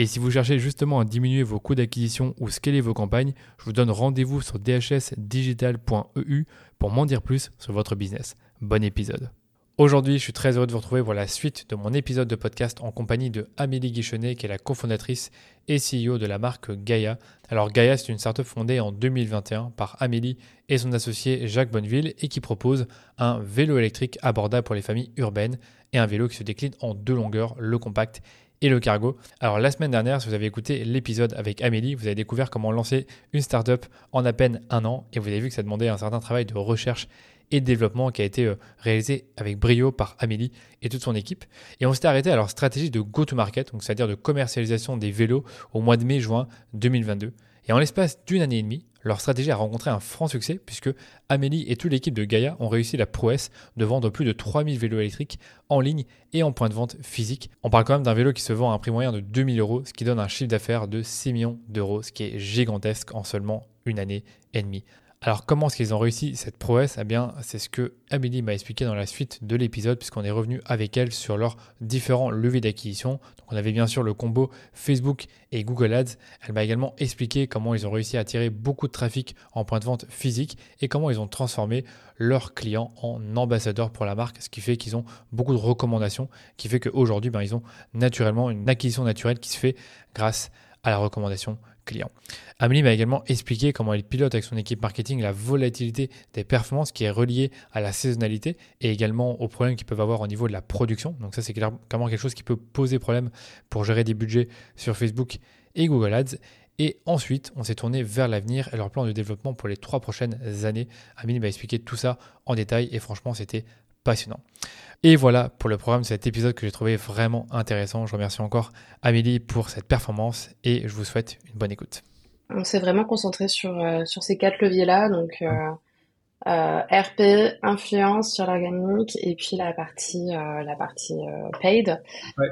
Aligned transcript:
Et 0.00 0.06
si 0.06 0.20
vous 0.20 0.30
cherchez 0.30 0.60
justement 0.60 1.00
à 1.00 1.04
diminuer 1.04 1.42
vos 1.42 1.58
coûts 1.58 1.74
d'acquisition 1.74 2.32
ou 2.38 2.50
scaler 2.50 2.80
vos 2.80 2.94
campagnes, 2.94 3.32
je 3.58 3.64
vous 3.64 3.72
donne 3.72 3.90
rendez-vous 3.90 4.40
sur 4.40 4.60
dhsdigital.eu 4.60 6.44
pour 6.78 6.92
m'en 6.92 7.04
dire 7.04 7.20
plus 7.20 7.50
sur 7.58 7.72
votre 7.72 7.96
business. 7.96 8.36
Bon 8.60 8.84
épisode. 8.84 9.32
Aujourd'hui, 9.76 10.18
je 10.18 10.22
suis 10.22 10.32
très 10.32 10.56
heureux 10.56 10.68
de 10.68 10.72
vous 10.72 10.78
retrouver 10.78 11.02
pour 11.02 11.14
la 11.14 11.26
suite 11.26 11.68
de 11.68 11.74
mon 11.74 11.92
épisode 11.92 12.28
de 12.28 12.36
podcast 12.36 12.78
en 12.80 12.92
compagnie 12.92 13.30
de 13.30 13.48
Amélie 13.56 13.90
Guichenet, 13.90 14.36
qui 14.36 14.46
est 14.46 14.48
la 14.48 14.58
cofondatrice 14.58 15.32
et 15.66 15.78
CEO 15.78 16.18
de 16.18 16.26
la 16.26 16.38
marque 16.38 16.70
Gaia. 16.70 17.18
Alors 17.48 17.72
Gaia, 17.72 17.96
c'est 17.96 18.12
une 18.12 18.18
startup 18.18 18.46
fondée 18.46 18.78
en 18.78 18.92
2021 18.92 19.72
par 19.76 19.96
Amélie 19.98 20.38
et 20.68 20.78
son 20.78 20.92
associé 20.92 21.48
Jacques 21.48 21.72
Bonneville 21.72 22.14
et 22.20 22.28
qui 22.28 22.38
propose 22.38 22.86
un 23.18 23.40
vélo 23.40 23.78
électrique 23.78 24.16
abordable 24.22 24.64
pour 24.64 24.76
les 24.76 24.82
familles 24.82 25.10
urbaines 25.16 25.58
et 25.92 25.98
un 25.98 26.06
vélo 26.06 26.28
qui 26.28 26.36
se 26.36 26.44
décline 26.44 26.74
en 26.80 26.94
deux 26.94 27.14
longueurs, 27.14 27.56
le 27.58 27.78
compact 27.78 28.22
et 28.60 28.68
le 28.68 28.80
cargo. 28.80 29.16
Alors 29.40 29.58
la 29.58 29.70
semaine 29.70 29.90
dernière, 29.90 30.20
si 30.20 30.28
vous 30.28 30.34
avez 30.34 30.46
écouté 30.46 30.84
l'épisode 30.84 31.34
avec 31.34 31.62
Amélie, 31.62 31.94
vous 31.94 32.06
avez 32.06 32.14
découvert 32.14 32.50
comment 32.50 32.72
lancer 32.72 33.06
une 33.32 33.40
startup 33.40 33.86
en 34.12 34.24
à 34.24 34.32
peine 34.32 34.62
un 34.70 34.84
an 34.84 35.06
et 35.12 35.18
vous 35.18 35.28
avez 35.28 35.40
vu 35.40 35.48
que 35.48 35.54
ça 35.54 35.62
demandait 35.62 35.88
un 35.88 35.98
certain 35.98 36.20
travail 36.20 36.44
de 36.44 36.54
recherche 36.54 37.08
et 37.50 37.60
de 37.60 37.66
développement 37.66 38.10
qui 38.10 38.22
a 38.22 38.24
été 38.24 38.44
euh, 38.44 38.56
réalisé 38.78 39.26
avec 39.36 39.58
brio 39.58 39.90
par 39.90 40.16
Amélie 40.18 40.52
et 40.82 40.88
toute 40.88 41.02
son 41.02 41.14
équipe. 41.14 41.44
Et 41.80 41.86
on 41.86 41.94
s'était 41.94 42.08
arrêté 42.08 42.30
à 42.30 42.36
leur 42.36 42.50
stratégie 42.50 42.90
de 42.90 43.00
go-to-market, 43.00 43.72
c'est-à-dire 43.80 44.08
de 44.08 44.14
commercialisation 44.14 44.96
des 44.96 45.10
vélos 45.10 45.44
au 45.72 45.80
mois 45.80 45.96
de 45.96 46.04
mai-juin 46.04 46.46
2022. 46.74 47.32
Et 47.68 47.72
en 47.72 47.78
l'espace 47.78 48.18
d'une 48.24 48.40
année 48.40 48.58
et 48.58 48.62
demie, 48.62 48.86
leur 49.04 49.20
stratégie 49.20 49.50
a 49.50 49.56
rencontré 49.56 49.90
un 49.90 50.00
franc 50.00 50.26
succès 50.26 50.58
puisque 50.64 50.88
Amélie 51.28 51.66
et 51.68 51.76
toute 51.76 51.92
l'équipe 51.92 52.14
de 52.14 52.24
Gaia 52.24 52.56
ont 52.60 52.68
réussi 52.68 52.96
la 52.96 53.04
prouesse 53.04 53.50
de 53.76 53.84
vendre 53.84 54.08
plus 54.08 54.24
de 54.24 54.32
3000 54.32 54.78
vélos 54.78 55.00
électriques 55.00 55.38
en 55.68 55.80
ligne 55.80 56.04
et 56.32 56.42
en 56.42 56.52
point 56.52 56.70
de 56.70 56.74
vente 56.74 56.96
physique. 57.02 57.50
On 57.62 57.68
parle 57.68 57.84
quand 57.84 57.92
même 57.92 58.02
d'un 58.02 58.14
vélo 58.14 58.32
qui 58.32 58.42
se 58.42 58.54
vend 58.54 58.72
à 58.72 58.74
un 58.74 58.78
prix 58.78 58.90
moyen 58.90 59.12
de 59.12 59.20
2000 59.20 59.60
euros, 59.60 59.84
ce 59.84 59.92
qui 59.92 60.04
donne 60.04 60.18
un 60.18 60.28
chiffre 60.28 60.48
d'affaires 60.48 60.88
de 60.88 61.02
6 61.02 61.34
millions 61.34 61.58
d'euros, 61.68 62.02
ce 62.02 62.10
qui 62.10 62.24
est 62.24 62.38
gigantesque 62.38 63.14
en 63.14 63.22
seulement 63.22 63.66
une 63.84 63.98
année 63.98 64.24
et 64.54 64.62
demie. 64.62 64.84
Alors 65.20 65.46
comment 65.46 65.66
est-ce 65.66 65.74
qu'ils 65.74 65.94
ont 65.94 65.98
réussi 65.98 66.36
cette 66.36 66.56
prouesse? 66.56 66.96
Eh 66.96 67.02
bien, 67.02 67.34
c'est 67.42 67.58
ce 67.58 67.68
que 67.68 67.94
Amélie 68.08 68.40
m'a 68.40 68.54
expliqué 68.54 68.84
dans 68.84 68.94
la 68.94 69.04
suite 69.04 69.42
de 69.42 69.56
l'épisode, 69.56 69.98
puisqu'on 69.98 70.22
est 70.22 70.30
revenu 70.30 70.60
avec 70.64 70.96
elle 70.96 71.10
sur 71.10 71.36
leurs 71.36 71.56
différents 71.80 72.30
leviers 72.30 72.60
d'acquisition. 72.60 73.14
Donc 73.38 73.50
on 73.50 73.56
avait 73.56 73.72
bien 73.72 73.88
sûr 73.88 74.04
le 74.04 74.14
combo 74.14 74.48
Facebook 74.72 75.26
et 75.50 75.64
Google 75.64 75.92
Ads. 75.92 76.12
Elle 76.46 76.52
m'a 76.52 76.62
également 76.62 76.94
expliqué 76.98 77.48
comment 77.48 77.74
ils 77.74 77.84
ont 77.84 77.90
réussi 77.90 78.16
à 78.16 78.20
attirer 78.20 78.48
beaucoup 78.48 78.86
de 78.86 78.92
trafic 78.92 79.34
en 79.54 79.64
point 79.64 79.80
de 79.80 79.86
vente 79.86 80.04
physique 80.08 80.56
et 80.80 80.86
comment 80.86 81.10
ils 81.10 81.18
ont 81.18 81.26
transformé 81.26 81.84
leurs 82.16 82.54
clients 82.54 82.92
en 83.02 83.36
ambassadeurs 83.36 83.90
pour 83.90 84.06
la 84.06 84.14
marque, 84.14 84.40
ce 84.40 84.48
qui 84.48 84.60
fait 84.60 84.76
qu'ils 84.76 84.94
ont 84.94 85.04
beaucoup 85.32 85.52
de 85.52 85.58
recommandations, 85.58 86.28
qui 86.56 86.68
fait 86.68 86.78
qu'aujourd'hui, 86.78 87.30
ben, 87.30 87.42
ils 87.42 87.56
ont 87.56 87.64
naturellement 87.92 88.50
une 88.50 88.68
acquisition 88.68 89.02
naturelle 89.02 89.40
qui 89.40 89.50
se 89.50 89.58
fait 89.58 89.74
grâce 90.14 90.52
à 90.84 90.90
la 90.90 90.98
recommandation 90.98 91.58
client. 91.88 92.10
Amélie 92.60 92.82
m'a 92.82 92.92
également 92.92 93.24
expliqué 93.26 93.72
comment 93.72 93.94
il 93.94 94.04
pilote 94.04 94.34
avec 94.34 94.44
son 94.44 94.56
équipe 94.56 94.80
marketing 94.82 95.20
la 95.20 95.32
volatilité 95.32 96.10
des 96.34 96.44
performances 96.44 96.92
qui 96.92 97.04
est 97.04 97.10
reliée 97.10 97.50
à 97.72 97.80
la 97.80 97.92
saisonnalité 97.92 98.56
et 98.80 98.90
également 98.92 99.40
aux 99.40 99.48
problèmes 99.48 99.74
qu'ils 99.74 99.86
peuvent 99.86 100.00
avoir 100.00 100.20
au 100.20 100.26
niveau 100.26 100.46
de 100.46 100.52
la 100.52 100.62
production. 100.62 101.16
Donc 101.20 101.34
ça, 101.34 101.42
c'est 101.42 101.52
clairement 101.52 102.08
quelque 102.08 102.20
chose 102.20 102.34
qui 102.34 102.42
peut 102.42 102.56
poser 102.56 102.98
problème 102.98 103.30
pour 103.70 103.84
gérer 103.84 104.04
des 104.04 104.14
budgets 104.14 104.48
sur 104.76 104.96
Facebook 104.96 105.38
et 105.74 105.86
Google 105.86 106.14
Ads. 106.14 106.36
Et 106.80 106.98
ensuite, 107.06 107.52
on 107.56 107.64
s'est 107.64 107.74
tourné 107.74 108.04
vers 108.04 108.28
l'avenir 108.28 108.68
et 108.72 108.76
leur 108.76 108.90
plan 108.90 109.04
de 109.04 109.10
développement 109.10 109.52
pour 109.52 109.68
les 109.68 109.76
trois 109.76 109.98
prochaines 109.98 110.38
années. 110.64 110.86
Amélie 111.16 111.40
m'a 111.40 111.48
expliqué 111.48 111.80
tout 111.80 111.96
ça 111.96 112.18
en 112.46 112.54
détail 112.54 112.88
et 112.92 113.00
franchement, 113.00 113.34
c'était 113.34 113.64
passionnant. 114.08 114.40
Et 115.02 115.16
voilà 115.16 115.50
pour 115.50 115.68
le 115.68 115.76
programme 115.76 116.00
de 116.00 116.06
cet 116.06 116.26
épisode 116.26 116.54
que 116.54 116.66
j'ai 116.66 116.72
trouvé 116.72 116.96
vraiment 116.96 117.46
intéressant. 117.50 118.06
Je 118.06 118.14
remercie 118.14 118.40
encore 118.40 118.72
Amélie 119.02 119.38
pour 119.38 119.68
cette 119.68 119.84
performance 119.84 120.48
et 120.64 120.88
je 120.88 120.94
vous 120.94 121.04
souhaite 121.04 121.38
une 121.52 121.58
bonne 121.58 121.70
écoute. 121.70 122.02
On 122.48 122.64
s'est 122.64 122.78
vraiment 122.78 123.04
concentré 123.04 123.48
sur, 123.48 123.78
euh, 123.78 124.06
sur 124.06 124.22
ces 124.22 124.38
quatre 124.38 124.62
leviers-là, 124.62 125.10
donc 125.10 125.42
euh, 125.42 125.52
euh, 126.46 126.80
RP, 126.90 127.58
influence 127.62 128.32
sur 128.32 128.46
l'organique 128.46 129.18
et 129.20 129.36
puis 129.36 129.56
la 129.56 129.74
partie, 129.74 130.28
la 130.30 130.74
partie 130.76 131.20
paid. 131.60 132.02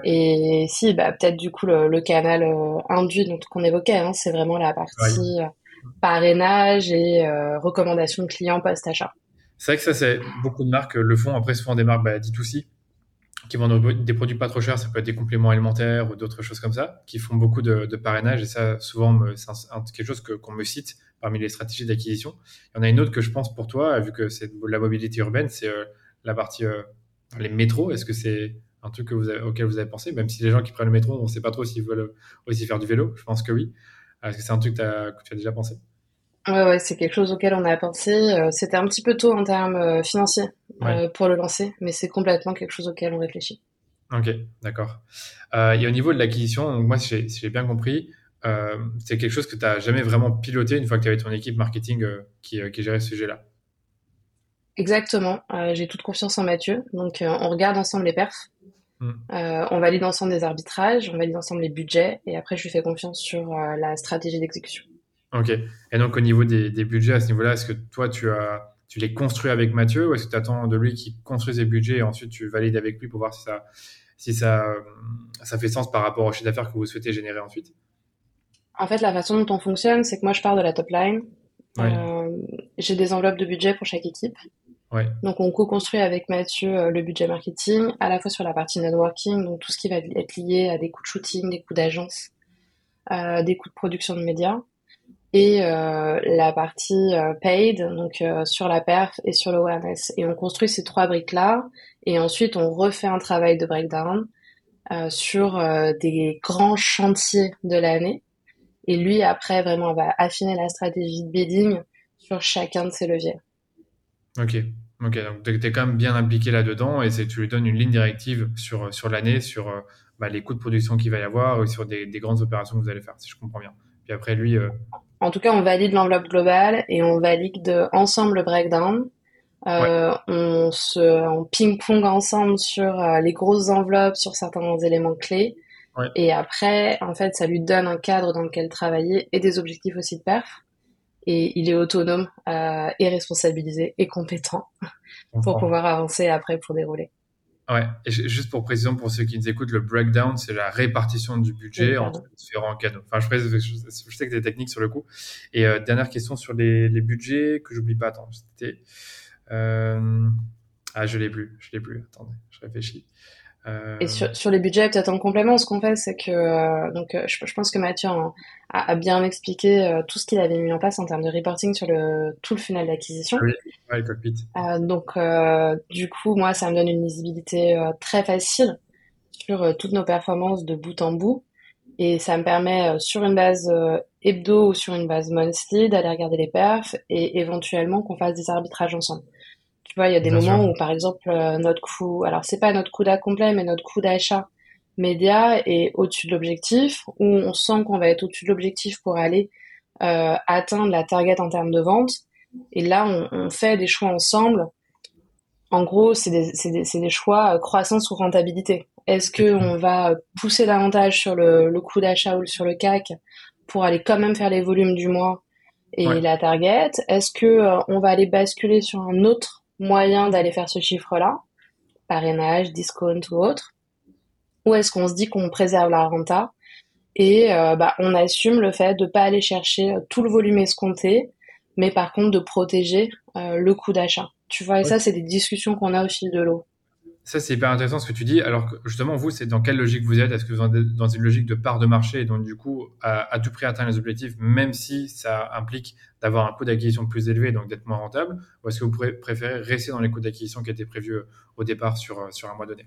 Et 0.04 0.66
si, 0.68 0.92
bah, 0.92 1.12
peut-être 1.12 1.38
du 1.38 1.50
coup 1.50 1.64
le, 1.64 2.00
canal 2.02 2.44
induit 2.90 3.26
qu'on 3.50 3.64
évoquait, 3.64 3.96
hein, 3.96 4.12
c'est 4.12 4.30
vraiment 4.30 4.58
la 4.58 4.74
partie 4.74 5.38
parrainage 6.02 6.92
et 6.92 7.26
recommandation 7.62 8.24
de 8.24 8.28
clients 8.28 8.60
post-achat. 8.60 9.14
C'est 9.58 9.72
vrai 9.72 9.76
que 9.78 9.82
ça, 9.82 9.94
c'est 9.94 10.20
beaucoup 10.42 10.64
de 10.64 10.70
marques 10.70 10.94
le 10.94 11.16
font. 11.16 11.34
Après, 11.34 11.54
souvent 11.54 11.74
des 11.74 11.84
marques 11.84 12.04
bah, 12.04 12.18
D2C 12.18 12.66
qui 13.48 13.56
vendent 13.56 14.04
des 14.04 14.14
produits 14.14 14.36
pas 14.36 14.48
trop 14.48 14.60
chers, 14.60 14.78
ça 14.78 14.88
peut 14.88 14.98
être 14.98 15.06
des 15.06 15.14
compléments 15.14 15.50
alimentaires 15.50 16.10
ou 16.10 16.16
d'autres 16.16 16.42
choses 16.42 16.60
comme 16.60 16.72
ça, 16.72 17.02
qui 17.06 17.18
font 17.18 17.36
beaucoup 17.36 17.62
de, 17.62 17.96
parrainage. 17.96 18.42
Et 18.42 18.46
ça, 18.46 18.78
souvent, 18.80 19.20
c'est 19.36 19.46
quelque 19.94 20.06
chose 20.06 20.20
qu'on 20.20 20.52
me 20.52 20.64
cite 20.64 20.96
parmi 21.20 21.38
les 21.38 21.48
stratégies 21.48 21.86
d'acquisition. 21.86 22.34
Il 22.74 22.78
y 22.78 22.80
en 22.80 22.82
a 22.82 22.88
une 22.88 23.00
autre 23.00 23.10
que 23.10 23.20
je 23.20 23.30
pense 23.30 23.54
pour 23.54 23.66
toi, 23.66 24.00
vu 24.00 24.12
que 24.12 24.28
c'est 24.28 24.52
la 24.68 24.78
mobilité 24.78 25.18
urbaine, 25.18 25.48
c'est 25.48 25.68
euh, 25.68 25.84
la 26.24 26.34
partie 26.34 26.64
euh, 26.64 26.82
les 27.38 27.48
métros. 27.48 27.90
Est-ce 27.90 28.04
que 28.04 28.12
c'est 28.12 28.56
un 28.82 28.90
truc 28.90 29.12
auquel 29.12 29.66
vous 29.66 29.78
avez 29.78 29.88
pensé, 29.88 30.12
même 30.12 30.28
si 30.28 30.42
les 30.42 30.50
gens 30.50 30.62
qui 30.62 30.72
prennent 30.72 30.86
le 30.86 30.92
métro, 30.92 31.18
on 31.18 31.24
ne 31.24 31.28
sait 31.28 31.40
pas 31.40 31.50
trop 31.50 31.64
s'ils 31.64 31.82
veulent 31.82 32.12
aussi 32.46 32.66
faire 32.66 32.78
du 32.78 32.86
vélo. 32.86 33.14
Je 33.16 33.24
pense 33.24 33.42
que 33.42 33.52
oui. 33.52 33.72
Est-ce 34.22 34.36
que 34.36 34.42
c'est 34.42 34.52
un 34.52 34.58
truc 34.58 34.76
que 34.76 35.22
tu 35.24 35.32
as 35.32 35.36
déjà 35.36 35.52
pensé? 35.52 35.76
Ouais, 36.48 36.62
ouais, 36.62 36.78
c'est 36.78 36.96
quelque 36.96 37.14
chose 37.14 37.32
auquel 37.32 37.54
on 37.54 37.64
a 37.64 37.76
pensé. 37.76 38.12
Euh, 38.12 38.50
c'était 38.52 38.76
un 38.76 38.86
petit 38.86 39.02
peu 39.02 39.16
tôt 39.16 39.32
en 39.32 39.42
termes 39.42 39.76
euh, 39.76 40.02
financiers 40.02 40.48
euh, 40.82 41.08
pour 41.08 41.28
le 41.28 41.34
lancer, 41.34 41.74
mais 41.80 41.90
c'est 41.90 42.08
complètement 42.08 42.54
quelque 42.54 42.70
chose 42.70 42.86
auquel 42.86 43.12
on 43.14 43.18
réfléchit. 43.18 43.60
Ok, 44.12 44.30
d'accord. 44.62 45.00
et 45.52 45.86
au 45.86 45.90
niveau 45.90 46.12
de 46.12 46.18
l'acquisition, 46.18 46.80
moi, 46.80 46.96
si 46.98 47.28
j'ai 47.28 47.50
bien 47.50 47.66
compris, 47.66 48.10
c'est 49.04 49.18
quelque 49.18 49.32
chose 49.32 49.48
que 49.48 49.56
tu 49.56 49.64
n'as 49.64 49.80
jamais 49.80 50.02
vraiment 50.02 50.30
piloté 50.30 50.76
une 50.76 50.86
fois 50.86 50.98
que 50.98 51.02
tu 51.02 51.08
avais 51.08 51.16
ton 51.16 51.32
équipe 51.32 51.56
marketing 51.56 52.06
qui, 52.40 52.60
qui 52.70 52.82
gérait 52.84 53.00
ce 53.00 53.08
sujet-là. 53.08 53.42
Exactement. 54.76 55.40
j'ai 55.72 55.88
toute 55.88 56.02
confiance 56.02 56.38
en 56.38 56.44
Mathieu. 56.44 56.84
Donc, 56.92 57.16
on 57.20 57.48
regarde 57.48 57.76
ensemble 57.76 58.04
les 58.04 58.12
perfs. 58.12 58.50
Hmm. 59.00 59.12
on 59.28 59.80
valide 59.80 60.04
ensemble 60.04 60.30
des 60.30 60.44
arbitrages, 60.44 61.10
on 61.12 61.18
valide 61.18 61.36
ensemble 61.36 61.62
les 61.62 61.68
budgets, 61.68 62.20
et 62.26 62.36
après, 62.36 62.56
je 62.56 62.62
lui 62.62 62.70
fais 62.70 62.82
confiance 62.82 63.20
sur 63.20 63.50
la 63.50 63.96
stratégie 63.96 64.38
d'exécution. 64.38 64.84
Ok. 65.32 65.50
Et 65.50 65.98
donc, 65.98 66.16
au 66.16 66.20
niveau 66.20 66.44
des, 66.44 66.70
budgets 66.84 67.14
à 67.14 67.20
ce 67.20 67.26
niveau-là, 67.28 67.54
est-ce 67.54 67.66
que 67.66 67.72
toi, 67.72 68.08
tu, 68.08 68.30
as, 68.30 68.76
tu 68.88 68.98
les 68.98 69.12
construis 69.12 69.50
avec 69.50 69.74
Mathieu 69.74 70.08
ou 70.08 70.14
est-ce 70.14 70.26
que 70.26 70.30
tu 70.30 70.36
attends 70.36 70.66
de 70.66 70.76
lui 70.76 70.94
qu'il 70.94 71.14
construise 71.22 71.56
ses 71.56 71.64
budgets 71.64 71.98
et 71.98 72.02
ensuite 72.02 72.30
tu 72.30 72.48
valides 72.48 72.76
avec 72.76 73.00
lui 73.00 73.08
pour 73.08 73.18
voir 73.18 73.34
si 73.34 73.42
ça, 73.42 73.64
si 74.16 74.34
ça, 74.34 74.66
ça 75.42 75.58
fait 75.58 75.68
sens 75.68 75.90
par 75.90 76.02
rapport 76.02 76.26
au 76.26 76.32
chiffre 76.32 76.44
d'affaires 76.44 76.68
que 76.68 76.74
vous 76.74 76.86
souhaitez 76.86 77.12
générer 77.12 77.40
ensuite? 77.40 77.74
En 78.78 78.86
fait, 78.86 79.00
la 79.00 79.12
façon 79.12 79.42
dont 79.42 79.54
on 79.54 79.58
fonctionne, 79.58 80.04
c'est 80.04 80.18
que 80.18 80.24
moi, 80.24 80.32
je 80.32 80.42
pars 80.42 80.56
de 80.56 80.62
la 80.62 80.72
top 80.72 80.90
line. 80.90 81.22
Euh, 81.78 82.30
j'ai 82.78 82.94
des 82.94 83.12
enveloppes 83.12 83.38
de 83.38 83.44
budget 83.44 83.74
pour 83.74 83.86
chaque 83.86 84.06
équipe. 84.06 84.36
Ouais. 84.92 85.06
Donc, 85.22 85.40
on 85.40 85.50
co-construit 85.50 86.00
avec 86.00 86.28
Mathieu 86.28 86.76
euh, 86.76 86.90
le 86.90 87.02
budget 87.02 87.26
marketing, 87.26 87.90
à 88.00 88.08
la 88.08 88.20
fois 88.20 88.30
sur 88.30 88.44
la 88.44 88.52
partie 88.52 88.80
networking, 88.80 89.44
donc 89.44 89.60
tout 89.60 89.72
ce 89.72 89.78
qui 89.78 89.88
va 89.88 89.96
être 89.96 90.36
lié 90.36 90.68
à 90.68 90.78
des 90.78 90.90
coûts 90.90 91.02
de 91.02 91.06
shooting, 91.06 91.50
des 91.50 91.62
coûts 91.62 91.74
d'agence, 91.74 92.30
euh, 93.10 93.42
des 93.42 93.56
coûts 93.56 93.68
de 93.68 93.74
production 93.74 94.14
de 94.14 94.22
médias 94.22 94.60
euh, 95.36 96.20
la 96.24 96.52
partie 96.52 97.14
euh, 97.14 97.34
paid, 97.40 97.78
donc 97.96 98.20
euh, 98.20 98.44
sur 98.44 98.68
la 98.68 98.80
perf 98.80 99.20
et 99.24 99.32
sur 99.32 99.52
l'awareness. 99.52 100.12
Et 100.16 100.24
on 100.24 100.34
construit 100.34 100.68
ces 100.68 100.84
trois 100.84 101.06
briques-là, 101.06 101.68
et 102.04 102.18
ensuite 102.18 102.56
on 102.56 102.70
refait 102.70 103.06
un 103.06 103.18
travail 103.18 103.58
de 103.58 103.66
breakdown 103.66 104.26
sur 105.08 105.60
des 106.00 106.38
grands 106.44 106.76
chantiers 106.76 107.50
de 107.64 107.76
l'année. 107.76 108.22
Et 108.86 108.96
lui, 108.96 109.20
après, 109.20 109.64
vraiment, 109.64 109.94
va 109.94 110.14
affiner 110.16 110.54
la 110.54 110.68
stratégie 110.68 111.24
de 111.24 111.28
bidding 111.28 111.80
sur 112.18 112.40
chacun 112.40 112.84
de 112.84 112.90
ces 112.90 113.08
leviers. 113.08 113.40
Ok, 114.38 114.54
ok. 115.02 115.18
Donc 115.24 115.42
tu 115.42 115.66
es 115.66 115.72
quand 115.72 115.88
même 115.88 115.96
bien 115.96 116.14
impliqué 116.14 116.52
là-dedans 116.52 117.02
et 117.02 117.10
tu 117.10 117.40
lui 117.40 117.48
donnes 117.48 117.66
une 117.66 117.74
ligne 117.74 117.90
directive 117.90 118.48
sur, 118.54 118.94
sur 118.94 119.08
l'année, 119.08 119.40
sur 119.40 119.82
bah, 120.20 120.28
les 120.28 120.44
coûts 120.44 120.54
de 120.54 120.60
production 120.60 120.96
qu'il 120.96 121.10
va 121.10 121.18
y 121.18 121.22
avoir 121.22 121.60
et 121.64 121.66
sur 121.66 121.84
des, 121.84 122.06
grandes 122.20 122.42
opérations 122.42 122.78
que 122.78 122.84
vous 122.84 122.88
allez 122.88 123.02
faire, 123.02 123.14
si 123.18 123.28
je 123.28 123.34
comprends 123.34 123.58
bien. 123.58 123.72
Puis 124.04 124.12
après, 124.12 124.36
lui. 124.36 124.56
En 125.20 125.30
tout 125.30 125.40
cas, 125.40 125.52
on 125.52 125.62
valide 125.62 125.92
l'enveloppe 125.92 126.28
globale 126.28 126.84
et 126.88 127.02
on 127.02 127.18
valide 127.20 127.88
ensemble 127.92 128.34
le 128.34 128.42
breakdown. 128.42 129.08
Euh, 129.66 130.14
on 130.28 130.70
se 130.70 131.44
ping-pong 131.50 132.04
ensemble 132.04 132.58
sur 132.58 133.00
euh, 133.00 133.20
les 133.20 133.32
grosses 133.32 133.68
enveloppes, 133.68 134.16
sur 134.16 134.36
certains 134.36 134.78
éléments 134.78 135.14
clés. 135.14 135.56
Et 136.14 136.30
après, 136.30 136.98
en 137.00 137.14
fait, 137.14 137.34
ça 137.34 137.46
lui 137.46 137.60
donne 137.60 137.86
un 137.86 137.96
cadre 137.96 138.34
dans 138.34 138.42
lequel 138.42 138.68
travailler 138.68 139.30
et 139.32 139.40
des 139.40 139.58
objectifs 139.58 139.96
aussi 139.96 140.18
de 140.18 140.22
perf. 140.22 140.62
Et 141.26 141.58
il 141.58 141.70
est 141.70 141.74
autonome 141.74 142.28
euh, 142.48 142.90
et 142.98 143.08
responsabilisé 143.08 143.94
et 143.96 144.06
compétent 144.06 144.66
pour 145.42 145.56
pouvoir 145.56 145.86
avancer 145.86 146.28
après 146.28 146.58
pour 146.58 146.74
dérouler. 146.74 147.10
Ouais, 147.68 147.88
et 148.04 148.12
juste 148.12 148.48
pour 148.48 148.64
précision 148.64 148.94
pour 148.94 149.10
ceux 149.10 149.24
qui 149.24 149.36
nous 149.38 149.48
écoutent, 149.48 149.72
le 149.72 149.80
breakdown, 149.80 150.36
c'est 150.36 150.52
la 150.52 150.70
répartition 150.70 151.36
du 151.36 151.52
budget 151.52 151.98
entre 151.98 152.22
différents 152.36 152.76
canaux. 152.76 153.02
Enfin, 153.10 153.18
je, 153.18 153.58
je, 153.58 154.16
sais 154.16 154.28
que 154.28 154.34
des 154.34 154.40
techniques 154.40 154.70
sur 154.70 154.80
le 154.80 154.88
coup. 154.88 155.04
Et 155.52 155.64
dernière 155.84 156.08
question 156.08 156.36
sur 156.36 156.54
les, 156.54 156.88
les 156.88 157.00
budgets 157.00 157.60
que 157.64 157.74
j'oublie 157.74 157.96
pas. 157.96 158.08
Attends, 158.08 158.30
c'était 158.30 158.78
euh, 159.50 160.28
ah, 160.94 161.06
je 161.06 161.18
l'ai 161.18 161.30
plus, 161.30 161.56
je 161.58 161.70
l'ai 161.72 161.80
plus. 161.80 162.04
Attendez, 162.12 162.34
je 162.50 162.60
réfléchis. 162.60 163.06
Euh, 163.66 163.96
Et 164.00 164.06
sur, 164.06 164.34
sur 164.36 164.50
les 164.50 164.60
budgets, 164.60 164.88
peut-être 164.88 165.08
en 165.08 165.18
complément, 165.18 165.58
ce 165.58 165.66
qu'on 165.66 165.80
fait, 165.80 165.96
c'est 165.96 166.14
que 166.14 166.30
euh, 166.30 166.92
donc 166.92 167.16
je, 167.26 167.54
pense 167.54 167.70
que 167.70 167.78
Mathieu 167.78 168.08
a, 168.70 168.94
bien 168.94 169.24
expliqué 169.24 170.02
tout 170.06 170.18
ce 170.18 170.26
qu'il 170.26 170.38
avait 170.38 170.58
mis 170.58 170.72
en 170.72 170.78
place 170.78 170.98
en 170.98 171.06
termes 171.06 171.22
de 171.22 171.30
reporting 171.30 171.74
sur 171.74 171.86
le 171.86 172.36
tout 172.42 172.54
le 172.54 172.60
funnel 172.60 172.86
d'acquisition. 172.86 173.38
Oui, 173.42 173.52
ouais, 173.90 173.98
le 173.98 174.04
cockpit. 174.04 174.34
donc 174.80 175.18
du 175.90 176.08
coup, 176.08 176.36
moi, 176.36 176.54
ça 176.54 176.70
me 176.70 176.76
donne 176.76 176.88
une 176.88 177.02
visibilité 177.02 177.76
très 178.00 178.22
facile 178.22 178.78
sur 179.32 179.76
toutes 179.76 179.92
nos 179.92 180.04
performances 180.04 180.64
de 180.64 180.76
bout 180.76 181.00
en 181.02 181.12
bout. 181.12 181.42
Et 181.98 182.18
ça 182.18 182.36
me 182.36 182.44
permet, 182.44 182.98
sur 182.98 183.24
une 183.24 183.34
base 183.34 183.72
hebdo 184.22 184.68
ou 184.68 184.74
sur 184.74 184.94
une 184.94 185.08
base 185.08 185.30
monthly, 185.30 185.88
d'aller 185.88 186.10
regarder 186.10 186.36
les 186.36 186.48
perfs 186.48 186.94
et 187.08 187.40
éventuellement 187.40 188.02
qu'on 188.02 188.16
fasse 188.16 188.34
des 188.34 188.50
arbitrages 188.50 188.94
ensemble. 188.94 189.22
Tu 189.96 190.00
vois, 190.02 190.10
il 190.10 190.12
y 190.12 190.16
a 190.16 190.20
des 190.20 190.30
moments 190.30 190.62
où, 190.62 190.74
par 190.74 190.90
exemple, 190.90 191.26
euh, 191.30 191.56
notre 191.56 191.80
coût, 191.80 192.24
alors 192.24 192.44
c'est 192.44 192.60
pas 192.60 192.70
notre 192.74 192.90
coût 192.90 193.02
d'accomplet, 193.02 193.54
mais 193.54 193.64
notre 193.64 193.82
coût 193.82 194.02
d'achat 194.02 194.46
média 194.98 195.58
est 195.64 195.90
au-dessus 195.94 196.26
de 196.26 196.32
l'objectif, 196.32 197.02
où 197.18 197.24
on 197.24 197.54
sent 197.54 197.82
qu'on 197.86 197.96
va 197.96 198.08
être 198.10 198.22
au-dessus 198.22 198.44
de 198.44 198.50
l'objectif 198.50 199.00
pour 199.00 199.16
aller 199.16 199.48
euh, 200.02 200.34
atteindre 200.46 200.90
la 200.90 201.02
target 201.02 201.40
en 201.40 201.48
termes 201.48 201.70
de 201.70 201.80
vente. 201.80 202.10
Et 202.72 202.82
là, 202.82 203.06
on, 203.06 203.28
on 203.32 203.48
fait 203.48 203.78
des 203.78 203.86
choix 203.86 204.10
ensemble. 204.10 204.66
En 205.70 205.84
gros, 205.84 206.12
c'est 206.12 206.30
des, 206.30 206.52
des, 206.52 207.00
des, 207.00 207.10
choix 207.10 207.54
euh, 207.54 207.58
croissance 207.58 208.10
ou 208.10 208.16
rentabilité. 208.16 208.88
Est-ce 209.06 209.30
que 209.30 209.54
on 209.54 209.78
va 209.78 210.14
pousser 210.38 210.66
davantage 210.66 211.18
sur 211.18 211.34
le, 211.34 211.70
le 211.70 211.80
coût 211.80 212.02
d'achat 212.02 212.36
ou 212.36 212.44
sur 212.44 212.66
le 212.66 212.74
CAC 212.74 213.14
pour 213.66 213.84
aller 213.84 214.02
quand 214.02 214.18
même 214.18 214.36
faire 214.36 214.50
les 214.50 214.60
volumes 214.60 214.94
du 214.94 215.08
mois 215.08 215.42
et 215.94 216.20
la 216.20 216.36
target? 216.36 216.90
Est-ce 217.08 217.30
que 217.32 217.46
euh, 217.46 217.78
on 217.88 217.98
va 218.00 218.10
aller 218.10 218.26
basculer 218.26 218.82
sur 218.82 219.00
un 219.00 219.24
autre 219.24 219.62
moyen 219.78 220.30
d'aller 220.30 220.52
faire 220.52 220.68
ce 220.68 220.80
chiffre-là, 220.80 221.40
parrainage, 222.08 222.72
discount 222.72 223.20
ou 223.30 223.44
autre 223.44 223.72
Ou 224.64 224.74
est-ce 224.74 224.90
qu'on 224.90 225.08
se 225.08 225.14
dit 225.14 225.26
qu'on 225.26 225.50
préserve 225.50 225.90
la 225.90 226.04
renta 226.04 226.52
et 227.18 227.50
euh, 227.50 227.76
bah, 227.76 227.94
on 227.98 228.14
assume 228.14 228.60
le 228.60 228.72
fait 228.72 228.94
de 228.94 229.06
pas 229.06 229.22
aller 229.22 229.40
chercher 229.40 229.94
euh, 229.94 230.00
tout 230.10 230.22
le 230.22 230.28
volume 230.28 230.58
escompté, 230.58 231.30
mais 231.78 231.90
par 231.90 232.12
contre 232.12 232.30
de 232.30 232.38
protéger 232.38 233.10
le 233.34 233.74
coût 233.74 233.92
d'achat. 233.92 234.28
Tu 234.48 234.64
vois, 234.64 234.80
et 234.80 234.84
ça, 234.84 234.98
c'est 234.98 235.12
des 235.12 235.22
discussions 235.22 235.74
qu'on 235.74 235.92
a 235.92 236.04
au 236.04 236.08
fil 236.08 236.30
de 236.30 236.40
l'eau. 236.40 236.64
Ça, 237.26 237.40
c'est 237.40 237.54
hyper 237.54 237.70
intéressant 237.70 237.98
ce 237.98 238.06
que 238.06 238.16
tu 238.16 238.22
dis. 238.22 238.40
Alors 238.40 238.72
justement, 238.84 239.16
vous, 239.16 239.30
c'est 239.30 239.46
dans 239.46 239.60
quelle 239.60 239.76
logique 239.76 240.04
vous 240.04 240.20
êtes? 240.20 240.30
Est-ce 240.30 240.44
que 240.44 240.52
vous 240.52 240.62
êtes 240.62 240.94
dans 240.94 241.08
une 241.08 241.22
logique 241.22 241.44
de 241.44 241.56
part 241.56 241.80
de 241.80 241.86
marché 241.86 242.20
et 242.20 242.24
donc 242.24 242.44
du 242.44 242.54
coup, 242.54 242.86
à, 243.02 243.40
tout 243.40 243.50
prix 243.50 243.66
atteindre 243.66 243.90
les 243.90 243.98
objectifs, 243.98 244.34
même 244.38 244.72
si 244.72 245.08
ça 245.08 245.50
implique 245.52 245.96
d'avoir 246.22 246.46
un 246.46 246.52
coût 246.52 246.64
d'acquisition 246.64 247.04
plus 247.04 247.28
élevé, 247.28 247.50
donc 247.50 247.66
d'être 247.66 247.84
moins 247.84 247.96
rentable? 247.96 248.36
Ou 248.62 248.68
est-ce 248.68 248.78
que 248.78 248.84
vous 248.84 248.96
préférez 249.20 249.58
rester 249.58 249.90
dans 249.90 249.98
les 249.98 250.08
coûts 250.08 250.20
d'acquisition 250.20 250.62
qui 250.62 250.70
étaient 250.70 250.86
prévus 250.86 251.14
euh, 251.14 251.28
au 251.56 251.64
départ 251.64 251.96
sur, 251.98 252.20
euh, 252.20 252.30
sur 252.30 252.48
un 252.48 252.54
mois 252.54 252.66
donné? 252.66 252.86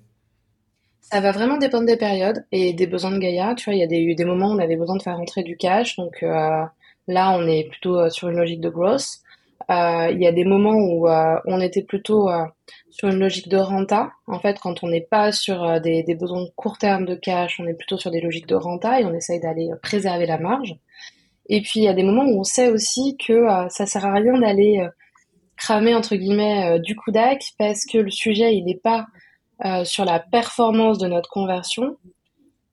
Ça 1.01 1.19
va 1.19 1.33
vraiment 1.33 1.57
dépendre 1.57 1.85
des 1.85 1.97
périodes 1.97 2.45
et 2.53 2.71
des 2.71 2.87
besoins 2.87 3.11
de 3.11 3.19
Gaïa. 3.19 3.55
Tu 3.55 3.65
vois, 3.65 3.73
il 3.73 3.79
y 3.79 3.83
a 3.83 3.87
des, 3.87 3.99
eu 3.99 4.15
des 4.15 4.23
moments 4.23 4.51
où 4.51 4.55
on 4.55 4.59
avait 4.59 4.77
besoin 4.77 4.95
de 4.95 5.01
faire 5.01 5.17
rentrer 5.17 5.43
du 5.43 5.57
cash. 5.57 5.97
Donc 5.97 6.23
euh, 6.23 6.63
là, 7.09 7.37
on 7.37 7.45
est 7.45 7.67
plutôt 7.69 8.09
sur 8.09 8.29
une 8.29 8.37
logique 8.37 8.61
de 8.61 8.69
growth. 8.69 9.19
Euh, 9.69 10.09
il 10.11 10.19
y 10.19 10.25
a 10.25 10.31
des 10.31 10.45
moments 10.45 10.77
où 10.77 11.07
euh, 11.07 11.39
on 11.45 11.61
était 11.61 11.83
plutôt 11.83 12.27
euh, 12.29 12.43
sur 12.89 13.07
une 13.07 13.19
logique 13.19 13.49
de 13.49 13.57
renta. 13.57 14.11
En 14.25 14.39
fait, 14.39 14.59
quand 14.59 14.83
on 14.83 14.87
n'est 14.87 15.01
pas 15.09 15.31
sur 15.31 15.79
des, 15.79 16.03
besoins 16.19 16.45
court 16.55 16.79
terme 16.79 17.05
de 17.05 17.15
cash, 17.15 17.59
on 17.59 17.67
est 17.67 17.75
plutôt 17.75 17.97
sur 17.97 18.09
des 18.09 18.19
logiques 18.19 18.47
de 18.47 18.55
renta 18.55 18.99
et 18.99 19.05
on 19.05 19.13
essaye 19.13 19.39
d'aller 19.39 19.69
préserver 19.83 20.25
la 20.25 20.39
marge. 20.39 20.75
Et 21.49 21.61
puis 21.61 21.81
il 21.81 21.83
y 21.83 21.87
a 21.87 21.93
des 21.93 22.03
moments 22.03 22.25
où 22.25 22.39
on 22.39 22.43
sait 22.43 22.69
aussi 22.69 23.17
que 23.17 23.47
ça 23.69 23.85
sert 23.85 24.05
à 24.05 24.13
rien 24.13 24.39
d'aller 24.39 24.87
cramer 25.57 25.95
entre 25.95 26.15
guillemets 26.15 26.79
du 26.79 26.95
coup 26.95 27.11
d'ac 27.11 27.43
parce 27.57 27.85
que 27.85 27.97
le 27.97 28.11
sujet 28.11 28.55
il 28.55 28.65
n'est 28.65 28.79
pas 28.83 29.07
sur 29.83 30.05
la 30.05 30.19
performance 30.19 30.99
de 30.99 31.07
notre 31.07 31.29
conversion, 31.29 31.97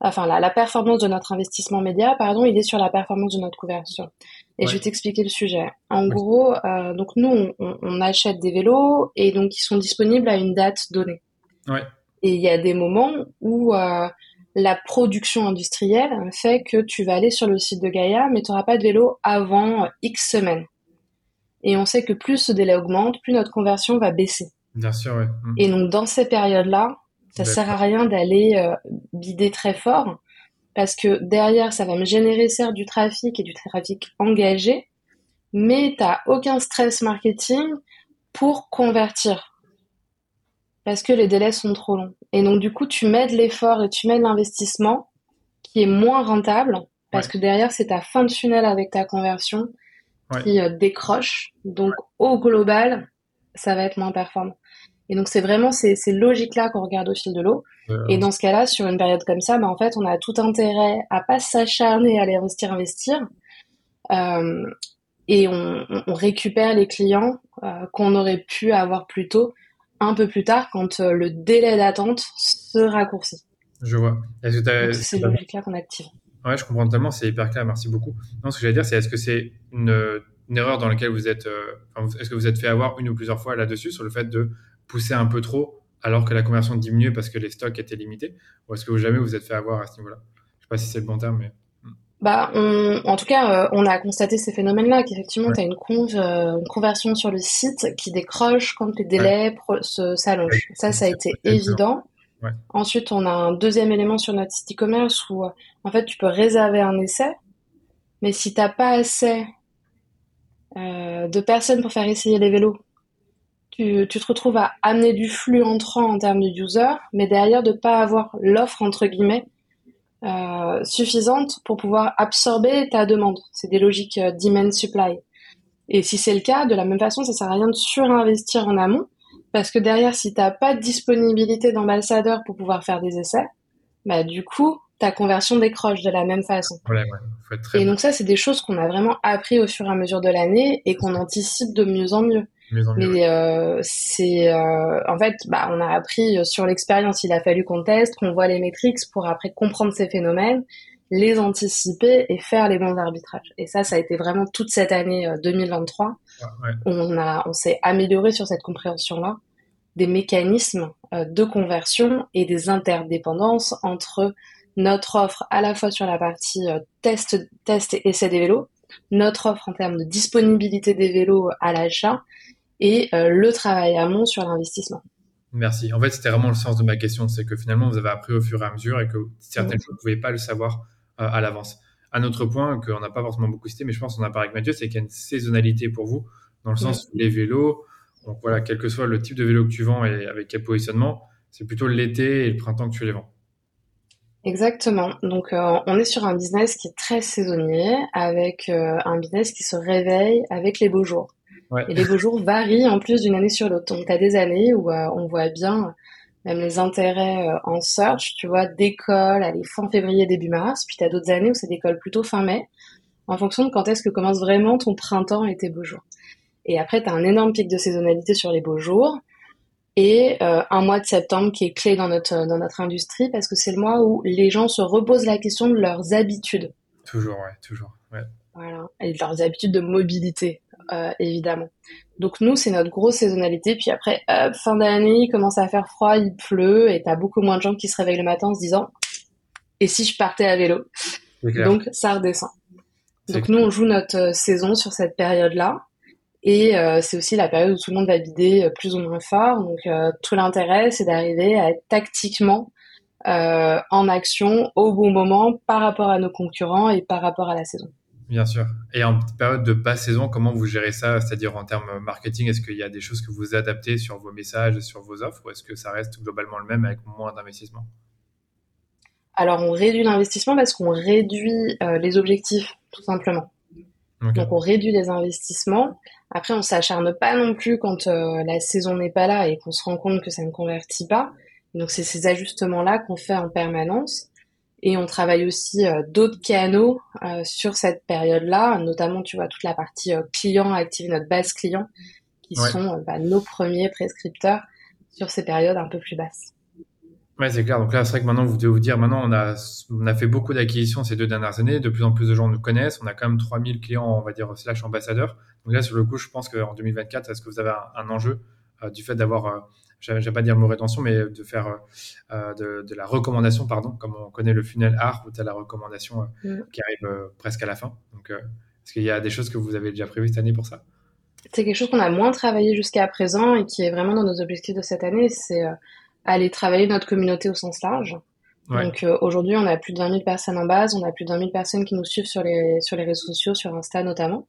enfin 0.01 0.27
la, 0.27 0.41
la, 0.41 0.51
performance 0.51 1.01
de 1.01 1.09
notre 1.09 1.33
investissement 1.33 1.81
média, 1.81 2.15
pardon, 2.19 2.45
il 2.45 2.57
est 2.57 2.63
sur 2.63 2.79
la 2.79 2.91
performance 2.91 3.35
de 3.35 3.41
notre 3.41 3.59
conversion. 3.59 4.11
Et 4.59 4.67
je 4.67 4.73
vais 4.73 4.81
t'expliquer 4.81 5.23
le 5.23 5.29
sujet. 5.29 5.71
En 5.91 6.09
gros, 6.09 6.55
euh, 6.55 6.95
donc 6.95 7.09
nous, 7.17 7.53
on, 7.59 7.79
on, 7.83 8.01
achète 8.01 8.41
des 8.41 8.53
vélos 8.53 9.13
et 9.15 9.33
donc 9.33 9.55
ils 9.55 9.63
sont 9.63 9.77
disponibles 9.77 10.29
à 10.29 10.37
une 10.37 10.55
date 10.55 10.79
donnée. 10.91 11.21
Ouais. 11.69 11.83
Et 12.23 12.31
il 12.31 12.41
y 12.41 12.49
a 12.49 12.57
des 12.57 12.73
moments 12.73 13.13
où 13.43 13.75
euh, 13.75 14.09
la 14.55 14.79
production 14.87 15.47
industrielle 15.47 16.11
fait 16.33 16.63
que 16.63 16.81
tu 16.81 17.05
vas 17.05 17.17
aller 17.17 17.31
sur 17.31 17.47
le 17.47 17.59
site 17.59 17.83
de 17.83 17.89
Gaïa, 17.89 18.29
mais 18.33 18.41
tu 18.41 18.51
n'auras 18.51 18.65
pas 18.65 18.79
de 18.79 18.83
vélo 18.83 19.19
avant 19.23 19.89
X 20.01 20.31
semaines. 20.31 20.65
Et 21.63 21.77
on 21.77 21.85
sait 21.85 22.05
que 22.05 22.15
plus 22.15 22.39
ce 22.39 22.53
délai 22.53 22.75
augmente, 22.75 23.21
plus 23.23 23.35
notre 23.35 23.51
conversion 23.51 23.99
va 23.99 24.11
baisser. 24.11 24.47
Bien 24.75 24.93
sûr, 24.93 25.17
ouais. 25.17 25.27
Mm. 25.27 25.55
Et 25.59 25.69
donc 25.69 25.91
dans 25.91 26.07
ces 26.07 26.27
périodes-là, 26.27 26.97
ça 27.31 27.45
sert 27.45 27.69
à 27.69 27.77
rien 27.77 28.07
d'aller 28.07 28.55
euh, 28.57 28.75
bider 29.13 29.51
très 29.51 29.75
fort 29.75 30.21
parce 30.77 30.95
que 30.95 31.19
derrière, 31.23 31.73
ça 31.73 31.87
va 31.87 31.97
me 31.97 32.05
générer 32.05 32.51
certes 32.51 32.75
du 32.75 32.85
trafic 32.85 33.41
et 33.41 33.43
du 33.43 33.55
trafic 33.55 34.09
engagé, 34.19 34.89
mais 35.55 35.95
tu 35.97 36.05
n'as 36.05 36.21
aucun 36.27 36.61
stress 36.61 37.01
marketing 37.01 37.65
pour 38.35 38.69
convertir 38.69 39.55
parce 40.85 41.03
que 41.03 41.15
les 41.15 41.29
délais 41.29 41.51
sont 41.51 41.73
trop 41.73 41.97
longs. 41.97 42.15
Et 42.33 42.43
donc 42.43 42.61
du 42.61 42.73
coup, 42.73 42.87
tu 42.87 43.07
mets 43.07 43.27
de 43.27 43.37
l'effort 43.37 43.83
et 43.83 43.89
tu 43.89 44.07
mets 44.07 44.19
de 44.19 44.23
l'investissement 44.23 45.09
qui 45.63 45.83
est 45.83 45.87
moins 45.87 46.23
rentable 46.23 46.79
parce 47.11 47.27
que 47.27 47.39
derrière, 47.39 47.73
c'est 47.73 47.87
ta 47.87 48.03
fin 48.03 48.25
de 48.25 48.29
tunnel 48.33 48.67
avec 48.67 48.91
ta 48.91 49.07
conversion 49.07 49.69
qui 50.45 50.61
euh, 50.61 50.69
décroche. 50.69 51.55
Donc 51.65 51.95
au 52.19 52.39
global, 52.39 53.09
ça 53.55 53.75
va 53.75 53.85
être 53.85 53.97
moins 53.97 54.13
performant. 54.13 54.59
Et 55.09 55.17
donc 55.17 55.29
c'est 55.29 55.41
vraiment 55.41 55.73
ces, 55.73 55.97
ces 55.97 56.13
logiques-là 56.13 56.69
qu'on 56.69 56.83
regarde 56.83 57.09
au 57.09 57.15
fil 57.15 57.33
de 57.33 57.41
l'eau. 57.41 57.65
Et 58.09 58.19
dans 58.19 58.31
ce 58.31 58.39
cas-là, 58.41 58.67
sur 58.67 58.87
une 58.87 58.99
période 58.99 59.23
comme 59.25 59.41
ça, 59.41 59.59
bah, 59.59 59.69
en 59.69 59.77
fait, 59.77 59.97
on 59.97 60.07
a 60.07 60.19
tout 60.19 60.35
intérêt 60.39 60.99
à 61.11 61.21
pas 61.21 61.39
s'acharner 61.39 62.19
à 62.19 62.23
aller 62.23 62.35
investir, 62.35 62.73
investir. 62.73 63.21
Euh, 64.11 64.65
et 65.29 65.49
on, 65.49 65.85
on, 66.07 66.15
récupère 66.15 66.75
les 66.75 66.87
clients 66.87 67.41
euh, 67.63 67.87
qu'on 67.93 68.15
aurait 68.15 68.45
pu 68.49 68.73
avoir 68.73 69.07
plus 69.07 69.29
tôt, 69.29 69.55
un 69.99 70.15
peu 70.15 70.29
plus 70.29 70.45
tard, 70.45 70.69
quand 70.73 71.01
euh, 71.01 71.13
le 71.13 71.31
délai 71.31 71.77
d'attente 71.77 72.25
se 72.37 72.79
raccourcit. 72.79 73.43
Je 73.83 73.97
vois. 73.97 74.19
C'est 74.43 74.93
ces 74.93 75.19
logiques-là 75.19 75.63
qu'on 75.63 75.75
active. 75.75 76.07
Ouais, 76.45 76.57
je 76.57 76.65
comprends 76.65 76.85
totalement, 76.85 77.11
c'est 77.11 77.29
hyper 77.29 77.51
clair, 77.51 77.65
merci 77.65 77.89
beaucoup. 77.89 78.15
Non, 78.45 78.53
ce 78.53 78.59
que 78.59 78.63
j'allais 78.63 78.75
dire, 78.75 78.85
c'est 78.85 78.97
est-ce 78.97 79.09
que 79.09 79.17
c'est 79.17 79.53
une, 79.73 80.23
une, 80.49 80.57
erreur 80.57 80.79
dans 80.79 80.89
laquelle 80.89 81.11
vous 81.11 81.27
êtes, 81.27 81.47
euh, 81.47 81.75
est-ce 82.21 82.31
que 82.31 82.37
vous 82.37 82.47
êtes 82.47 82.59
fait 82.59 82.69
avoir 82.69 82.99
une 83.01 83.09
ou 83.09 83.15
plusieurs 83.17 83.41
fois 83.41 83.57
là-dessus 83.57 83.91
sur 83.91 84.05
le 84.05 84.11
fait 84.11 84.31
de 84.31 84.51
pousser 84.87 85.15
un 85.15 85.27
peu 85.27 85.41
trop 85.41 85.83
alors 86.03 86.25
que 86.25 86.35
la 86.35 86.43
conversion 86.43 86.77
diminuait 86.77 87.11
parce 87.11 87.29
que 87.31 87.39
les 87.39 87.51
stocks 87.51 87.79
étaient 87.79 87.97
limités 87.97 88.35
Ou 88.69 88.75
est-ce 88.75 88.85
que 88.85 88.97
jamais 88.97 89.19
vous 89.19 89.35
êtes 89.35 89.45
fait 89.45 89.55
avoir 89.55 89.81
à 89.81 89.87
ce 89.87 89.99
niveau-là? 89.99 90.19
Je 90.59 90.65
sais 90.65 90.69
pas 90.69 90.79
si 90.79 90.87
c'est 90.87 91.01
le 91.01 91.07
bon 91.07 91.19
terme, 91.19 91.39
mais. 91.39 91.53
Bah, 92.21 92.51
en 92.55 93.17
tout 93.17 93.27
cas, 93.27 93.65
euh, 93.65 93.69
on 93.73 93.85
a 93.85 93.99
constaté 93.99 94.39
ces 94.39 94.51
phénomènes-là, 94.51 95.03
qu'effectivement, 95.03 95.53
tu 95.53 95.61
as 95.61 95.65
une, 95.65 95.75
euh, 95.91 96.59
une, 96.59 96.67
conversion 96.67 97.15
sur 97.15 97.31
le 97.31 97.39
site 97.39 97.95
qui 97.97 98.11
décroche 98.11 98.75
quand 98.75 98.91
les 98.99 99.05
délais 99.05 99.55
s'allongent. 99.83 100.69
Ça, 100.75 100.93
ça 100.93 101.05
a 101.05 101.09
été 101.09 101.33
évident. 101.45 102.05
Ensuite, 102.71 103.13
on 103.13 103.27
a 103.27 103.31
un 103.31 103.53
deuxième 103.53 103.93
élément 103.93 104.19
sur 104.19 104.33
notre 104.33 104.53
site 104.53 104.73
e-commerce 104.73 105.29
où, 105.31 105.45
en 105.45 105.91
fait, 105.91 106.05
tu 106.05 106.17
peux 106.17 106.27
réserver 106.27 106.81
un 106.81 106.99
essai, 107.01 107.37
mais 108.23 108.33
si 108.33 108.55
tu 108.55 108.61
n'as 108.61 108.69
pas 108.69 108.91
assez 108.91 109.47
euh, 110.77 111.29
de 111.29 111.41
personnes 111.41 111.81
pour 111.81 111.93
faire 111.93 112.07
essayer 112.07 112.39
les 112.39 112.51
vélos 112.51 112.79
tu, 113.71 114.07
te 114.09 114.27
retrouves 114.27 114.57
à 114.57 114.73
amener 114.83 115.13
du 115.13 115.29
flux 115.29 115.63
entrant 115.63 116.11
en 116.11 116.19
termes 116.19 116.41
de 116.41 116.49
user, 116.49 116.95
mais 117.13 117.27
derrière 117.27 117.63
de 117.63 117.73
pas 117.73 117.99
avoir 117.99 118.31
l'offre 118.41 118.83
entre 118.83 119.07
guillemets 119.07 119.45
euh, 120.25 120.83
suffisante 120.85 121.61
pour 121.65 121.77
pouvoir 121.77 122.15
absorber 122.17 122.89
ta 122.89 123.05
demande. 123.05 123.39
C'est 123.53 123.69
des 123.69 123.79
logiques 123.79 124.19
euh, 124.19 124.33
demand 124.33 124.73
supply. 124.73 125.19
Et 125.89 126.03
si 126.03 126.17
c'est 126.17 126.35
le 126.35 126.41
cas, 126.41 126.67
de 126.67 126.75
la 126.75 126.85
même 126.85 126.99
façon, 126.99 127.23
ça 127.23 127.33
sert 127.33 127.49
à 127.49 127.55
rien 127.55 127.69
de 127.69 127.75
surinvestir 127.75 128.67
en 128.67 128.77
amont, 128.77 129.07
parce 129.53 129.71
que 129.71 129.79
derrière, 129.79 130.15
si 130.15 130.35
tu 130.35 130.41
n'as 130.41 130.51
pas 130.51 130.75
de 130.75 130.81
disponibilité 130.81 131.73
d'ambassadeurs 131.73 132.41
pour 132.45 132.57
pouvoir 132.57 132.83
faire 132.83 133.01
des 133.01 133.19
essais, 133.19 133.47
bah 134.05 134.25
du 134.25 134.43
coup, 134.43 134.81
ta 134.99 135.13
conversion 135.13 135.57
décroche 135.57 136.03
de 136.03 136.11
la 136.11 136.25
même 136.25 136.43
façon. 136.43 136.77
et 137.75 137.85
donc 137.85 138.01
ça, 138.01 138.13
c'est 138.13 138.25
des 138.25 138.37
choses 138.37 138.61
qu'on 138.63 138.79
a 138.79 138.89
vraiment 138.89 139.17
appris 139.23 139.61
au 139.61 139.67
fur 139.67 139.87
et 139.87 139.91
à 139.91 139.95
mesure 139.95 140.21
de 140.21 140.31
l'année 140.31 140.83
et 140.87 140.97
qu'on 140.97 141.15
anticipe 141.15 141.75
de 141.75 141.85
mieux 141.85 142.13
en 142.13 142.23
mieux. 142.23 142.47
Mais 142.71 143.29
euh, 143.29 143.79
c'est 143.83 144.53
euh, 144.53 145.01
en 145.09 145.19
fait, 145.19 145.35
bah, 145.47 145.69
on 145.71 145.81
a 145.81 145.95
appris 145.95 146.45
sur 146.45 146.67
l'expérience. 146.67 147.23
Il 147.25 147.33
a 147.33 147.41
fallu 147.41 147.65
qu'on 147.65 147.83
teste, 147.83 148.17
qu'on 148.17 148.33
voit 148.33 148.49
les 148.49 148.59
métriques 148.59 148.99
pour 149.13 149.27
après 149.27 149.51
comprendre 149.51 149.93
ces 149.93 150.09
phénomènes, 150.09 150.65
les 151.11 151.39
anticiper 151.39 152.27
et 152.29 152.39
faire 152.39 152.69
les 152.69 152.79
bons 152.79 152.97
arbitrages. 152.97 153.53
Et 153.59 153.67
ça, 153.67 153.85
ça 153.85 153.97
a 153.97 153.99
été 153.99 154.17
vraiment 154.17 154.45
toute 154.53 154.71
cette 154.71 154.93
année 154.93 155.33
2023. 155.43 156.17
Euh, 156.43 156.73
on 156.87 157.17
a, 157.17 157.45
on 157.47 157.53
s'est 157.53 157.79
amélioré 157.83 158.33
sur 158.33 158.47
cette 158.47 158.63
compréhension-là 158.63 159.37
des 159.95 160.07
mécanismes 160.07 160.91
de 161.13 161.45
conversion 161.45 162.27
et 162.35 162.45
des 162.45 162.69
interdépendances 162.69 163.75
entre 163.83 164.35
notre 164.77 165.17
offre 165.17 165.45
à 165.51 165.61
la 165.61 165.75
fois 165.75 165.91
sur 165.91 166.07
la 166.07 166.19
partie 166.19 166.69
euh, 166.69 166.81
test, 167.03 167.49
test 167.65 167.95
et 167.95 168.09
essai 168.09 168.29
des 168.29 168.41
vélos, 168.41 168.69
notre 169.11 169.47
offre 169.47 169.69
en 169.69 169.73
termes 169.73 169.97
de 169.97 170.05
disponibilité 170.05 170.95
des 170.95 171.13
vélos 171.13 171.51
à 171.61 171.73
l'achat 171.73 172.23
et 172.81 173.09
euh, 173.15 173.29
le 173.29 173.53
travail 173.53 173.97
amont 173.97 174.27
sur 174.27 174.45
l'investissement. 174.45 175.03
Merci. 175.53 175.93
En 175.93 176.01
fait, 176.01 176.11
c'était 176.11 176.31
vraiment 176.31 176.49
le 176.49 176.55
sens 176.55 176.77
de 176.77 176.85
ma 176.85 176.97
question, 176.97 177.29
c'est 177.29 177.45
que 177.45 177.57
finalement, 177.57 177.89
vous 177.89 177.97
avez 177.97 178.11
appris 178.11 178.35
au 178.35 178.41
fur 178.41 178.63
et 178.63 178.67
à 178.67 178.73
mesure 178.73 179.01
et 179.01 179.09
que 179.09 179.19
certaines 179.39 179.81
choses, 179.81 179.87
vous 179.89 179.95
ne 179.95 179.99
pouvez 179.99 180.17
pas 180.17 180.31
le 180.31 180.39
savoir 180.39 180.87
euh, 181.21 181.29
à 181.31 181.41
l'avance. 181.41 181.79
Un 182.13 182.23
autre 182.25 182.45
point 182.45 182.81
qu'on 182.81 183.01
n'a 183.01 183.11
pas 183.11 183.23
forcément 183.23 183.49
beaucoup 183.49 183.69
cité, 183.69 183.85
mais 183.85 183.93
je 183.93 184.01
pense 184.01 184.17
qu'on 184.17 184.23
a 184.23 184.31
parlé 184.31 184.49
avec 184.49 184.55
Mathieu, 184.55 184.73
c'est 184.73 184.87
qu'il 184.89 184.97
y 184.97 184.99
a 184.99 185.03
une 185.03 185.11
saisonnalité 185.11 185.89
pour 185.89 186.07
vous, 186.07 186.27
dans 186.65 186.71
le 186.71 186.77
sens 186.77 187.09
où 187.13 187.17
les 187.17 187.29
vélos, 187.29 187.85
donc 188.27 188.39
voilà, 188.43 188.61
quel 188.61 188.79
que 188.79 188.89
soit 188.89 189.07
le 189.07 189.21
type 189.23 189.37
de 189.37 189.45
vélo 189.45 189.65
que 189.65 189.71
tu 189.71 189.85
vends 189.85 190.05
et 190.05 190.27
avec 190.27 190.49
quel 190.49 190.63
positionnement, 190.63 191.23
c'est 191.51 191.65
plutôt 191.65 191.87
l'été 191.87 192.47
et 192.47 192.51
le 192.51 192.57
printemps 192.57 192.91
que 192.91 192.97
tu 192.97 193.05
les 193.07 193.13
vends. 193.13 193.33
Exactement. 194.45 195.11
Donc, 195.23 195.53
euh, 195.53 195.81
on 195.87 195.99
est 195.99 196.05
sur 196.05 196.25
un 196.25 196.35
business 196.35 196.77
qui 196.77 196.89
est 196.89 196.97
très 196.97 197.21
saisonnier, 197.21 197.97
avec 198.13 198.69
euh, 198.69 198.99
un 199.05 199.19
business 199.19 199.53
qui 199.53 199.65
se 199.65 199.75
réveille 199.75 200.43
avec 200.51 200.79
les 200.81 200.89
beaux 200.89 201.03
jours. 201.03 201.36
Et 201.89 201.95
les 201.95 202.05
beaux 202.05 202.19
jours 202.19 202.41
varient 202.43 202.89
en 202.89 202.99
plus 202.99 203.23
d'une 203.23 203.35
année 203.35 203.49
sur 203.49 203.69
l'autre. 203.69 203.95
Donc, 203.95 204.07
tu 204.07 204.13
as 204.13 204.19
des 204.19 204.37
années 204.37 204.73
où 204.75 204.91
euh, 204.91 205.09
on 205.15 205.27
voit 205.27 205.49
bien 205.49 205.95
même 206.45 206.61
les 206.61 206.79
intérêts 206.79 207.49
en 207.65 207.81
search, 207.81 208.37
tu 208.37 208.47
vois, 208.47 208.67
décolle, 208.67 209.43
allez, 209.43 209.65
fin 209.65 209.91
février, 209.91 210.27
début 210.27 210.49
mars. 210.49 210.85
Puis 210.87 210.97
tu 210.97 211.03
as 211.03 211.09
d'autres 211.09 211.31
années 211.31 211.51
où 211.51 211.55
ça 211.55 211.67
décolle 211.67 211.99
plutôt 211.99 212.23
fin 212.23 212.45
mai, 212.45 212.69
en 213.27 213.37
fonction 213.37 213.65
de 213.65 213.71
quand 213.71 213.89
est-ce 213.89 214.03
que 214.03 214.11
commence 214.11 214.39
vraiment 214.39 214.79
ton 214.79 214.95
printemps 214.95 215.45
et 215.45 215.57
tes 215.57 215.71
beaux 215.71 215.83
jours. 215.83 216.05
Et 216.65 216.79
après, 216.79 217.03
tu 217.03 217.09
as 217.09 217.13
un 217.13 217.25
énorme 217.25 217.53
pic 217.53 217.69
de 217.69 217.79
saisonnalité 217.79 218.35
sur 218.35 218.53
les 218.53 218.61
beaux 218.61 218.79
jours 218.79 219.19
et 219.97 220.37
euh, 220.43 220.63
un 220.71 220.83
mois 220.83 221.01
de 221.01 221.07
septembre 221.07 221.51
qui 221.53 221.65
est 221.65 221.73
clé 221.73 221.97
dans 221.97 222.09
notre 222.09 222.47
dans 222.47 222.59
notre 222.59 222.81
industrie 222.81 223.31
parce 223.31 223.49
que 223.49 223.55
c'est 223.55 223.73
le 223.73 223.81
mois 223.81 224.03
où 224.03 224.21
les 224.25 224.51
gens 224.51 224.69
se 224.69 224.83
reposent 224.83 225.25
la 225.25 225.39
question 225.39 225.69
de 225.69 225.75
leurs 225.75 226.13
habitudes. 226.13 226.73
Toujours, 227.07 227.37
ouais, 227.37 227.57
toujours. 227.63 227.91
Ouais. 228.13 228.21
Voilà, 228.55 228.87
et 229.01 229.13
de 229.13 229.19
leurs 229.19 229.43
habitudes 229.43 229.73
de 229.73 229.81
mobilité, 229.81 230.61
euh, 230.93 231.11
évidemment. 231.19 231.69
Donc 232.19 232.41
nous, 232.41 232.57
c'est 232.57 232.71
notre 232.71 232.91
grosse 232.91 233.17
saisonnalité. 233.17 233.77
Puis 233.77 233.91
après, 233.91 234.23
hop, 234.29 234.55
fin 234.55 234.77
d'année, 234.77 235.25
il 235.25 235.31
commence 235.31 235.59
à 235.59 235.69
faire 235.69 235.87
froid, 235.89 236.17
il 236.17 236.35
pleut, 236.35 236.91
et 236.91 237.03
t'as 237.03 237.17
beaucoup 237.17 237.43
moins 237.43 237.57
de 237.57 237.63
gens 237.63 237.75
qui 237.75 237.89
se 237.89 237.97
réveillent 237.97 238.19
le 238.19 238.25
matin 238.25 238.49
en 238.49 238.55
se 238.55 238.61
disant 238.61 238.91
et 239.81 239.87
si 239.87 240.05
je 240.05 240.17
partais 240.17 240.47
à 240.47 240.57
vélo? 240.57 240.85
Donc 241.43 241.89
ça 241.93 242.15
redescend. 242.15 242.51
Donc 243.29 243.49
nous, 243.49 243.59
on 243.59 243.71
joue 243.71 243.85
notre 243.85 244.17
euh, 244.17 244.33
saison 244.33 244.75
sur 244.75 244.93
cette 244.93 245.17
période-là. 245.17 245.83
Et 246.43 246.79
euh, 246.79 247.01
c'est 247.03 247.17
aussi 247.17 247.35
la 247.35 247.49
période 247.49 247.73
où 247.73 247.77
tout 247.77 247.91
le 247.91 247.97
monde 247.97 248.07
va 248.07 248.19
bider 248.19 248.71
plus 248.77 248.95
ou 248.95 249.01
moins 249.01 249.21
fort. 249.21 249.63
Donc 249.63 249.81
euh, 249.87 250.13
tout 250.23 250.37
l'intérêt, 250.37 250.91
c'est 250.91 251.05
d'arriver 251.05 251.59
à 251.59 251.71
être 251.71 251.83
tactiquement 251.89 252.73
en 253.29 254.09
action 254.09 254.71
au 254.77 254.93
bon 254.93 255.11
moment 255.11 255.55
par 255.67 255.81
rapport 255.81 256.11
à 256.11 256.21
nos 256.21 256.31
concurrents 256.31 256.91
et 256.91 257.03
par 257.03 257.21
rapport 257.21 257.51
à 257.51 257.57
la 257.57 257.65
saison. 257.65 257.89
Bien 258.29 258.45
sûr. 258.45 258.67
Et 258.93 259.05
en 259.05 259.21
période 259.39 259.63
de 259.63 259.73
basse 259.73 260.05
saison, 260.05 260.29
comment 260.29 260.53
vous 260.53 260.67
gérez 260.67 260.93
ça? 260.93 261.21
C'est-à-dire 261.21 261.57
en 261.57 261.65
termes 261.65 262.01
marketing, 262.01 262.49
est-ce 262.49 262.61
qu'il 262.61 262.77
y 262.77 262.83
a 262.83 262.89
des 262.89 263.01
choses 263.01 263.21
que 263.21 263.31
vous 263.31 263.55
adaptez 263.55 263.99
sur 263.99 264.19
vos 264.19 264.33
messages, 264.33 264.81
sur 264.81 265.01
vos 265.01 265.23
offres, 265.23 265.43
ou 265.45 265.51
est-ce 265.51 265.63
que 265.63 265.77
ça 265.77 265.93
reste 265.93 266.21
globalement 266.21 266.59
le 266.59 266.67
même 266.67 266.85
avec 266.85 266.99
moins 267.07 267.33
d'investissement 267.33 267.87
Alors 269.35 269.63
on 269.63 269.71
réduit 269.71 270.03
l'investissement 270.03 270.57
parce 270.57 270.73
qu'on 270.73 270.91
réduit 270.91 271.79
les 272.01 272.19
objectifs, 272.19 272.75
tout 272.91 273.03
simplement. 273.03 273.53
Donc 274.21 274.51
on 274.51 274.59
réduit 274.59 274.93
les 274.93 275.09
investissements. 275.09 276.01
Après, 276.31 276.55
on 276.55 276.63
s'acharne 276.63 277.15
pas 277.15 277.37
non 277.37 277.55
plus 277.55 277.79
quand 277.79 278.07
euh, 278.07 278.43
la 278.45 278.61
saison 278.61 278.97
n'est 278.97 279.11
pas 279.11 279.27
là 279.27 279.49
et 279.49 279.59
qu'on 279.59 279.73
se 279.73 279.83
rend 279.85 279.97
compte 279.97 280.23
que 280.23 280.31
ça 280.31 280.43
ne 280.43 280.51
convertit 280.51 281.07
pas. 281.07 281.33
Donc 281.75 281.91
c'est 281.91 282.03
ces 282.03 282.27
ajustements-là 282.27 282.99
qu'on 283.01 283.17
fait 283.17 283.37
en 283.37 283.49
permanence. 283.49 284.29
Et 284.89 284.97
on 284.97 285.05
travaille 285.05 285.45
aussi 285.45 285.85
euh, 285.85 286.05
d'autres 286.07 286.41
canaux 286.41 287.01
euh, 287.25 287.43
sur 287.43 287.75
cette 287.75 288.07
période-là, 288.07 288.79
notamment 288.79 289.23
tu 289.23 289.35
vois 289.35 289.49
toute 289.49 289.65
la 289.65 289.75
partie 289.75 290.13
client, 290.33 290.73
activer 290.73 291.09
notre 291.09 291.29
base 291.29 291.53
client, 291.53 291.89
qui 292.43 292.55
sont 292.55 293.03
bah, 293.05 293.19
nos 293.19 293.41
premiers 293.41 293.91
prescripteurs 293.91 294.61
sur 295.11 295.29
ces 295.31 295.45
périodes 295.45 295.77
un 295.77 295.89
peu 295.89 295.99
plus 295.99 296.15
basses. 296.15 296.55
Ouais, 297.41 297.51
c'est 297.51 297.65
clair. 297.65 297.81
Donc 297.81 297.93
là, 297.93 298.05
c'est 298.05 298.13
vrai 298.13 298.21
que 298.21 298.27
maintenant, 298.27 298.45
vous 298.45 298.57
devez 298.57 298.69
vous 298.69 298.79
dire, 298.79 298.97
maintenant, 298.97 299.23
on 299.25 299.33
a, 299.33 299.57
on 299.91 300.07
a 300.07 300.15
fait 300.15 300.29
beaucoup 300.29 300.55
d'acquisitions 300.55 301.03
ces 301.03 301.17
deux 301.17 301.27
dernières 301.27 301.59
années. 301.59 301.81
De 301.81 301.89
plus 301.89 302.05
en 302.05 302.13
plus 302.13 302.29
de 302.29 302.35
gens 302.37 302.47
nous 302.47 302.61
connaissent. 302.61 303.01
On 303.03 303.07
a 303.09 303.13
quand 303.13 303.29
même 303.29 303.39
3000 303.39 303.81
clients, 303.81 304.07
on 304.07 304.23
va 304.23 304.33
dire, 304.33 304.57
slash 304.57 304.85
ambassadeurs. 304.85 305.37
Donc 305.65 305.75
là, 305.75 305.83
sur 305.83 305.97
le 305.97 306.05
coup, 306.05 306.17
je 306.17 306.29
pense 306.29 306.49
qu'en 306.49 306.75
2024, 306.75 307.29
est-ce 307.29 307.43
que 307.43 307.51
vous 307.51 307.59
avez 307.59 307.73
un, 307.97 308.09
enjeu 308.09 308.41
euh, 308.85 308.91
du 308.91 309.03
fait 309.03 309.17
d'avoir, 309.17 309.69
euh, 310.09 310.19
vais 310.19 310.33
pas 310.33 310.43
dire 310.43 310.55
le 310.55 310.61
mot 310.61 310.67
rétention, 310.67 311.03
mais 311.03 311.15
de 311.15 311.43
faire 311.43 311.79
euh, 312.33 312.55
de, 312.55 312.83
de, 312.83 312.95
la 312.95 313.07
recommandation, 313.07 313.67
pardon, 313.67 313.91
comme 313.91 314.15
on 314.15 314.31
connaît 314.31 314.53
le 314.53 314.63
funnel 314.63 314.97
art, 314.99 315.25
où 315.27 315.31
tu 315.31 315.41
as 315.41 315.45
la 315.45 315.53
recommandation 315.53 316.29
mm. 316.45 316.61
qui 316.73 316.81
arrive 316.83 317.31
presque 317.39 317.63
à 317.63 317.67
la 317.67 317.77
fin. 317.77 317.97
Donc, 318.13 318.31
est-ce 318.31 318.93
qu'il 318.93 319.03
y 319.03 319.11
a 319.11 319.21
des 319.21 319.31
choses 319.31 319.51
que 319.51 319.59
vous 319.59 319.75
avez 319.75 319.91
déjà 319.91 320.07
prévues 320.07 320.29
cette 320.29 320.39
année 320.39 320.53
pour 320.53 320.67
ça? 320.67 320.85
C'est 321.53 321.65
quelque 321.65 321.77
chose 321.77 321.91
qu'on 321.91 322.01
a 322.01 322.11
moins 322.11 322.33
travaillé 322.33 322.75
jusqu'à 322.75 323.07
présent 323.07 323.55
et 323.55 323.67
qui 323.67 323.83
est 323.83 323.91
vraiment 323.91 324.15
dans 324.15 324.25
nos 324.25 324.41
objectifs 324.41 324.75
de 324.75 324.83
cette 324.83 325.05
année. 325.05 325.29
C'est 325.29 325.63
aller 326.25 326.51
travailler 326.51 326.87
notre 326.87 327.07
communauté 327.07 327.49
au 327.49 327.55
sens 327.55 327.83
large. 327.83 328.17
Donc 328.69 329.05
euh, 329.05 329.17
aujourd'hui, 329.21 329.57
on 329.57 329.67
a 329.67 329.77
plus 329.77 329.93
de 329.93 329.99
20 329.99 330.11
000 330.11 330.21
personnes 330.23 330.59
en 330.59 330.67
base, 330.67 330.95
on 330.95 331.05
a 331.05 331.13
plus 331.13 331.25
de 331.25 331.31
20 331.31 331.39
000 331.39 331.51
personnes 331.51 331.85
qui 331.85 331.95
nous 331.95 332.05
suivent 332.05 332.27
sur 332.27 332.43
les, 332.43 332.81
sur 332.81 332.97
les 332.97 333.05
réseaux 333.05 333.27
sociaux, 333.27 333.55
sur 333.55 333.75
Insta 333.75 334.03
notamment. 334.03 334.47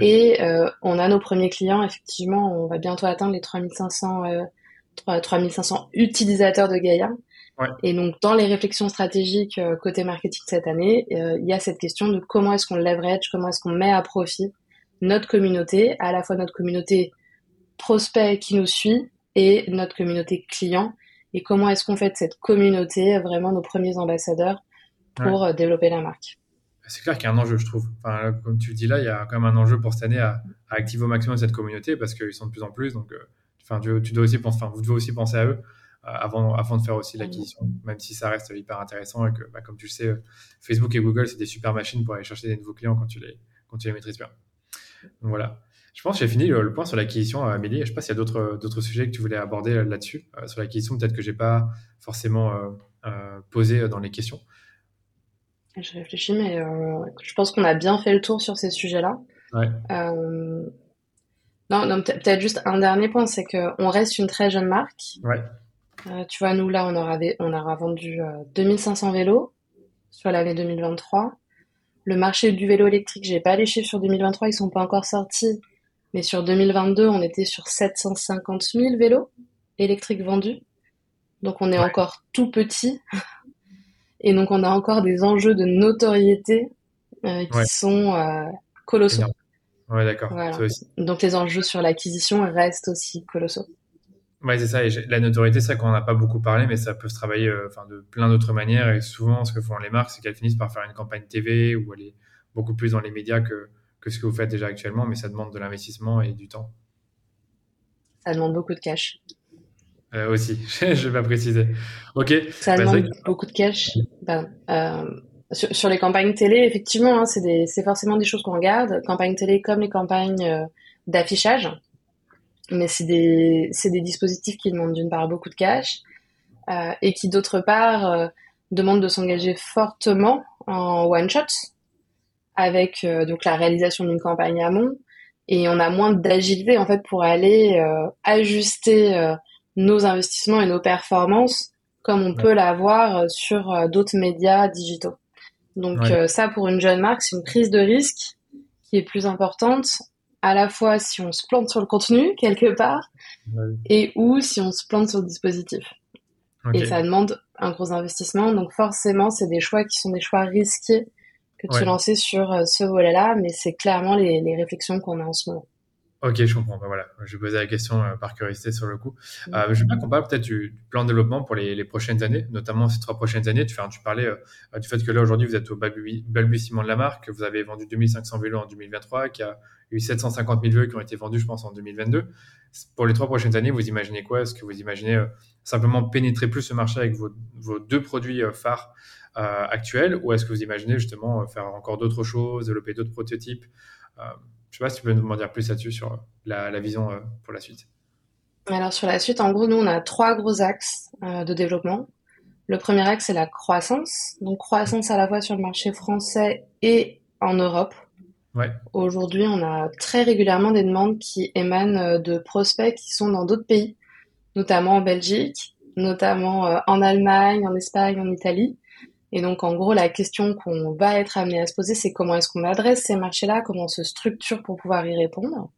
Et 0.00 0.40
euh, 0.40 0.70
on 0.80 0.98
a 0.98 1.08
nos 1.08 1.18
premiers 1.18 1.50
clients, 1.50 1.82
effectivement, 1.82 2.64
on 2.64 2.66
va 2.66 2.78
bientôt 2.78 3.06
atteindre 3.06 3.32
les 3.32 3.40
3500, 3.40 4.24
euh, 4.24 4.42
3500 4.96 5.88
utilisateurs 5.92 6.68
de 6.68 6.76
Gaia. 6.76 7.10
Ouais. 7.58 7.68
Et 7.82 7.92
donc 7.92 8.14
dans 8.22 8.34
les 8.34 8.46
réflexions 8.46 8.88
stratégiques 8.88 9.58
euh, 9.58 9.76
côté 9.76 10.04
marketing 10.04 10.42
cette 10.46 10.66
année, 10.66 11.06
euh, 11.12 11.38
il 11.38 11.46
y 11.46 11.52
a 11.52 11.60
cette 11.60 11.78
question 11.78 12.08
de 12.08 12.18
comment 12.18 12.52
est-ce 12.52 12.66
qu'on 12.66 12.76
leverage, 12.76 13.28
comment 13.30 13.48
est-ce 13.48 13.60
qu'on 13.60 13.72
met 13.72 13.92
à 13.92 14.00
profit 14.02 14.52
notre 15.02 15.28
communauté, 15.28 15.96
à 15.98 16.12
la 16.12 16.22
fois 16.22 16.36
notre 16.36 16.52
communauté 16.52 17.10
prospect 17.76 18.38
qui 18.38 18.54
nous 18.54 18.66
suit 18.66 19.10
et 19.34 19.64
notre 19.68 19.96
communauté 19.96 20.46
client 20.48 20.94
et 21.34 21.42
comment 21.42 21.68
est-ce 21.68 21.84
qu'on 21.84 21.96
fait 21.96 22.10
de 22.10 22.16
cette 22.16 22.38
communauté 22.40 23.18
vraiment 23.18 23.52
nos 23.52 23.62
premiers 23.62 23.96
ambassadeurs 23.98 24.62
pour 25.16 25.44
euh, 25.44 25.52
développer 25.52 25.90
la 25.90 26.00
marque? 26.00 26.38
C'est 26.86 27.02
clair 27.02 27.16
qu'il 27.16 27.24
y 27.24 27.26
a 27.26 27.32
un 27.32 27.38
enjeu, 27.38 27.56
je 27.56 27.66
trouve. 27.66 27.86
Enfin, 28.02 28.32
comme 28.44 28.58
tu 28.58 28.74
dis 28.74 28.86
là, 28.86 28.98
il 28.98 29.04
y 29.04 29.08
a 29.08 29.26
quand 29.28 29.40
même 29.40 29.56
un 29.56 29.60
enjeu 29.60 29.80
pour 29.80 29.94
cette 29.94 30.02
année 30.02 30.18
à, 30.18 30.42
activer 30.68 31.04
au 31.04 31.06
maximum 31.06 31.36
cette 31.36 31.52
communauté 31.52 31.96
parce 31.96 32.14
qu'ils 32.14 32.34
sont 32.34 32.46
de 32.46 32.50
plus 32.50 32.62
en 32.62 32.70
plus. 32.70 32.92
Donc, 32.92 33.12
enfin, 33.72 34.00
tu, 34.00 34.12
dois 34.12 34.24
aussi 34.24 34.38
penser, 34.38 34.58
enfin, 34.62 34.72
vous 34.74 34.82
devez 34.82 34.94
aussi 34.94 35.12
penser 35.12 35.36
à 35.36 35.46
eux 35.46 35.60
euh, 36.04 36.08
avant, 36.08 36.54
avant 36.54 36.76
de 36.76 36.82
faire 36.82 36.96
aussi 36.96 37.16
l'acquisition, 37.16 37.60
même 37.84 37.98
si 37.98 38.14
ça 38.14 38.28
reste 38.30 38.52
hyper 38.54 38.80
intéressant 38.80 39.26
et 39.26 39.32
que, 39.32 39.48
bah, 39.50 39.60
comme 39.60 39.76
tu 39.76 39.86
le 39.86 39.90
sais, 39.90 40.14
Facebook 40.60 40.94
et 40.94 41.00
Google, 41.00 41.26
c'est 41.26 41.38
des 41.38 41.46
super 41.46 41.72
machines 41.72 42.04
pour 42.04 42.14
aller 42.14 42.24
chercher 42.24 42.48
des 42.48 42.56
nouveaux 42.56 42.74
clients 42.74 42.96
quand 42.96 43.06
tu 43.06 43.18
les, 43.20 43.38
quand 43.68 43.78
tu 43.78 43.88
les 43.88 43.94
maîtrises 43.94 44.18
bien. 44.18 44.28
Donc 45.20 45.30
voilà. 45.30 45.60
Je 45.94 46.02
pense 46.02 46.18
que 46.18 46.24
j'ai 46.24 46.30
fini 46.30 46.46
le, 46.46 46.72
point 46.72 46.86
sur 46.86 46.96
l'acquisition, 46.96 47.46
euh, 47.46 47.50
Amélie. 47.52 47.76
Je 47.76 47.80
ne 47.82 47.86
sais 47.86 47.94
pas 47.94 48.00
s'il 48.00 48.14
y 48.14 48.16
a 48.16 48.16
d'autres, 48.16 48.58
d'autres 48.60 48.80
sujets 48.80 49.06
que 49.06 49.10
tu 49.10 49.20
voulais 49.20 49.36
aborder 49.36 49.72
euh, 49.72 49.84
là-dessus, 49.84 50.26
euh, 50.38 50.46
sur 50.46 50.60
l'acquisition, 50.60 50.96
peut-être 50.96 51.14
que 51.14 51.22
je 51.22 51.30
n'ai 51.30 51.36
pas 51.36 51.68
forcément 52.00 52.52
posé 53.50 53.88
dans 53.88 53.98
les 53.98 54.10
questions. 54.10 54.40
Je 55.76 55.92
réfléchis, 55.94 56.32
mais 56.32 56.60
je 57.22 57.34
pense 57.34 57.52
qu'on 57.52 57.64
a 57.64 57.74
bien 57.74 57.98
fait 57.98 58.12
le 58.12 58.20
tour 58.20 58.40
sur 58.40 58.56
ces 58.56 58.70
sujets-là. 58.70 59.18
Ouais. 59.52 59.68
Non, 61.72 61.86
non 61.86 62.02
peut-être 62.02 62.40
juste 62.40 62.60
un 62.64 62.78
dernier 62.78 63.08
point, 63.08 63.26
c'est 63.26 63.44
qu'on 63.44 63.88
reste 63.88 64.18
une 64.18 64.26
très 64.26 64.50
jeune 64.50 64.66
marque. 64.66 65.18
Ouais. 65.24 65.42
tu 66.28 66.38
vois, 66.38 66.54
nous, 66.54 66.68
là, 66.68 66.86
on 66.86 66.94
aura, 66.94 67.18
on 67.40 67.52
aura 67.52 67.74
vendu 67.74 68.20
2500 68.54 69.10
vélos 69.12 69.52
sur 70.10 70.30
l'année 70.30 70.54
2023. 70.54 71.32
Le 72.04 72.16
marché 72.16 72.52
du 72.52 72.66
vélo 72.66 72.86
électrique, 72.86 73.24
j'ai 73.24 73.40
pas 73.40 73.56
les 73.56 73.66
chiffres 73.66 73.88
sur 73.88 74.00
2023, 74.00 74.48
ils 74.48 74.52
sont 74.52 74.70
pas 74.70 74.82
encore 74.82 75.04
sortis, 75.04 75.60
mais 76.14 76.22
sur 76.22 76.44
2022, 76.44 77.08
on 77.08 77.22
était 77.22 77.44
sur 77.44 77.68
750 77.68 78.62
000 78.62 78.96
vélos 78.98 79.30
électriques 79.78 80.22
vendus. 80.22 80.60
Donc 81.42 81.56
on 81.60 81.72
est 81.72 81.78
encore 81.78 82.22
tout 82.32 82.50
petit. 82.50 83.00
Et 84.20 84.34
donc 84.34 84.50
on 84.50 84.62
a 84.62 84.68
encore 84.68 85.02
des 85.02 85.24
enjeux 85.24 85.54
de 85.54 85.64
notoriété 85.64 86.68
euh, 87.24 87.44
qui 87.44 87.66
sont 87.66 88.14
euh, 88.14 88.44
colossaux. 88.84 89.24
Ouais, 89.88 90.04
d'accord. 90.04 90.32
Donc 90.96 91.22
les 91.22 91.34
enjeux 91.34 91.62
sur 91.62 91.82
l'acquisition 91.82 92.50
restent 92.52 92.88
aussi 92.88 93.24
colossaux. 93.24 93.66
Ouais, 94.42 94.58
c'est 94.58 94.66
ça. 94.66 94.84
Et 94.84 94.90
la 95.08 95.20
notoriété, 95.20 95.60
c'est 95.60 95.68
ça 95.68 95.76
qu'on 95.76 95.92
n'a 95.92 96.00
pas 96.00 96.14
beaucoup 96.14 96.40
parlé, 96.40 96.66
mais 96.66 96.76
ça 96.76 96.94
peut 96.94 97.08
se 97.08 97.14
travailler 97.14 97.48
euh, 97.48 97.68
de 97.88 98.04
plein 98.10 98.28
d'autres 98.28 98.52
manières. 98.52 98.92
Et 98.92 99.00
souvent, 99.00 99.44
ce 99.44 99.52
que 99.52 99.60
font 99.60 99.78
les 99.78 99.90
marques, 99.90 100.10
c'est 100.10 100.20
qu'elles 100.20 100.34
finissent 100.34 100.56
par 100.56 100.72
faire 100.72 100.82
une 100.84 100.94
campagne 100.94 101.22
TV 101.28 101.76
ou 101.76 101.92
aller 101.92 102.14
beaucoup 102.54 102.74
plus 102.74 102.92
dans 102.92 103.00
les 103.00 103.12
médias 103.12 103.40
que, 103.40 103.68
que 104.00 104.10
ce 104.10 104.18
que 104.18 104.26
vous 104.26 104.34
faites 104.34 104.50
déjà 104.50 104.66
actuellement, 104.66 105.06
mais 105.06 105.14
ça 105.14 105.28
demande 105.28 105.52
de 105.52 105.58
l'investissement 105.58 106.22
et 106.22 106.32
du 106.32 106.48
temps. 106.48 106.72
Ça 108.24 108.34
demande 108.34 108.52
beaucoup 108.52 108.74
de 108.74 108.80
cash. 108.80 109.18
Euh, 110.14 110.30
aussi, 110.30 110.58
je 110.80 111.08
vais 111.08 111.20
pas 111.20 111.26
préciser. 111.26 111.68
Ok. 112.14 112.34
Ça 112.50 112.76
bah, 112.76 112.84
demande 112.84 113.10
beaucoup 113.24 113.46
de 113.46 113.52
cash. 113.52 113.90
Ben, 114.22 114.52
euh, 114.68 115.20
sur, 115.52 115.88
les 115.88 115.98
campagnes 115.98 116.34
télé, 116.34 116.58
effectivement, 116.58 117.20
hein, 117.20 117.26
c'est 117.26 117.84
forcément 117.84 118.16
des 118.16 118.24
choses 118.24 118.42
qu'on 118.42 118.52
regarde. 118.52 119.02
Campagnes 119.06 119.34
télé 119.34 119.60
comme 119.60 119.80
les 119.80 119.88
campagnes 119.88 120.44
euh, 120.44 120.64
d'affichage. 121.06 121.70
Mais 122.70 122.88
c'est 122.88 123.04
des, 123.04 123.70
des 123.84 124.00
dispositifs 124.00 124.56
qui 124.56 124.70
demandent 124.70 124.94
d'une 124.94 125.10
part 125.10 125.28
beaucoup 125.28 125.50
de 125.50 125.54
cash 125.54 126.00
euh, 126.70 126.92
et 127.02 127.12
qui 127.12 127.28
d'autre 127.28 127.60
part 127.60 128.06
euh, 128.06 128.28
demandent 128.70 129.02
de 129.02 129.08
s'engager 129.08 129.54
fortement 129.54 130.42
en 130.66 131.04
one 131.04 131.28
shot 131.28 131.40
avec 132.54 133.06
donc 133.26 133.46
la 133.46 133.56
réalisation 133.56 134.04
d'une 134.04 134.20
campagne 134.20 134.62
amont 134.62 134.90
et 135.48 135.68
on 135.68 135.80
a 135.80 135.88
moins 135.88 136.12
d'agilité 136.12 136.76
en 136.76 136.84
fait 136.84 137.02
pour 137.08 137.22
aller 137.22 137.82
ajuster 138.24 139.34
nos 139.74 140.04
investissements 140.04 140.60
et 140.60 140.66
nos 140.66 140.78
performances 140.78 141.72
comme 142.02 142.22
on 142.22 142.34
peut 142.34 142.52
l'avoir 142.52 143.24
sur 143.30 143.88
d'autres 143.88 144.18
médias 144.18 144.68
digitaux. 144.68 145.16
Donc 145.76 145.98
euh, 146.10 146.26
ça, 146.26 146.48
pour 146.48 146.68
une 146.68 146.80
jeune 146.80 147.00
marque, 147.00 147.22
c'est 147.22 147.36
une 147.36 147.44
prise 147.44 147.70
de 147.70 147.78
risque 147.78 148.36
qui 148.84 148.96
est 148.96 149.02
plus 149.02 149.26
importante, 149.26 149.86
à 150.42 150.54
la 150.54 150.68
fois 150.68 150.98
si 150.98 151.20
on 151.20 151.32
se 151.32 151.46
plante 151.46 151.68
sur 151.70 151.80
le 151.80 151.86
contenu 151.86 152.34
quelque 152.36 152.74
part, 152.74 153.10
et 153.88 154.12
ou 154.16 154.40
si 154.40 154.60
on 154.60 154.72
se 154.72 154.86
plante 154.86 155.08
sur 155.08 155.20
le 155.20 155.26
dispositif. 155.26 155.84
Et 156.74 156.86
ça 156.86 157.02
demande 157.02 157.40
un 157.58 157.72
gros 157.72 157.92
investissement, 157.92 158.52
donc 158.52 158.72
forcément, 158.72 159.30
c'est 159.30 159.48
des 159.48 159.60
choix 159.60 159.84
qui 159.84 159.98
sont 159.98 160.10
des 160.10 160.20
choix 160.20 160.42
risqués 160.42 161.08
que 161.58 161.68
de 161.68 161.72
se 161.72 161.84
lancer 161.84 162.14
sur 162.16 162.52
euh, 162.52 162.64
ce 162.64 162.84
volet-là, 162.84 163.36
mais 163.36 163.50
c'est 163.50 163.72
clairement 163.72 164.16
les, 164.16 164.40
les 164.40 164.56
réflexions 164.56 165.00
qu'on 165.00 165.20
a 165.20 165.24
en 165.24 165.32
ce 165.32 165.50
moment. 165.50 165.66
Ok, 166.22 166.36
je 166.44 166.54
comprends. 166.54 166.78
Bah, 166.78 166.86
voilà, 166.86 167.08
je 167.24 167.36
posais 167.36 167.58
la 167.58 167.66
question 167.66 168.00
euh, 168.00 168.14
par 168.14 168.34
curiosité 168.34 168.70
sur 168.70 168.86
le 168.86 168.96
coup. 168.96 169.16
Euh, 169.52 169.74
je 169.74 169.80
veux 169.80 169.86
bien 169.86 169.98
qu'on 169.98 170.08
parle 170.08 170.24
peut-être 170.28 170.42
du 170.42 170.78
plan 170.88 171.02
de 171.02 171.08
développement 171.08 171.42
pour 171.42 171.56
les, 171.56 171.74
les, 171.74 171.84
prochaines 171.84 172.22
années, 172.22 172.46
notamment 172.50 172.88
ces 172.88 173.00
trois 173.00 173.16
prochaines 173.16 173.48
années. 173.48 173.66
Tu, 173.66 173.74
tu 173.90 174.00
parlais 174.04 174.26
euh, 174.26 174.78
du 174.78 174.86
fait 174.86 175.04
que 175.04 175.10
là 175.10 175.20
aujourd'hui 175.20 175.48
vous 175.48 175.56
êtes 175.56 175.68
au 175.72 175.76
balbutiement 175.76 176.84
de 176.84 176.88
la 176.88 176.94
marque, 176.94 177.26
que 177.26 177.32
vous 177.32 177.42
avez 177.42 177.64
vendu 177.64 177.86
2500 177.88 178.38
vélos 178.38 178.60
en 178.60 178.66
2023, 178.66 179.30
qu'il 179.30 179.44
y 179.44 179.48
a 179.48 179.58
eu 179.90 179.98
750 179.98 180.62
000 180.62 180.72
vélos 180.72 180.88
qui 180.90 180.94
ont 180.94 181.00
été 181.00 181.16
vendus, 181.16 181.40
je 181.40 181.46
pense, 181.46 181.64
en 181.64 181.72
2022. 181.72 182.28
Pour 182.94 183.06
les 183.06 183.14
trois 183.14 183.26
prochaines 183.26 183.56
années, 183.56 183.72
vous 183.72 183.88
imaginez 183.88 184.22
quoi? 184.22 184.42
Est-ce 184.42 184.54
que 184.54 184.64
vous 184.64 184.78
imaginez 184.78 185.20
simplement 185.64 186.08
pénétrer 186.08 186.46
plus 186.46 186.62
ce 186.62 186.72
marché 186.72 187.00
avec 187.00 187.14
vos, 187.16 187.30
vos 187.56 187.80
deux 187.80 188.00
produits 188.00 188.42
phares 188.54 188.94
actuels, 189.34 190.20
ou 190.22 190.32
est-ce 190.32 190.44
que 190.44 190.52
vous 190.52 190.62
imaginez 190.62 191.00
justement 191.00 191.44
faire 191.48 191.66
encore 191.66 191.98
d'autres 191.98 192.22
choses, 192.22 192.66
développer 192.66 192.94
d'autres 192.94 193.10
prototypes? 193.10 193.64
Je 194.72 194.78
sais 194.78 194.84
pas 194.84 194.88
si 194.88 194.96
tu 194.96 195.02
peux 195.02 195.12
nous 195.12 195.30
en 195.30 195.36
dire 195.36 195.52
plus 195.52 195.68
là-dessus 195.68 195.92
sur 195.92 196.18
la, 196.46 196.80
vision 196.80 197.10
euh, 197.10 197.20
pour 197.44 197.52
la 197.52 197.60
suite. 197.60 197.86
Alors 198.66 198.92
sur 198.92 199.06
la 199.06 199.18
suite, 199.18 199.40
en 199.40 199.52
gros, 199.52 199.68
nous 199.68 199.76
on 199.76 199.86
a 199.86 200.00
trois 200.00 200.34
gros 200.34 200.62
axes 200.62 201.10
euh, 201.22 201.44
de 201.44 201.52
développement. 201.52 202.08
Le 202.68 202.78
premier 202.78 203.06
axe 203.06 203.26
c'est 203.26 203.34
la 203.34 203.46
croissance, 203.46 204.36
donc 204.40 204.58
croissance 204.58 205.10
à 205.10 205.18
la 205.18 205.28
fois 205.28 205.42
sur 205.42 205.56
le 205.56 205.62
marché 205.62 205.92
français 205.92 206.64
et 206.80 207.20
en 207.40 207.52
Europe. 207.54 207.94
Ouais. 208.54 208.70
Aujourd'hui, 208.94 209.44
on 209.46 209.62
a 209.62 209.90
très 210.00 210.22
régulièrement 210.22 210.70
des 210.70 210.84
demandes 210.84 211.18
qui 211.18 211.52
émanent 211.54 211.98
euh, 211.98 212.18
de 212.18 212.38
prospects 212.38 212.94
qui 212.94 213.12
sont 213.14 213.28
dans 213.28 213.44
d'autres 213.44 213.66
pays, 213.66 213.96
notamment 214.56 214.96
en 214.96 215.00
Belgique, 215.02 215.76
notamment 215.96 216.80
en 216.86 217.02
Allemagne, 217.02 217.68
en 217.68 217.76
Espagne, 217.76 218.18
en 218.18 218.30
Italie. 218.32 218.78
Et 219.32 219.40
donc, 219.40 219.64
en 219.64 219.74
gros, 219.74 219.94
la 219.94 220.10
question 220.10 220.54
qu'on 220.54 220.92
va 220.92 221.18
être 221.18 221.38
amené 221.38 221.60
à 221.60 221.66
se 221.66 221.74
poser, 221.74 221.94
c'est 221.94 222.12
comment 222.12 222.34
est-ce 222.36 222.48
qu'on 222.48 222.64
adresse 222.64 223.04
ces 223.04 223.16
marchés-là, 223.16 223.62
comment 223.62 223.84
on 223.84 223.88
se 223.88 224.04
structure 224.04 224.62
pour 224.62 224.76
pouvoir 224.76 225.06
y 225.06 225.16
répondre. 225.16 225.70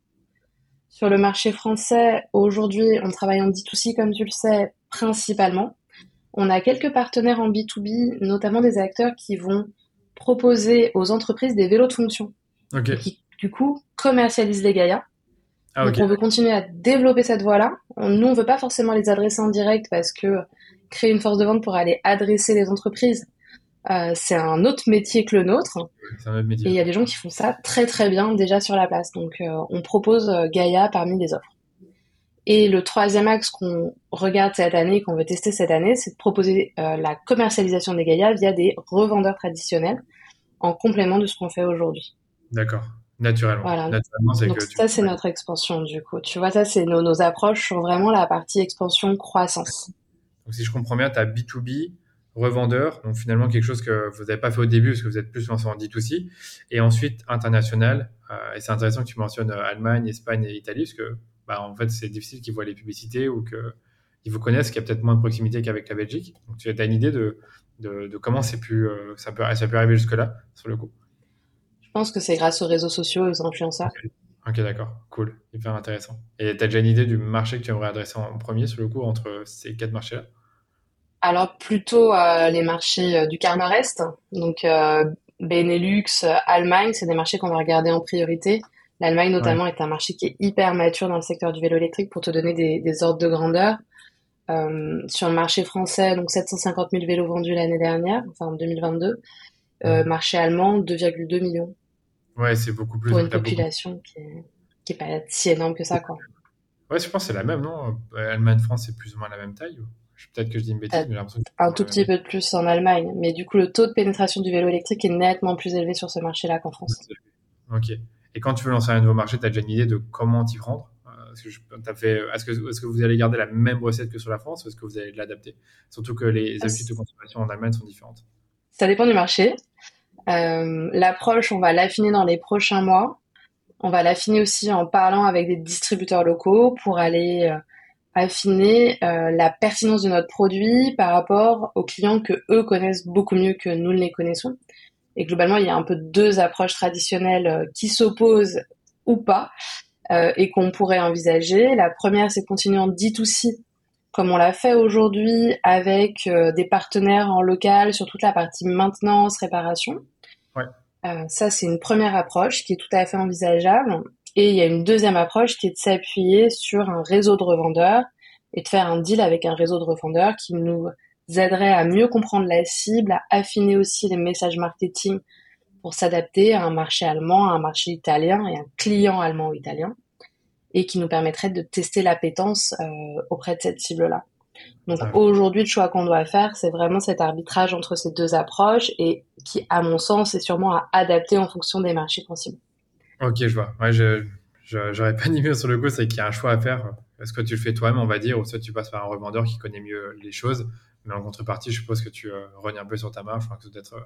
Sur 0.89 1.09
le 1.09 1.19
marché 1.19 1.53
français, 1.53 2.25
aujourd'hui, 2.33 2.99
on 3.03 3.11
travaille 3.11 3.41
en 3.41 3.51
D2C, 3.51 3.95
comme 3.95 4.13
tu 4.13 4.25
le 4.25 4.31
sais, 4.31 4.75
principalement. 4.91 5.77
On 6.33 6.51
a 6.51 6.61
quelques 6.61 6.93
partenaires 6.93 7.41
en 7.41 7.49
B2B, 7.49 8.19
notamment 8.21 8.61
des 8.61 8.79
acteurs 8.79 9.15
qui 9.17 9.37
vont 9.37 9.67
proposer 10.17 10.91
aux 10.95 11.13
entreprises 11.13 11.55
des 11.55 11.69
vélos 11.69 11.87
de 11.87 11.93
fonction. 11.93 12.33
Qui, 13.01 13.23
du 13.39 13.51
coup, 13.51 13.81
commercialisent 13.95 14.65
les 14.65 14.75
Gaia. 14.75 15.05
Ah, 15.77 15.85
donc, 15.85 15.97
on 16.01 16.07
veut 16.07 16.17
continuer 16.17 16.53
à 16.53 16.61
développer 16.61 17.23
cette 17.23 17.43
voie-là. 17.43 17.73
Nous, 17.97 18.27
on 18.27 18.35
veut 18.35 18.47
pas 18.47 18.59
forcément 18.59 18.93
les 18.93 19.09
adresser 19.09 19.43
en 19.43 19.49
direct 19.49 19.87
parce 19.91 20.13
que 20.13 20.27
créer 20.91 21.11
une 21.11 21.21
force 21.21 21.39
de 21.39 21.45
vente 21.45 21.63
pour 21.63 21.75
aller 21.75 22.01
adresser 22.05 22.55
les 22.55 22.69
entreprises, 22.69 23.27
euh, 23.91 24.13
c'est 24.15 24.35
un 24.35 24.65
autre 24.65 24.85
métier 24.87 25.25
que 25.25 25.37
le 25.37 25.43
nôtre. 25.43 25.79
Et 26.27 26.55
il 26.65 26.73
y 26.73 26.81
a 26.81 26.85
des 26.85 26.93
gens 26.93 27.05
qui 27.05 27.17
font 27.17 27.31
ça 27.31 27.59
très 27.63 27.87
très 27.87 28.09
bien 28.09 28.35
déjà 28.35 28.61
sur 28.61 28.77
la 28.77 28.87
place. 28.87 29.13
Donc 29.13 29.41
euh, 29.41 29.65
on 29.69 29.83
propose 29.83 30.31
euh, 30.31 30.47
Gaia 30.51 30.89
parmi 30.89 31.19
les 31.19 31.35
offres. 31.35 31.51
Et 32.47 32.69
le 32.69 32.83
troisième 32.83 33.29
axe 33.29 33.51
qu'on 33.51 33.95
regarde 34.11 34.55
cette 34.55 34.75
année, 34.75 35.03
qu'on 35.03 35.17
veut 35.17 35.25
tester 35.25 35.51
cette 35.51 35.71
année, 35.71 35.97
c'est 35.97 36.11
de 36.11 36.17
proposer 36.17 36.75
la 36.77 37.15
commercialisation 37.15 37.95
des 37.95 38.05
Gaia 38.05 38.35
via 38.35 38.53
des 38.53 38.75
revendeurs 38.77 39.37
traditionnels 39.37 40.03
en 40.61 40.75
complément 40.75 41.19
de 41.19 41.25
ce 41.25 41.39
qu'on 41.39 41.49
fait 41.49 41.65
aujourd'hui. 41.65 42.15
D'accord. 42.53 42.83
Naturellement. 43.19 43.63
Voilà. 43.63 43.89
Donc 43.89 44.61
ça, 44.61 44.89
c'est 44.89 45.01
notre 45.01 45.25
expansion 45.25 45.81
du 45.81 46.03
coup. 46.03 46.21
Tu 46.21 46.39
vois, 46.39 46.51
ça, 46.51 46.67
c'est 46.67 46.85
nos, 46.85 47.01
nos 47.01 47.23
approches 47.23 47.65
sur 47.67 47.81
vraiment 47.81 48.11
la 48.11 48.27
partie 48.27 48.61
expansion 48.61 49.17
croissance. 49.17 49.91
Donc 50.45 50.55
si 50.55 50.65
je 50.65 50.71
comprends 50.71 50.97
bien, 50.97 51.09
tu 51.09 51.19
as 51.19 51.25
B2B, 51.25 51.93
revendeur, 52.35 53.01
donc 53.03 53.17
finalement 53.17 53.49
quelque 53.49 53.63
chose 53.63 53.83
que 53.83 54.11
vous 54.17 54.25
n'avez 54.25 54.41
pas 54.41 54.51
fait 54.51 54.61
au 54.61 54.67
début 54.67 54.91
parce 54.91 55.03
que 55.03 55.09
vous 55.09 55.19
êtes 55.19 55.31
plus 55.31 55.47
lancé 55.49 55.67
en 55.67 55.77
D2C, 55.77 56.29
et 56.71 56.81
ensuite 56.81 57.21
international. 57.29 58.11
Euh, 58.31 58.55
et 58.55 58.61
c'est 58.61 58.73
intéressant 58.73 59.03
que 59.03 59.09
tu 59.09 59.19
mentionnes 59.19 59.51
euh, 59.51 59.63
Allemagne, 59.63 60.09
Espagne 60.09 60.45
et 60.45 60.57
Italie 60.57 60.85
parce 60.85 60.95
que 60.95 61.17
bah, 61.47 61.61
en 61.61 61.77
fait 61.77 61.91
c'est 61.91 62.09
difficile 62.09 62.41
qu'ils 62.41 62.55
voient 62.55 62.65
les 62.65 62.75
publicités 62.75 63.29
ou 63.29 63.45
qu'ils 63.45 64.33
vous 64.33 64.41
connaissent, 64.41 64.71
qu'il 64.71 64.81
y 64.81 64.85
a 64.85 64.87
peut-être 64.87 65.03
moins 65.03 65.15
de 65.15 65.21
proximité 65.21 65.63
qu'avec 65.63 65.89
la 65.89 65.95
Belgique. 65.95 66.35
Donc 66.49 66.59
tu 66.59 66.69
as 66.69 66.85
une 66.85 66.93
idée 66.93 67.13
de, 67.13 67.39
de, 67.79 68.17
comment 68.19 68.43
c'est 68.43 68.61
pu, 68.61 68.89
euh, 68.89 69.15
ça, 69.17 69.33
peut, 69.33 69.45
ça 69.55 69.69
peut 69.69 69.77
arriver 69.77 69.97
jusque-là 69.97 70.37
sur 70.55 70.69
le 70.69 70.77
coup? 70.77 70.91
Je 71.83 71.91
pense 71.93 72.11
que 72.11 72.19
c'est 72.19 72.37
grâce 72.37 72.61
aux 72.63 72.67
réseaux 72.67 72.89
sociaux 72.89 73.27
et 73.27 73.31
aux 73.31 73.47
influenceurs. 73.47 73.91
Ok, 74.47 74.57
d'accord, 74.57 75.01
cool, 75.09 75.41
hyper 75.53 75.75
intéressant. 75.75 76.21
Et 76.39 76.57
tu 76.57 76.65
as 76.65 76.67
déjà 76.67 76.81
une 76.81 76.87
idée 76.87 77.07
du 77.07 77.17
marché 77.17 77.59
que 77.59 77.63
tu 77.63 77.71
aimerais 77.71 77.89
adresser 77.89 78.19
en 78.19 78.37
premier 78.37 78.67
sur 78.67 78.83
le 78.83 78.89
coup 78.89 79.03
entre 79.03 79.43
ces 79.47 79.77
quatre 79.77 79.93
marchés-là? 79.93 80.27
Alors 81.25 81.57
plutôt 81.57 82.13
euh, 82.13 82.51
les 82.51 82.63
marchés 82.63 83.17
euh, 83.17 83.27
du 83.27 83.39
quart 83.39 83.57
nord-est, 83.57 84.03
donc 84.31 84.63
euh, 84.65 85.11
Benelux, 85.41 86.05
Allemagne, 86.47 86.93
c'est 86.93 87.07
des 87.07 87.15
marchés 87.15 87.39
qu'on 87.39 87.49
va 87.49 87.57
regarder 87.57 87.91
en 87.91 88.01
priorité. 88.01 88.61
L'Allemagne 89.01 89.33
notamment 89.33 89.67
est 89.67 89.81
un 89.81 89.87
marché 89.87 90.15
qui 90.15 90.27
est 90.27 90.37
hyper 90.39 90.75
mature 90.75 91.09
dans 91.09 91.17
le 91.17 91.23
secteur 91.23 91.53
du 91.53 91.63
vélo 91.63 91.77
électrique 91.77 92.11
pour 92.11 92.21
te 92.21 92.31
donner 92.31 92.53
des, 92.53 93.03
ordres 93.03 93.19
de 93.19 93.29
grandeur. 93.29 93.79
sur 95.09 95.29
le 95.29 95.35
marché 95.35 95.65
français, 95.65 96.15
donc 96.15 96.31
750 96.31 96.91
000 96.93 97.07
vélos 97.07 97.27
vendus 97.27 97.55
l'année 97.55 97.79
dernière, 97.79 98.23
enfin 98.31 98.47
en 98.47 98.53
2022. 98.53 99.21
marché 100.05 100.39
allemand, 100.39 100.79
2,2 100.79 101.43
millions. 101.43 101.75
Ouais, 102.37 102.55
c'est 102.55 102.73
beaucoup 102.73 102.99
plus. 102.99 103.11
Pour 103.11 103.19
une 103.19 103.31
population 103.31 104.01
qui 104.05 104.19
est, 104.19 104.45
qui 104.85 104.93
est 104.93 104.97
pas 104.97 105.07
si 105.29 105.51
énorme 105.51 105.75
que 105.75 105.85
ça, 105.85 106.01
quoi. 106.01 106.17
Ouais, 106.91 107.01
je 107.01 107.09
pense 107.09 107.25
que 107.25 107.33
c'est 107.33 107.39
la 107.39 107.45
même, 107.45 107.63
non? 107.63 107.97
Allemagne-France, 108.17 108.85
c'est 108.87 108.97
plus 108.97 109.15
ou 109.17 109.19
moins 109.19 109.29
la 109.29 109.39
même 109.39 109.55
taille 109.55 109.79
Peut-être 110.33 110.51
que 110.51 110.59
je 110.59 110.65
dis 110.65 110.71
une 110.73 110.79
bêtise, 110.79 111.01
mais 111.01 111.09
j'ai 111.09 111.15
l'impression 111.15 111.43
Un 111.59 111.73
tout 111.73 111.85
petit 111.85 112.05
peu 112.05 112.19
de 112.19 112.23
plus 112.23 112.55
en 112.55 112.67
Allemagne. 112.67 113.13
Mais 113.17 113.33
du 113.33 113.45
coup, 113.45 113.57
le 113.57 113.71
taux 113.73 113.87
de 113.87 113.93
pénétration 113.93 114.41
du 114.41 114.51
vélo 114.51 114.69
électrique 114.69 115.05
est 115.05 115.09
nettement 115.11 115.57
plus 115.57 115.75
élevé 115.75 115.95
sur 115.95 116.11
ce 116.11 116.21
marché-là 116.21 116.59
qu'en 116.59 116.71
France. 116.71 117.09
Ok. 117.73 117.91
Et 118.35 118.41
quand 118.41 118.55
tu 118.55 118.65
veux 118.65 118.73
lancer 118.73 118.91
un 118.91 119.01
nouveau 119.01 119.15
marché, 119.15 119.39
tu 119.39 119.47
as 119.47 119.51
déjà 119.51 119.61
une 119.61 119.71
idée 119.71 119.87
de 119.87 119.97
comment 120.11 120.45
t'y 120.45 120.57
prendre? 120.57 120.91
Euh, 121.07 121.33
Est-ce 121.33 121.43
que, 121.43 121.49
est-ce, 121.49 122.45
que, 122.45 122.69
est-ce 122.69 122.81
que 122.81 122.87
vous 122.87 123.03
allez 123.03 123.17
garder 123.17 123.39
la 123.39 123.47
même 123.47 123.83
recette 123.83 124.11
que 124.11 124.19
sur 124.19 124.31
la 124.31 124.39
France 124.39 124.65
ou 124.65 124.69
est-ce 124.69 124.77
que 124.77 124.85
vous 124.85 124.99
allez 124.99 125.13
l'adapter? 125.13 125.55
Surtout 125.91 126.15
que 126.15 126.25
les 126.25 126.59
ah, 126.61 126.67
habitudes 126.67 126.89
de 126.89 126.95
consommation 126.95 127.41
en 127.41 127.49
Allemagne 127.49 127.73
sont 127.73 127.87
différentes. 127.87 128.25
Ça 128.73 128.89
dépend 128.89 129.07
du 129.07 129.15
marché. 129.15 129.55
Euh, 130.29 130.91
l'approche, 130.93 131.53
on 131.53 131.61
va 131.61 131.73
l'affiner 131.73 132.11
dans 132.11 132.25
les 132.25 132.39
prochains 132.39 132.83
mois. 132.83 133.21
On 133.81 133.91
va 133.91 134.03
l'affiner 134.03 134.41
aussi 134.41 134.73
en 134.73 134.87
parlant 134.87 135.25
avec 135.25 135.47
des 135.47 135.57
distributeurs 135.57 136.25
locaux 136.25 136.75
pour 136.83 136.99
aller 136.99 137.51
euh, 137.51 137.59
affiner 138.15 138.99
euh, 139.03 139.31
la 139.31 139.51
pertinence 139.51 140.03
de 140.03 140.09
notre 140.09 140.29
produit 140.29 140.95
par 140.97 141.13
rapport 141.13 141.73
aux 141.75 141.83
clients 141.83 142.21
que 142.21 142.45
eux 142.51 142.63
connaissent 142.63 143.07
beaucoup 143.07 143.35
mieux 143.35 143.55
que 143.55 143.71
nous 143.71 143.93
ne 143.93 143.99
les 143.99 144.13
connaissons. 144.13 144.57
Et 145.17 145.25
globalement, 145.25 145.57
il 145.57 145.67
y 145.67 145.69
a 145.69 145.77
un 145.77 145.83
peu 145.83 145.97
deux 145.97 146.41
approches 146.41 146.75
traditionnelles 146.75 147.47
euh, 147.47 147.65
qui 147.75 147.89
s'opposent 147.89 148.61
ou 149.07 149.17
pas 149.17 149.51
euh, 150.11 150.33
et 150.37 150.51
qu'on 150.51 150.71
pourrait 150.71 151.01
envisager. 151.01 151.75
La 151.75 151.91
première, 151.91 152.31
c'est 152.31 152.43
de 152.43 152.47
continuer 152.47 152.79
en 152.79 152.89
D2C 152.89 153.57
comme 154.13 154.31
on 154.31 154.37
l'a 154.37 154.53
fait 154.53 154.75
aujourd'hui 154.75 155.57
avec 155.65 156.29
des 156.29 156.65
partenaires 156.67 157.31
en 157.31 157.43
local 157.43 157.93
sur 157.93 158.07
toute 158.07 158.23
la 158.23 158.33
partie 158.33 158.65
maintenance, 158.65 159.39
réparation. 159.39 160.03
Ouais. 160.55 160.63
ça, 161.27 161.51
c'est 161.51 161.67
une 161.67 161.81
première 161.81 162.15
approche 162.15 162.63
qui 162.63 162.75
est 162.75 162.77
tout 162.77 162.87
à 162.93 163.07
fait 163.07 163.17
envisageable. 163.17 164.05
Et 164.37 164.51
il 164.51 164.57
y 164.57 164.63
a 164.63 164.67
une 164.67 164.85
deuxième 164.85 165.17
approche 165.17 165.57
qui 165.57 165.69
est 165.69 165.71
de 165.71 165.77
s'appuyer 165.77 166.51
sur 166.51 166.89
un 166.91 167.03
réseau 167.03 167.37
de 167.37 167.45
revendeurs 167.45 168.05
et 168.53 168.63
de 168.63 168.69
faire 168.69 168.87
un 168.87 169.01
deal 169.01 169.21
avec 169.21 169.45
un 169.45 169.55
réseau 169.55 169.79
de 169.79 169.85
revendeurs 169.85 170.35
qui 170.37 170.55
nous 170.55 170.89
aiderait 171.29 171.73
à 171.73 171.85
mieux 171.85 172.09
comprendre 172.09 172.47
la 172.49 172.65
cible, 172.65 173.13
à 173.13 173.23
affiner 173.31 173.77
aussi 173.77 174.09
les 174.09 174.17
messages 174.17 174.57
marketing 174.57 175.21
pour 175.83 175.95
s'adapter 175.95 176.55
à 176.55 176.65
un 176.65 176.71
marché 176.71 177.05
allemand, 177.05 177.49
à 177.49 177.53
un 177.55 177.59
marché 177.59 177.91
italien 177.91 178.47
et 178.47 178.57
un 178.57 178.65
client 178.77 179.21
allemand 179.21 179.49
ou 179.49 179.55
italien, 179.55 179.95
et 180.73 180.87
qui 180.87 180.99
nous 180.99 181.09
permettrait 181.09 181.51
de 181.51 181.63
tester 181.63 182.03
l'appétence 182.03 182.75
euh, 182.81 183.23
auprès 183.31 183.57
de 183.57 183.61
cette 183.61 183.81
cible-là. 183.81 184.25
Donc 184.87 185.01
aujourd'hui, 185.15 185.63
le 185.63 185.67
choix 185.67 185.89
qu'on 185.89 186.05
doit 186.05 186.25
faire, 186.25 186.57
c'est 186.57 186.71
vraiment 186.71 187.01
cet 187.01 187.21
arbitrage 187.21 187.75
entre 187.75 187.97
ces 187.97 188.13
deux 188.13 188.35
approches 188.35 188.93
et 188.99 189.25
qui, 189.45 189.67
à 189.69 189.83
mon 189.83 189.99
sens, 189.99 190.35
est 190.35 190.41
sûrement 190.41 190.75
à 190.75 190.89
adapter 190.93 191.39
en 191.39 191.49
fonction 191.49 191.81
des 191.81 191.93
marchés 191.93 192.25
possibles. 192.27 192.59
Ok, 193.21 193.37
je 193.39 193.55
vois. 193.55 193.75
Ouais, 193.81 193.93
je, 193.93 194.25
j'aurais 194.65 195.17
pas 195.17 195.29
mieux 195.31 195.55
sur 195.55 195.69
le 195.69 195.79
coup, 195.79 195.89
c'est 195.89 196.07
qu'il 196.07 196.19
y 196.19 196.21
a 196.21 196.29
un 196.29 196.33
choix 196.33 196.53
à 196.53 196.61
faire. 196.61 196.93
Est-ce 197.21 197.33
que 197.33 197.41
tu 197.41 197.55
le 197.55 197.61
fais 197.61 197.73
toi-même, 197.73 198.01
on 198.01 198.07
va 198.07 198.19
dire, 198.19 198.39
ou 198.39 198.45
soit 198.45 198.59
tu 198.59 198.73
passes 198.73 198.91
par 198.91 199.05
un 199.05 199.09
revendeur 199.09 199.45
qui 199.45 199.59
connaît 199.59 199.81
mieux 199.81 200.17
les 200.23 200.33
choses, 200.33 200.69
mais 201.05 201.15
en 201.15 201.23
contrepartie, 201.23 201.71
je 201.71 201.81
suppose 201.81 202.03
que 202.03 202.09
tu 202.09 202.31
euh, 202.31 202.47
renies 202.57 202.79
un 202.79 202.87
peu 202.87 202.97
sur 202.97 203.11
ta 203.11 203.23
marge, 203.23 203.45
enfin, 203.47 203.57
que 203.63 203.69
peut-être 203.69 203.95
euh, 203.95 204.01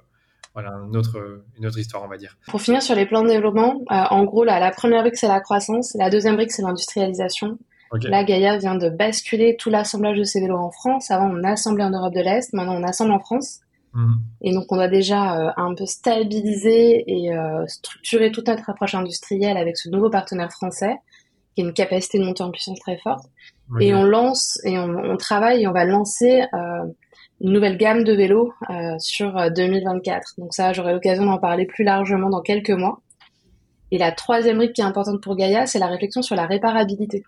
voilà, 0.53 0.71
une 0.87 0.95
autre, 0.95 1.41
une 1.57 1.65
autre 1.65 1.79
histoire, 1.79 2.03
on 2.03 2.07
va 2.07 2.17
dire. 2.17 2.37
Pour 2.47 2.61
finir 2.61 2.81
sur 2.81 2.95
les 2.95 3.05
plans 3.05 3.23
de 3.23 3.29
développement, 3.29 3.81
euh, 3.91 3.95
en 4.09 4.23
gros, 4.25 4.43
là, 4.43 4.59
la 4.59 4.71
première 4.71 5.01
brique, 5.01 5.15
c'est 5.15 5.27
la 5.27 5.39
croissance, 5.39 5.95
la 5.97 6.09
deuxième 6.09 6.35
brique, 6.35 6.51
c'est 6.51 6.61
l'industrialisation. 6.61 7.57
Là, 8.03 8.23
Gaïa 8.23 8.57
vient 8.57 8.75
de 8.75 8.89
basculer 8.89 9.57
tout 9.57 9.71
l'assemblage 9.71 10.17
de 10.17 10.23
ces 10.23 10.39
vélos 10.39 10.57
en 10.57 10.69
France. 10.69 11.09
Avant, 11.09 11.27
on 11.27 11.43
assemblait 11.43 11.83
en 11.83 11.89
Europe 11.89 12.13
de 12.13 12.21
l'Est, 12.21 12.53
maintenant, 12.53 12.75
on 12.75 12.83
assemble 12.83 13.11
en 13.11 13.19
France. 13.19 13.61
Mhm. 13.93 14.21
Et 14.41 14.53
donc, 14.53 14.71
on 14.71 14.79
a 14.79 14.87
déjà 14.87 15.53
un 15.57 15.73
peu 15.75 15.85
stabilisé 15.85 17.03
et 17.07 17.35
euh, 17.35 17.65
structuré 17.67 18.31
toute 18.31 18.47
notre 18.47 18.69
approche 18.69 18.95
industrielle 18.95 19.57
avec 19.57 19.77
ce 19.77 19.89
nouveau 19.89 20.09
partenaire 20.09 20.51
français, 20.51 20.95
qui 21.55 21.61
a 21.61 21.65
une 21.65 21.73
capacité 21.73 22.19
de 22.19 22.25
monter 22.25 22.43
en 22.43 22.51
puissance 22.51 22.79
très 22.79 22.97
forte. 22.97 23.25
Et 23.79 23.93
on 23.93 24.03
lance 24.03 24.59
et 24.63 24.79
on, 24.79 24.89
on, 24.97 25.15
travaille 25.15 25.61
et 25.61 25.67
on 25.67 25.71
va 25.71 25.85
lancer 25.85 26.41
euh, 26.53 26.85
une 27.41 27.53
nouvelle 27.53 27.77
gamme 27.77 28.03
de 28.03 28.13
vélos 28.13 28.53
euh, 28.69 28.97
sur 28.99 29.51
2024. 29.51 30.17
Euh, 30.37 30.41
Donc 30.41 30.53
ça, 30.53 30.73
j'aurai 30.73 30.93
l'occasion 30.93 31.25
d'en 31.25 31.37
parler 31.37 31.65
plus 31.65 31.83
largement 31.83 32.29
dans 32.29 32.41
quelques 32.41 32.71
mois. 32.71 33.01
Et 33.91 33.97
la 33.97 34.11
troisième 34.11 34.57
brique 34.57 34.73
qui 34.73 34.81
est 34.81 34.85
importante 34.85 35.21
pour 35.21 35.35
Gaïa, 35.35 35.65
c'est 35.65 35.79
la 35.79 35.87
réflexion 35.87 36.21
sur 36.21 36.35
la 36.35 36.45
réparabilité. 36.45 37.23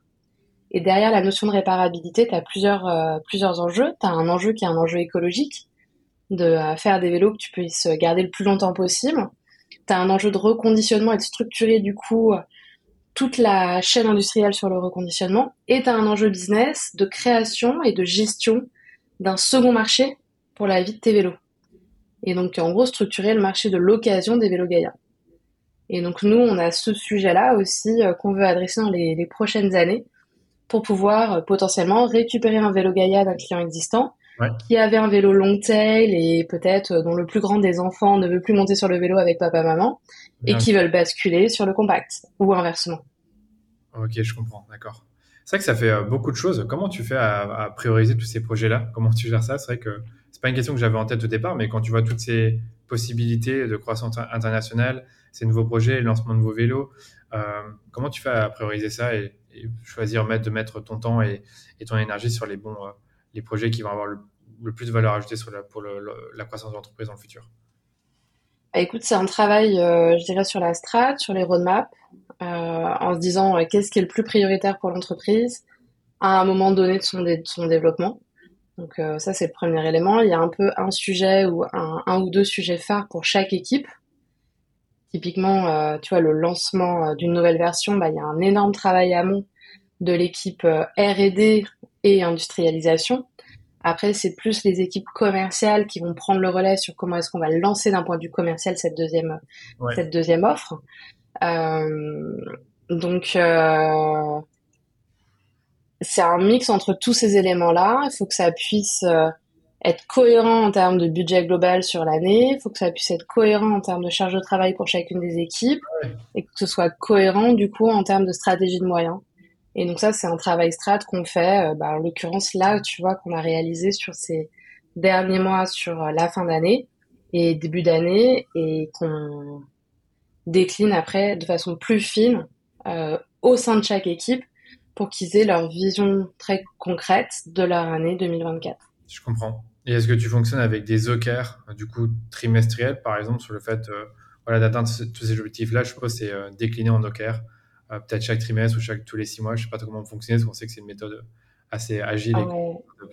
Et 0.71 0.80
derrière 0.80 1.12
la 1.12 1.21
notion 1.21 1.47
de 1.47 1.52
réparabilité, 1.52 2.28
tu 2.28 2.36
as 2.36 2.41
plusieurs, 2.41 2.88
euh, 2.88 3.19
plusieurs 3.26 3.60
enjeux. 3.60 3.93
Tu 4.00 4.08
as 4.08 4.12
un 4.12 4.30
enjeu 4.30 4.54
qui 4.54 4.65
est 4.65 4.67
un 4.67 4.78
enjeu 4.78 5.00
écologique, 5.00 5.67
de 6.32 6.46
euh, 6.46 6.76
faire 6.76 7.00
des 7.00 7.12
vélos 7.12 7.34
que 7.34 7.38
tu 7.38 7.52
puisses 7.52 7.88
garder 8.00 8.24
le 8.24 8.32
plus 8.32 8.44
longtemps 8.44 8.74
possible. 8.74 9.30
Tu 9.70 9.94
as 9.94 10.00
un 10.00 10.10
enjeu 10.10 10.32
de 10.32 10.38
reconditionnement 10.38 11.13
et 11.13 11.17
de 11.17 11.22
structurer 11.22 11.80
du 11.80 11.94
coup 11.94 12.34
toute 13.13 13.38
la 13.38 13.82
chaîne 13.82 14.08
industrielle 14.08 14.54
sur 14.54 14.70
le 14.70 14.80
reconditionnement. 14.80 15.54
Et 15.67 15.84
tu 15.84 15.89
as 15.89 15.96
un 15.96 16.08
enjeu 16.08 16.30
business 16.30 16.91
de 16.96 17.06
création 17.06 17.84
et 17.84 17.94
de 17.94 18.04
gestion 18.04 18.62
d'un 19.20 19.38
second 19.38 19.72
marché 19.72 20.17
pour 20.56 20.67
la 20.67 20.82
vie 20.82 20.94
de 20.94 21.00
tes 21.00 21.13
vélos. 21.13 21.36
Et 22.24 22.34
donc, 22.34 22.58
en 22.60 22.72
gros, 22.72 22.86
structurer 22.86 23.34
le 23.34 23.41
marché 23.41 23.70
de 23.70 23.78
l'occasion 23.78 24.38
des 24.38 24.50
vélos 24.50 24.67
Gaïa. 24.67 24.94
Et 25.89 26.02
donc, 26.02 26.24
nous, 26.24 26.38
on 26.38 26.58
a 26.58 26.72
ce 26.72 26.94
sujet-là 26.94 27.56
aussi 27.56 28.02
euh, 28.02 28.13
qu'on 28.13 28.34
veut 28.34 28.46
adresser 28.46 28.82
dans 28.82 28.89
les, 28.89 29.26
prochaines 29.26 29.76
années 29.76 30.06
pour 30.67 30.84
pouvoir 30.84 31.34
euh, 31.34 31.41
potentiellement 31.41 32.06
récupérer 32.06 32.58
un 32.58 32.72
vélo 32.72 32.94
Gaïa 32.94 33.26
d'un 33.26 33.36
client 33.36 33.60
existant 33.60 34.13
qui 34.67 34.77
avait 34.77 34.97
un 34.97 35.08
vélo 35.08 35.34
long 35.34 35.60
tail 35.60 36.13
et 36.13 36.45
peut-être 36.45 36.91
euh, 36.91 37.01
dont 37.01 37.13
le 37.13 37.25
plus 37.25 37.39
grand 37.39 37.60
des 37.60 37.80
enfants 37.80 38.17
ne 38.17 38.27
veut 38.27 38.41
plus 38.41 38.54
monter 38.54 38.75
sur 38.75 38.88
le 38.88 38.97
vélo 38.97 39.17
avec 39.17 39.38
papa-maman 39.39 39.99
et 40.45 40.56
qui 40.56 40.73
veulent 40.73 40.91
basculer 40.91 41.49
sur 41.49 41.65
le 41.65 41.73
compact 41.73 42.25
ou 42.39 42.54
inversement. 42.54 43.06
Ok, 43.93 44.21
je 44.21 44.34
comprends, 44.34 44.65
d'accord. 44.69 45.06
C'est 45.45 45.58
vrai 45.58 45.60
que 45.60 45.65
ça 45.65 45.75
fait 45.75 45.89
euh, 45.89 46.04
beaucoup 46.04 46.32
de 46.32 46.38
choses. 46.38 46.65
Comment 46.69 46.89
tu 46.89 47.04
fais 47.04 47.17
à, 47.17 47.73
prioriser 47.75 48.15
tous 48.15 48.25
ces 48.25 48.41
projets-là? 48.41 48.89
Comment 48.93 49.10
tu 49.10 49.27
gères 49.27 49.43
ça? 49.43 49.58
C'est 49.58 49.65
vrai 49.65 49.80
que 49.80 50.01
c'est 50.32 50.41
pas 50.41 50.49
une 50.49 50.56
question 50.56 50.73
que 50.73 50.80
j'avais 50.80 50.97
en 50.97 51.06
tête 51.06 51.23
au 51.23 51.27
départ, 51.27 51.56
mais 51.56 51.67
quand 51.67 51.82
tu 51.82 51.91
vois 51.91 52.01
toutes 52.01 52.19
ces 52.19 52.60
possibilités 52.88 53.67
de 53.67 53.77
croissance 53.77 54.17
internationale, 54.17 55.06
ces 55.32 55.45
nouveaux 55.45 55.65
projets, 55.65 55.99
le 55.99 56.06
lancement 56.06 56.34
de 56.34 56.39
nouveaux 56.39 56.54
vélos, 56.54 56.91
euh, 57.34 57.41
comment 57.91 58.10
tu 58.10 58.21
fais 58.21 58.30
à 58.30 58.49
prioriser 58.49 58.89
ça 58.89 59.15
et, 59.15 59.34
choisir 59.84 60.25
de 60.25 60.49
mettre 60.49 60.80
ton 60.80 60.97
temps 60.97 61.21
et, 61.21 61.43
ton 61.86 61.97
énergie 61.97 62.32
sur 62.32 62.45
les 62.45 62.56
bons 62.56 62.86
euh, 62.86 62.91
les 63.34 63.41
projets 63.41 63.69
qui 63.69 63.82
vont 63.82 63.89
avoir 63.89 64.06
le, 64.06 64.19
plus 64.76 64.86
de 64.88 64.91
valeur 64.91 65.13
ajoutée 65.13 65.36
pour 65.69 65.82
la 65.82 66.45
croissance 66.45 66.71
de 66.71 66.76
l'entreprise 66.76 67.08
dans 67.08 67.13
le 67.13 67.19
futur 67.19 67.50
bah, 68.74 68.80
Écoute, 68.80 69.02
c'est 69.04 69.15
un 69.15 69.26
travail, 69.26 69.76
je 69.76 70.26
dirais, 70.26 70.43
sur 70.43 70.60
la 70.60 70.74
strat, 70.74 71.17
sur 71.17 71.34
les 71.34 71.43
roadmaps, 71.43 71.89
euh, 72.41 72.45
en 72.45 73.13
se 73.13 73.19
disant 73.19 73.56
euh, 73.56 73.65
qu'est-ce 73.69 73.91
qui 73.91 74.00
est 74.00 74.02
le 74.02 74.08
plus 74.08 74.24
prioritaire 74.24 74.80
pour 74.80 74.89
l'entreprise 74.89 75.63
à 76.21 76.41
un 76.41 76.45
moment 76.45 76.71
donné 76.71 76.97
de 76.97 77.04
son, 77.04 77.67
développement. 77.67 78.19
Donc 78.80 78.97
euh, 78.97 79.19
ça 79.19 79.32
c'est 79.34 79.45
le 79.45 79.52
premier 79.52 79.88
élément. 79.88 80.21
Il 80.21 80.30
y 80.30 80.34
a 80.34 80.39
un 80.39 80.47
peu 80.47 80.71
un 80.76 80.89
sujet 80.89 81.45
ou 81.45 81.63
un, 81.71 82.02
un 82.08 82.19
ou 82.19 82.32
deux 82.32 82.43
sujets 82.43 82.78
phares 82.78 83.08
pour 83.10 83.26
chaque 83.26 83.54
équipe. 83.54 83.88
Typiquement, 85.12 86.00
tu 86.00 86.15
vois, 86.15 86.21
le 86.21 86.32
lancement 86.32 87.15
d'une 87.15 87.34
nouvelle 87.34 87.58
version, 87.58 87.97
bah, 87.97 88.08
il 88.10 88.15
y 88.15 88.19
a 88.19 88.24
un 88.24 88.39
énorme 88.39 88.71
travail 88.71 89.13
amont 89.13 89.45
de 90.00 90.13
l'équipe 90.13 90.63
R&D 90.63 91.65
et 92.04 92.24
industrialisation. 92.24 93.26
Après, 93.84 94.13
c'est 94.13 94.36
plus 94.36 94.63
les 94.63 94.82
équipes 94.82 95.08
commerciales 95.13 95.88
qui 95.88 96.00
vont 96.00 96.13
prendre 96.13 96.39
le 96.39 96.50
relais 96.50 96.78
sur 96.78 96.96
comment 96.96 97.17
est-ce 97.17 97.32
qu'on 97.32 97.39
va 97.39 97.50
lancer 97.50 97.91
d'un 97.91 98.04
point 98.04 98.17
de 98.17 98.24
vue 98.24 98.32
commercial 98.32 98.78
cette 98.78 98.96
deuxième, 98.96 99.39
cette 99.96 100.12
deuxième 100.12 100.44
offre. 100.44 100.82
Euh, 101.44 102.38
donc, 102.89 103.36
euh, 103.36 104.41
c'est 106.02 106.22
un 106.22 106.38
mix 106.38 106.70
entre 106.70 106.94
tous 106.94 107.13
ces 107.13 107.38
éléments-là. 107.38 108.02
Il 108.06 108.15
faut 108.15 108.26
que 108.26 108.36
ça 108.36 108.52
puisse 108.52 109.04
euh, 109.04 109.30
être 109.84 110.06
cohérent 110.08 110.65
en 110.65 110.72
termes 110.72 110.98
de 110.98 111.08
budget 111.08 111.46
global 111.46 111.84
sur 111.84 112.06
l'année. 112.06 112.54
Il 112.56 112.60
faut 112.62 112.70
que 112.70 112.78
ça 112.78 112.91
puisse 112.91 113.10
être 113.12 113.26
cohérent 113.26 113.72
en 113.72 113.82
termes 113.82 114.04
de 114.04 114.10
charge 114.10 114.34
de 114.34 114.39
travail 114.39 114.76
pour 114.76 114.88
chacune 114.88 115.20
des 115.20 115.39
équipes 115.39 115.84
et 116.36 116.44
que 116.44 116.52
ce 116.56 116.65
soit 116.65 116.89
cohérent 116.89 117.54
du 117.54 117.72
coup 117.72 117.89
en 117.89 118.04
termes 118.04 118.26
de 118.26 118.32
stratégie 118.32 118.80
de 118.80 118.86
moyens. 118.86 119.17
Et 119.75 119.86
donc 119.86 119.99
ça, 119.99 120.12
c'est 120.12 120.27
un 120.27 120.38
travail 120.38 120.71
strat 120.73 120.99
qu'on 120.99 121.23
fait. 121.23 121.73
bah, 121.75 121.91
en 121.91 121.97
l'occurrence, 121.97 122.53
là, 122.53 122.79
tu 122.81 123.01
vois, 123.01 123.15
qu'on 123.15 123.34
a 123.34 123.41
réalisé 123.41 123.91
sur 123.91 124.13
ces 124.13 124.49
derniers 124.95 125.39
mois, 125.39 125.65
sur 125.65 125.95
la 125.95 126.27
fin 126.27 126.45
d'année 126.45 126.88
et 127.34 127.55
début 127.55 127.81
d'année, 127.81 128.47
et 128.55 128.89
qu'on 128.93 129.63
décline 130.47 130.91
après 130.91 131.36
de 131.36 131.45
façon 131.45 131.75
plus 131.75 131.99
fine 131.99 132.47
euh, 132.88 133.17
au 133.41 133.57
sein 133.57 133.77
de 133.77 133.84
chaque 133.84 134.07
équipe 134.07 134.43
pour 134.95 135.10
qu'ils 135.10 135.36
aient 135.38 135.45
leur 135.45 135.69
vision 135.69 136.29
très 136.38 136.63
concrète 136.77 137.31
de 137.45 137.63
leur 137.63 137.88
année 137.88 138.17
2024. 138.17 138.77
Je 139.07 139.21
comprends. 139.21 139.63
Et 139.86 139.93
est-ce 139.93 140.07
que 140.07 140.13
tu 140.13 140.27
fonctionnes 140.27 140.60
avec 140.60 140.84
des 140.84 141.10
OKR, 141.10 141.65
du 141.75 141.88
coup, 141.88 142.07
trimestriels, 142.29 143.01
par 143.01 143.17
exemple, 143.17 143.39
sur 143.39 143.53
le 143.53 143.60
fait 143.60 143.81
euh, 143.89 144.60
d'atteindre 144.60 144.89
tous 145.13 145.25
ces 145.25 145.39
objectifs-là 145.39 145.84
Je 145.84 145.89
suppose 145.89 146.15
c'est 146.15 146.31
euh, 146.31 146.49
décliné 146.51 146.89
en 146.89 147.03
OKR, 147.03 147.39
peut-être 147.99 148.21
chaque 148.21 148.39
trimestre 148.39 148.77
ou 148.77 148.82
chaque 148.82 149.06
tous 149.06 149.17
les 149.17 149.25
six 149.25 149.41
mois. 149.41 149.56
Je 149.56 149.62
ne 149.62 149.65
sais 149.65 149.69
pas 149.69 149.84
comment 149.84 150.04
fonctionner, 150.04 150.38
parce 150.38 150.47
qu'on 150.47 150.54
sait 150.54 150.65
que 150.65 150.71
c'est 150.71 150.82
une 150.82 150.88
méthode 150.88 151.23
assez 151.69 152.01
agile. 152.01 152.38
Et... 152.38 152.41
Ah 152.41 153.06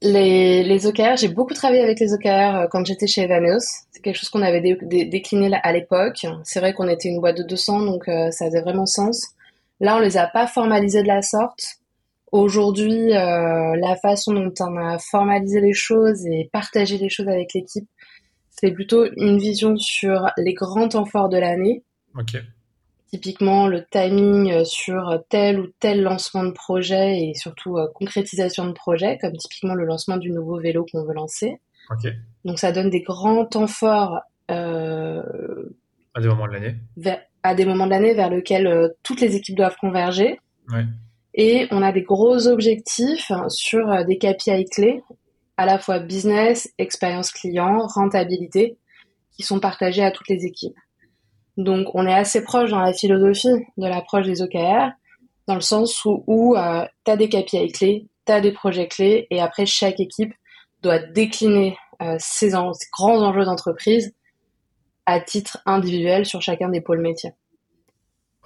les, 0.00 0.62
les 0.62 0.86
OKR, 0.86 1.16
j'ai 1.16 1.28
beaucoup 1.28 1.54
travaillé 1.54 1.82
avec 1.82 1.98
les 1.98 2.14
OKR 2.14 2.28
euh, 2.28 2.66
quand 2.70 2.86
j'étais 2.86 3.06
chez 3.06 3.22
Evaneos. 3.22 3.58
C'est 3.90 4.00
quelque 4.00 4.16
chose 4.16 4.28
qu'on 4.28 4.42
avait 4.42 4.60
décliné 4.60 5.50
à 5.62 5.72
l'époque. 5.72 6.24
C'est 6.44 6.60
vrai 6.60 6.72
qu'on 6.72 6.88
était 6.88 7.08
une 7.08 7.20
boîte 7.20 7.38
de 7.38 7.42
200, 7.42 7.80
donc 7.82 8.08
euh, 8.08 8.30
ça 8.30 8.46
faisait 8.46 8.60
vraiment 8.60 8.86
sens. 8.86 9.26
Là, 9.80 9.96
on 9.96 10.00
les 10.00 10.16
a 10.16 10.26
pas 10.26 10.46
formalisés 10.46 11.02
de 11.02 11.08
la 11.08 11.22
sorte. 11.22 11.78
Aujourd'hui, 12.30 13.12
euh, 13.12 13.76
la 13.76 13.96
façon 13.96 14.34
dont 14.34 14.52
on 14.60 14.76
a 14.76 14.98
formalisé 14.98 15.60
les 15.60 15.72
choses 15.72 16.26
et 16.26 16.48
partagé 16.52 16.98
les 16.98 17.08
choses 17.08 17.28
avec 17.28 17.54
l'équipe, 17.54 17.88
c'est 18.50 18.70
plutôt 18.70 19.06
une 19.16 19.38
vision 19.38 19.76
sur 19.76 20.28
les 20.36 20.52
grands 20.52 20.88
temps 20.88 21.06
forts 21.06 21.28
de 21.28 21.38
l'année. 21.38 21.84
Ok 22.16 22.36
typiquement 23.10 23.66
le 23.66 23.84
timing 23.84 24.52
euh, 24.52 24.64
sur 24.64 25.22
tel 25.28 25.60
ou 25.60 25.66
tel 25.80 26.02
lancement 26.02 26.44
de 26.44 26.50
projet 26.50 27.28
et 27.28 27.34
surtout 27.34 27.78
euh, 27.78 27.86
concrétisation 27.94 28.66
de 28.66 28.72
projet, 28.72 29.18
comme 29.18 29.36
typiquement 29.36 29.74
le 29.74 29.84
lancement 29.84 30.16
du 30.16 30.30
nouveau 30.30 30.58
vélo 30.58 30.86
qu'on 30.90 31.04
veut 31.04 31.14
lancer. 31.14 31.60
Donc 32.44 32.58
ça 32.58 32.70
donne 32.70 32.90
des 32.90 33.00
grands 33.00 33.46
temps 33.46 33.66
forts 33.66 34.20
euh, 34.50 35.22
à 36.14 36.20
des 36.20 36.28
moments 36.28 36.46
de 36.46 36.52
l'année. 36.52 36.76
À 37.42 37.54
des 37.54 37.64
moments 37.64 37.86
de 37.86 37.90
l'année 37.90 38.14
vers 38.14 38.28
lesquels 38.28 38.92
toutes 39.02 39.20
les 39.20 39.36
équipes 39.36 39.56
doivent 39.56 39.76
converger. 39.80 40.38
Et 41.34 41.66
on 41.70 41.82
a 41.82 41.92
des 41.92 42.02
gros 42.02 42.46
objectifs 42.48 43.30
sur 43.48 44.04
des 44.04 44.18
KPI 44.18 44.64
clés, 44.66 45.02
à 45.56 45.64
la 45.64 45.78
fois 45.78 45.98
business, 46.00 46.68
expérience 46.78 47.30
client, 47.30 47.86
rentabilité, 47.86 48.76
qui 49.32 49.44
sont 49.44 49.60
partagés 49.60 50.02
à 50.02 50.10
toutes 50.10 50.28
les 50.28 50.44
équipes. 50.44 50.76
Donc 51.58 51.88
on 51.94 52.06
est 52.06 52.14
assez 52.14 52.42
proche 52.42 52.70
dans 52.70 52.80
la 52.80 52.92
philosophie 52.92 53.66
de 53.76 53.86
l'approche 53.86 54.26
des 54.26 54.42
OKR, 54.42 54.92
dans 55.48 55.56
le 55.56 55.60
sens 55.60 56.04
où, 56.04 56.22
où 56.28 56.56
euh, 56.56 56.86
tu 57.04 57.10
as 57.10 57.16
des 57.16 57.28
KPI 57.28 57.72
clés, 57.72 58.06
tu 58.24 58.32
as 58.32 58.40
des 58.40 58.52
projets 58.52 58.86
clés, 58.86 59.26
et 59.30 59.40
après 59.40 59.66
chaque 59.66 59.98
équipe 59.98 60.32
doit 60.82 61.00
décliner 61.00 61.76
euh, 62.00 62.14
ses, 62.20 62.50
grands 62.50 63.20
enjeux 63.22 63.44
d'entreprise 63.44 64.14
à 65.04 65.20
titre 65.20 65.58
individuel 65.66 66.24
sur 66.26 66.40
chacun 66.40 66.68
des 66.68 66.80
pôles 66.80 67.00
métiers. 67.00 67.32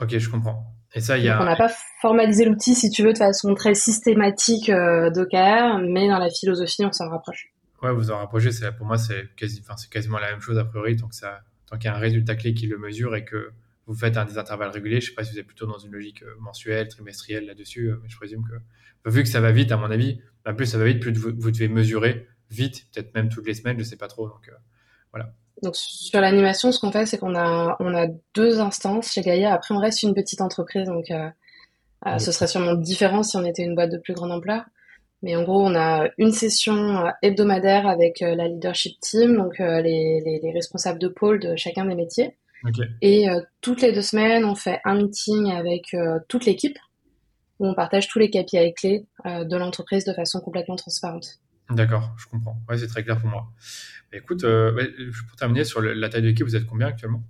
Ok, 0.01 0.17
je 0.17 0.31
comprends. 0.31 0.65
Et 0.95 1.01
ça, 1.01 1.19
y 1.19 1.29
a... 1.29 1.41
on 1.41 1.45
n'a 1.45 1.57
pas 1.57 1.73
formalisé 2.01 2.47
l'outil, 2.47 2.75
si 2.75 2.89
tu 2.89 3.03
veux, 3.03 3.13
de 3.13 3.19
façon 3.19 3.55
très 3.55 3.75
systématique 3.75 4.71
euh, 4.71 5.11
d'OKR, 5.11 5.81
mais 5.87 6.09
dans 6.09 6.19
la 6.19 6.31
philosophie, 6.31 6.85
on 6.87 6.93
s'en 6.93 7.11
rapproche. 7.11 7.53
Ouais, 7.83 7.93
vous 7.93 8.11
en 8.11 8.19
rapprochez. 8.19 8.51
Pour 8.79 8.87
moi, 8.87 8.97
c'est 8.97 9.35
quasi, 9.37 9.63
c'est 9.77 9.91
quasiment 9.91 10.19
la 10.19 10.31
même 10.31 10.41
chose 10.41 10.57
a 10.57 10.65
priori. 10.65 10.97
Donc 10.97 11.13
ça, 11.13 11.41
tant 11.73 11.79
qu'il 11.79 11.91
y 11.91 11.93
a 11.93 11.97
un 11.97 12.01
résultat 12.01 12.37
clé 12.37 12.55
qui 12.55 12.67
le 12.67 12.79
mesure 12.79 13.17
et 13.17 13.25
que 13.25 13.51
vous 13.87 13.95
faites 13.95 14.17
un 14.17 14.25
des 14.25 14.39
intervalles 14.39 14.71
réguliers, 14.71 15.01
je 15.01 15.09
sais 15.09 15.15
pas 15.15 15.25
si 15.25 15.33
vous 15.33 15.41
êtes 15.41 15.47
plutôt 15.47 15.67
dans 15.67 15.79
une 15.79 15.91
logique 15.91 16.23
euh, 16.23 16.35
mensuelle, 16.39 16.87
trimestrielle 16.89 17.47
là-dessus, 17.47 17.89
euh, 17.89 17.99
mais 18.03 18.09
je 18.09 18.17
présume 18.17 18.45
que 18.45 19.11
vu 19.11 19.25
que 19.25 19.29
ça 19.29 19.41
va 19.41 19.51
vite, 19.51 19.73
à 19.73 19.77
mon 19.77 19.91
avis, 19.91 20.21
bah, 20.45 20.53
plus 20.53 20.67
ça 20.67 20.79
va 20.79 20.85
vite, 20.85 21.01
plus 21.01 21.13
vous, 21.13 21.51
devez 21.51 21.69
mesurer 21.69 22.29
vite, 22.51 22.87
peut-être 22.93 23.15
même 23.15 23.29
toutes 23.29 23.47
les 23.47 23.55
semaines, 23.55 23.79
je 23.79 23.85
sais 23.85 23.97
pas 23.97 24.09
trop. 24.09 24.29
Donc 24.29 24.51
voilà. 25.13 25.33
Donc 25.63 25.77
sur 25.77 26.21
l'animation, 26.21 26.73
ce 26.73 26.81
qu'on 26.81 26.91
fait, 26.91 27.07
c'est 27.07 27.19
qu'on 27.19 27.37
a 27.37 27.77
on 27.79 27.95
a 27.95 28.09
deux 28.35 28.61
instances 28.61 29.13
chez 29.13 29.23
Gaïa. 29.23 29.55
Après, 29.55 29.75
on 29.75 29.79
reste 29.79 30.03
une 30.03 30.13
petite 30.13 30.41
entreprise, 30.41 30.89
donc 30.89 31.11
euh, 31.11 31.29
euh, 32.07 32.19
ce 32.19 32.33
serait 32.33 32.49
sûrement 32.49 32.75
différent 32.75 33.23
si 33.23 33.37
on 33.37 33.45
était 33.45 33.63
une 33.63 33.77
boîte 33.77 33.91
de 33.91 33.99
plus 33.99 34.13
grande 34.13 34.33
ampleur. 34.33 34.65
Mais 35.23 35.37
en 35.37 35.43
gros, 35.45 35.65
on 35.65 35.75
a 35.75 36.09
une 36.19 36.33
session 36.33 37.07
euh, 37.07 37.11
hebdomadaire 37.23 37.87
avec 37.87 38.21
la 38.21 38.49
leadership 38.49 38.99
team, 39.01 39.37
donc 39.37 39.59
les, 39.59 40.41
les, 40.43 40.53
responsables 40.53 40.99
de 40.99 41.09
pôle 41.09 41.39
de 41.39 41.57
chacun 41.57 41.85
des 41.85 41.95
métiers. 41.95 42.37
Et 43.01 43.27
toutes 43.61 43.83
les 43.83 43.93
deux 43.93 44.03
semaines, 44.03 44.45
on 44.45 44.55
fait 44.55 44.81
un 44.85 44.95
meeting 44.95 45.51
avec 45.51 45.97
toute 46.29 46.47
l'équipe 46.47 46.79
où 47.59 47.67
on 47.67 47.75
partage 47.75 48.07
tous 48.07 48.21
les 48.21 48.31
KPI 48.31 48.73
clés 48.75 49.05
de 49.25 49.57
l'entreprise 49.57 50.05
de 50.05 50.13
façon 50.13 50.41
complètement 50.41 50.77
transparente. 50.77 51.41
D'accord, 51.75 52.11
je 52.19 52.27
comprends. 52.27 52.61
Ouais, 52.69 52.77
c'est 52.77 52.87
très 52.87 53.03
clair 53.03 53.19
pour 53.19 53.31
moi. 53.31 53.47
écoute, 54.13 54.45
euh, 54.45 54.73
pour 55.29 55.37
terminer 55.37 55.65
sur 55.65 55.81
la 55.81 56.09
taille 56.09 56.23
de 56.23 56.29
l'équipe, 56.29 56.47
vous 56.47 56.57
êtes 56.57 56.67
combien 56.67 56.89
actuellement? 56.89 57.23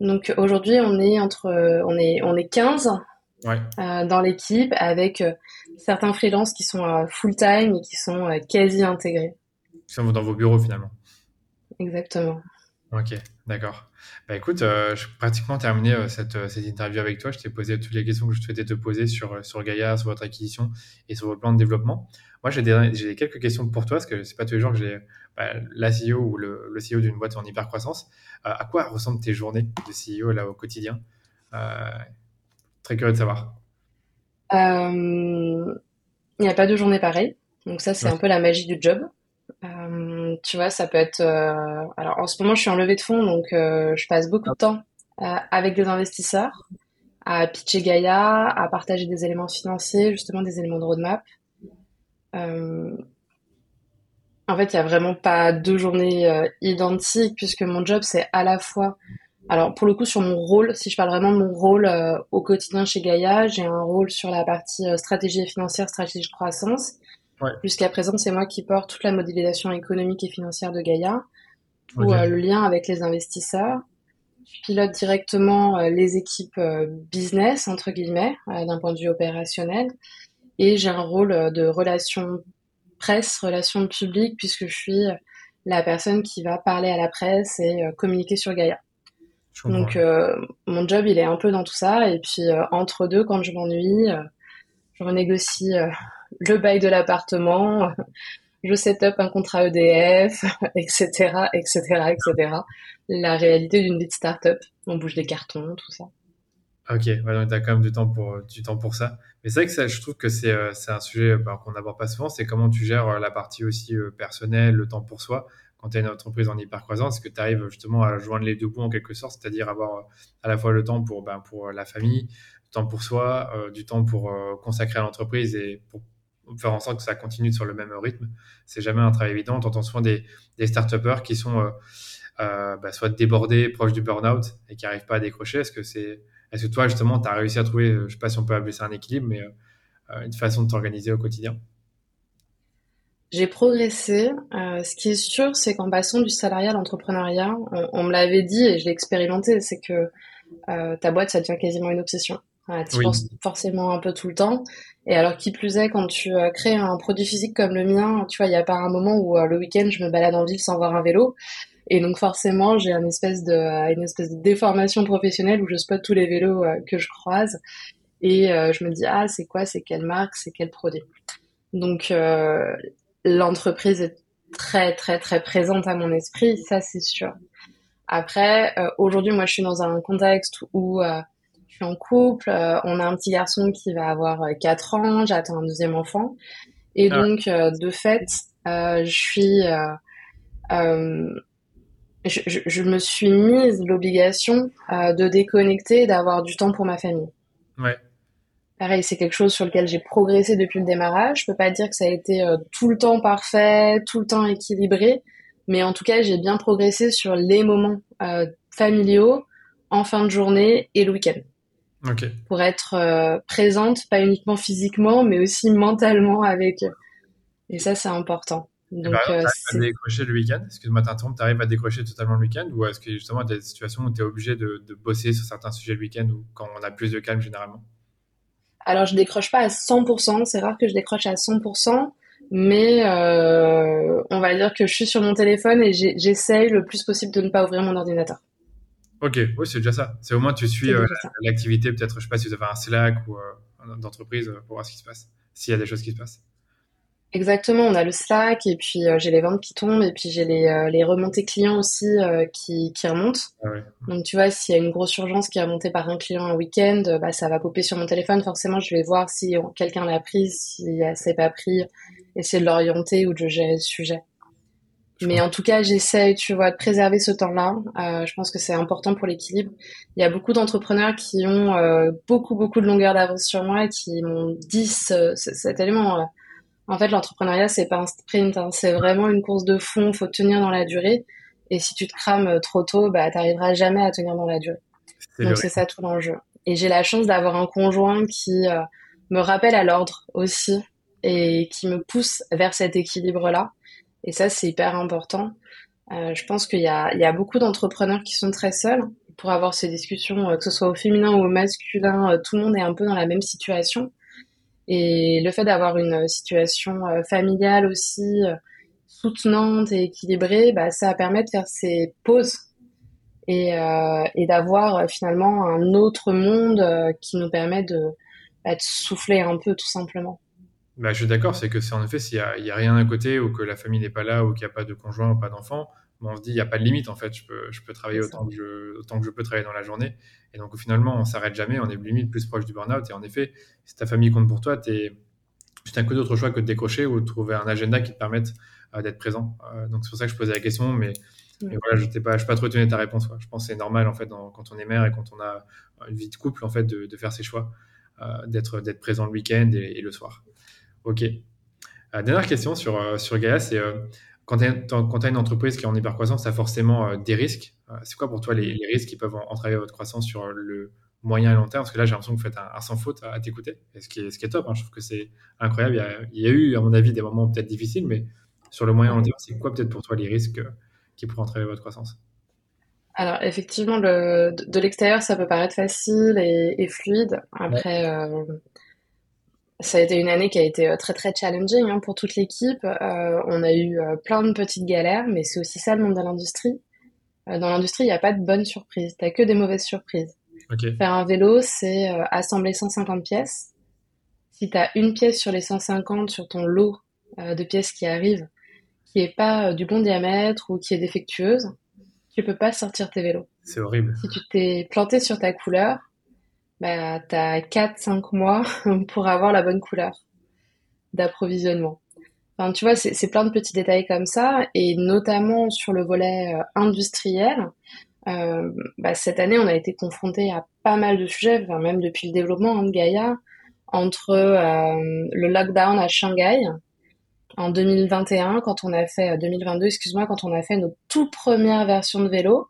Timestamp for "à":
28.56-28.64, 47.24-47.46, 48.48-48.68, 58.32-58.42, 86.90-86.96, 118.04-118.16, 120.42-120.48, 124.98-125.02, 135.16-135.20, 137.58-137.64, 146.70-146.74, 175.86-175.94, 219.42-219.78, 221.60-221.66, 229.60-229.68, 231.26-231.34, 284.02-284.10, 289.74-289.84, 322.96-323.04, 363.22-363.40, 366.76-366.80, 420.52-420.64, 425.98-426.08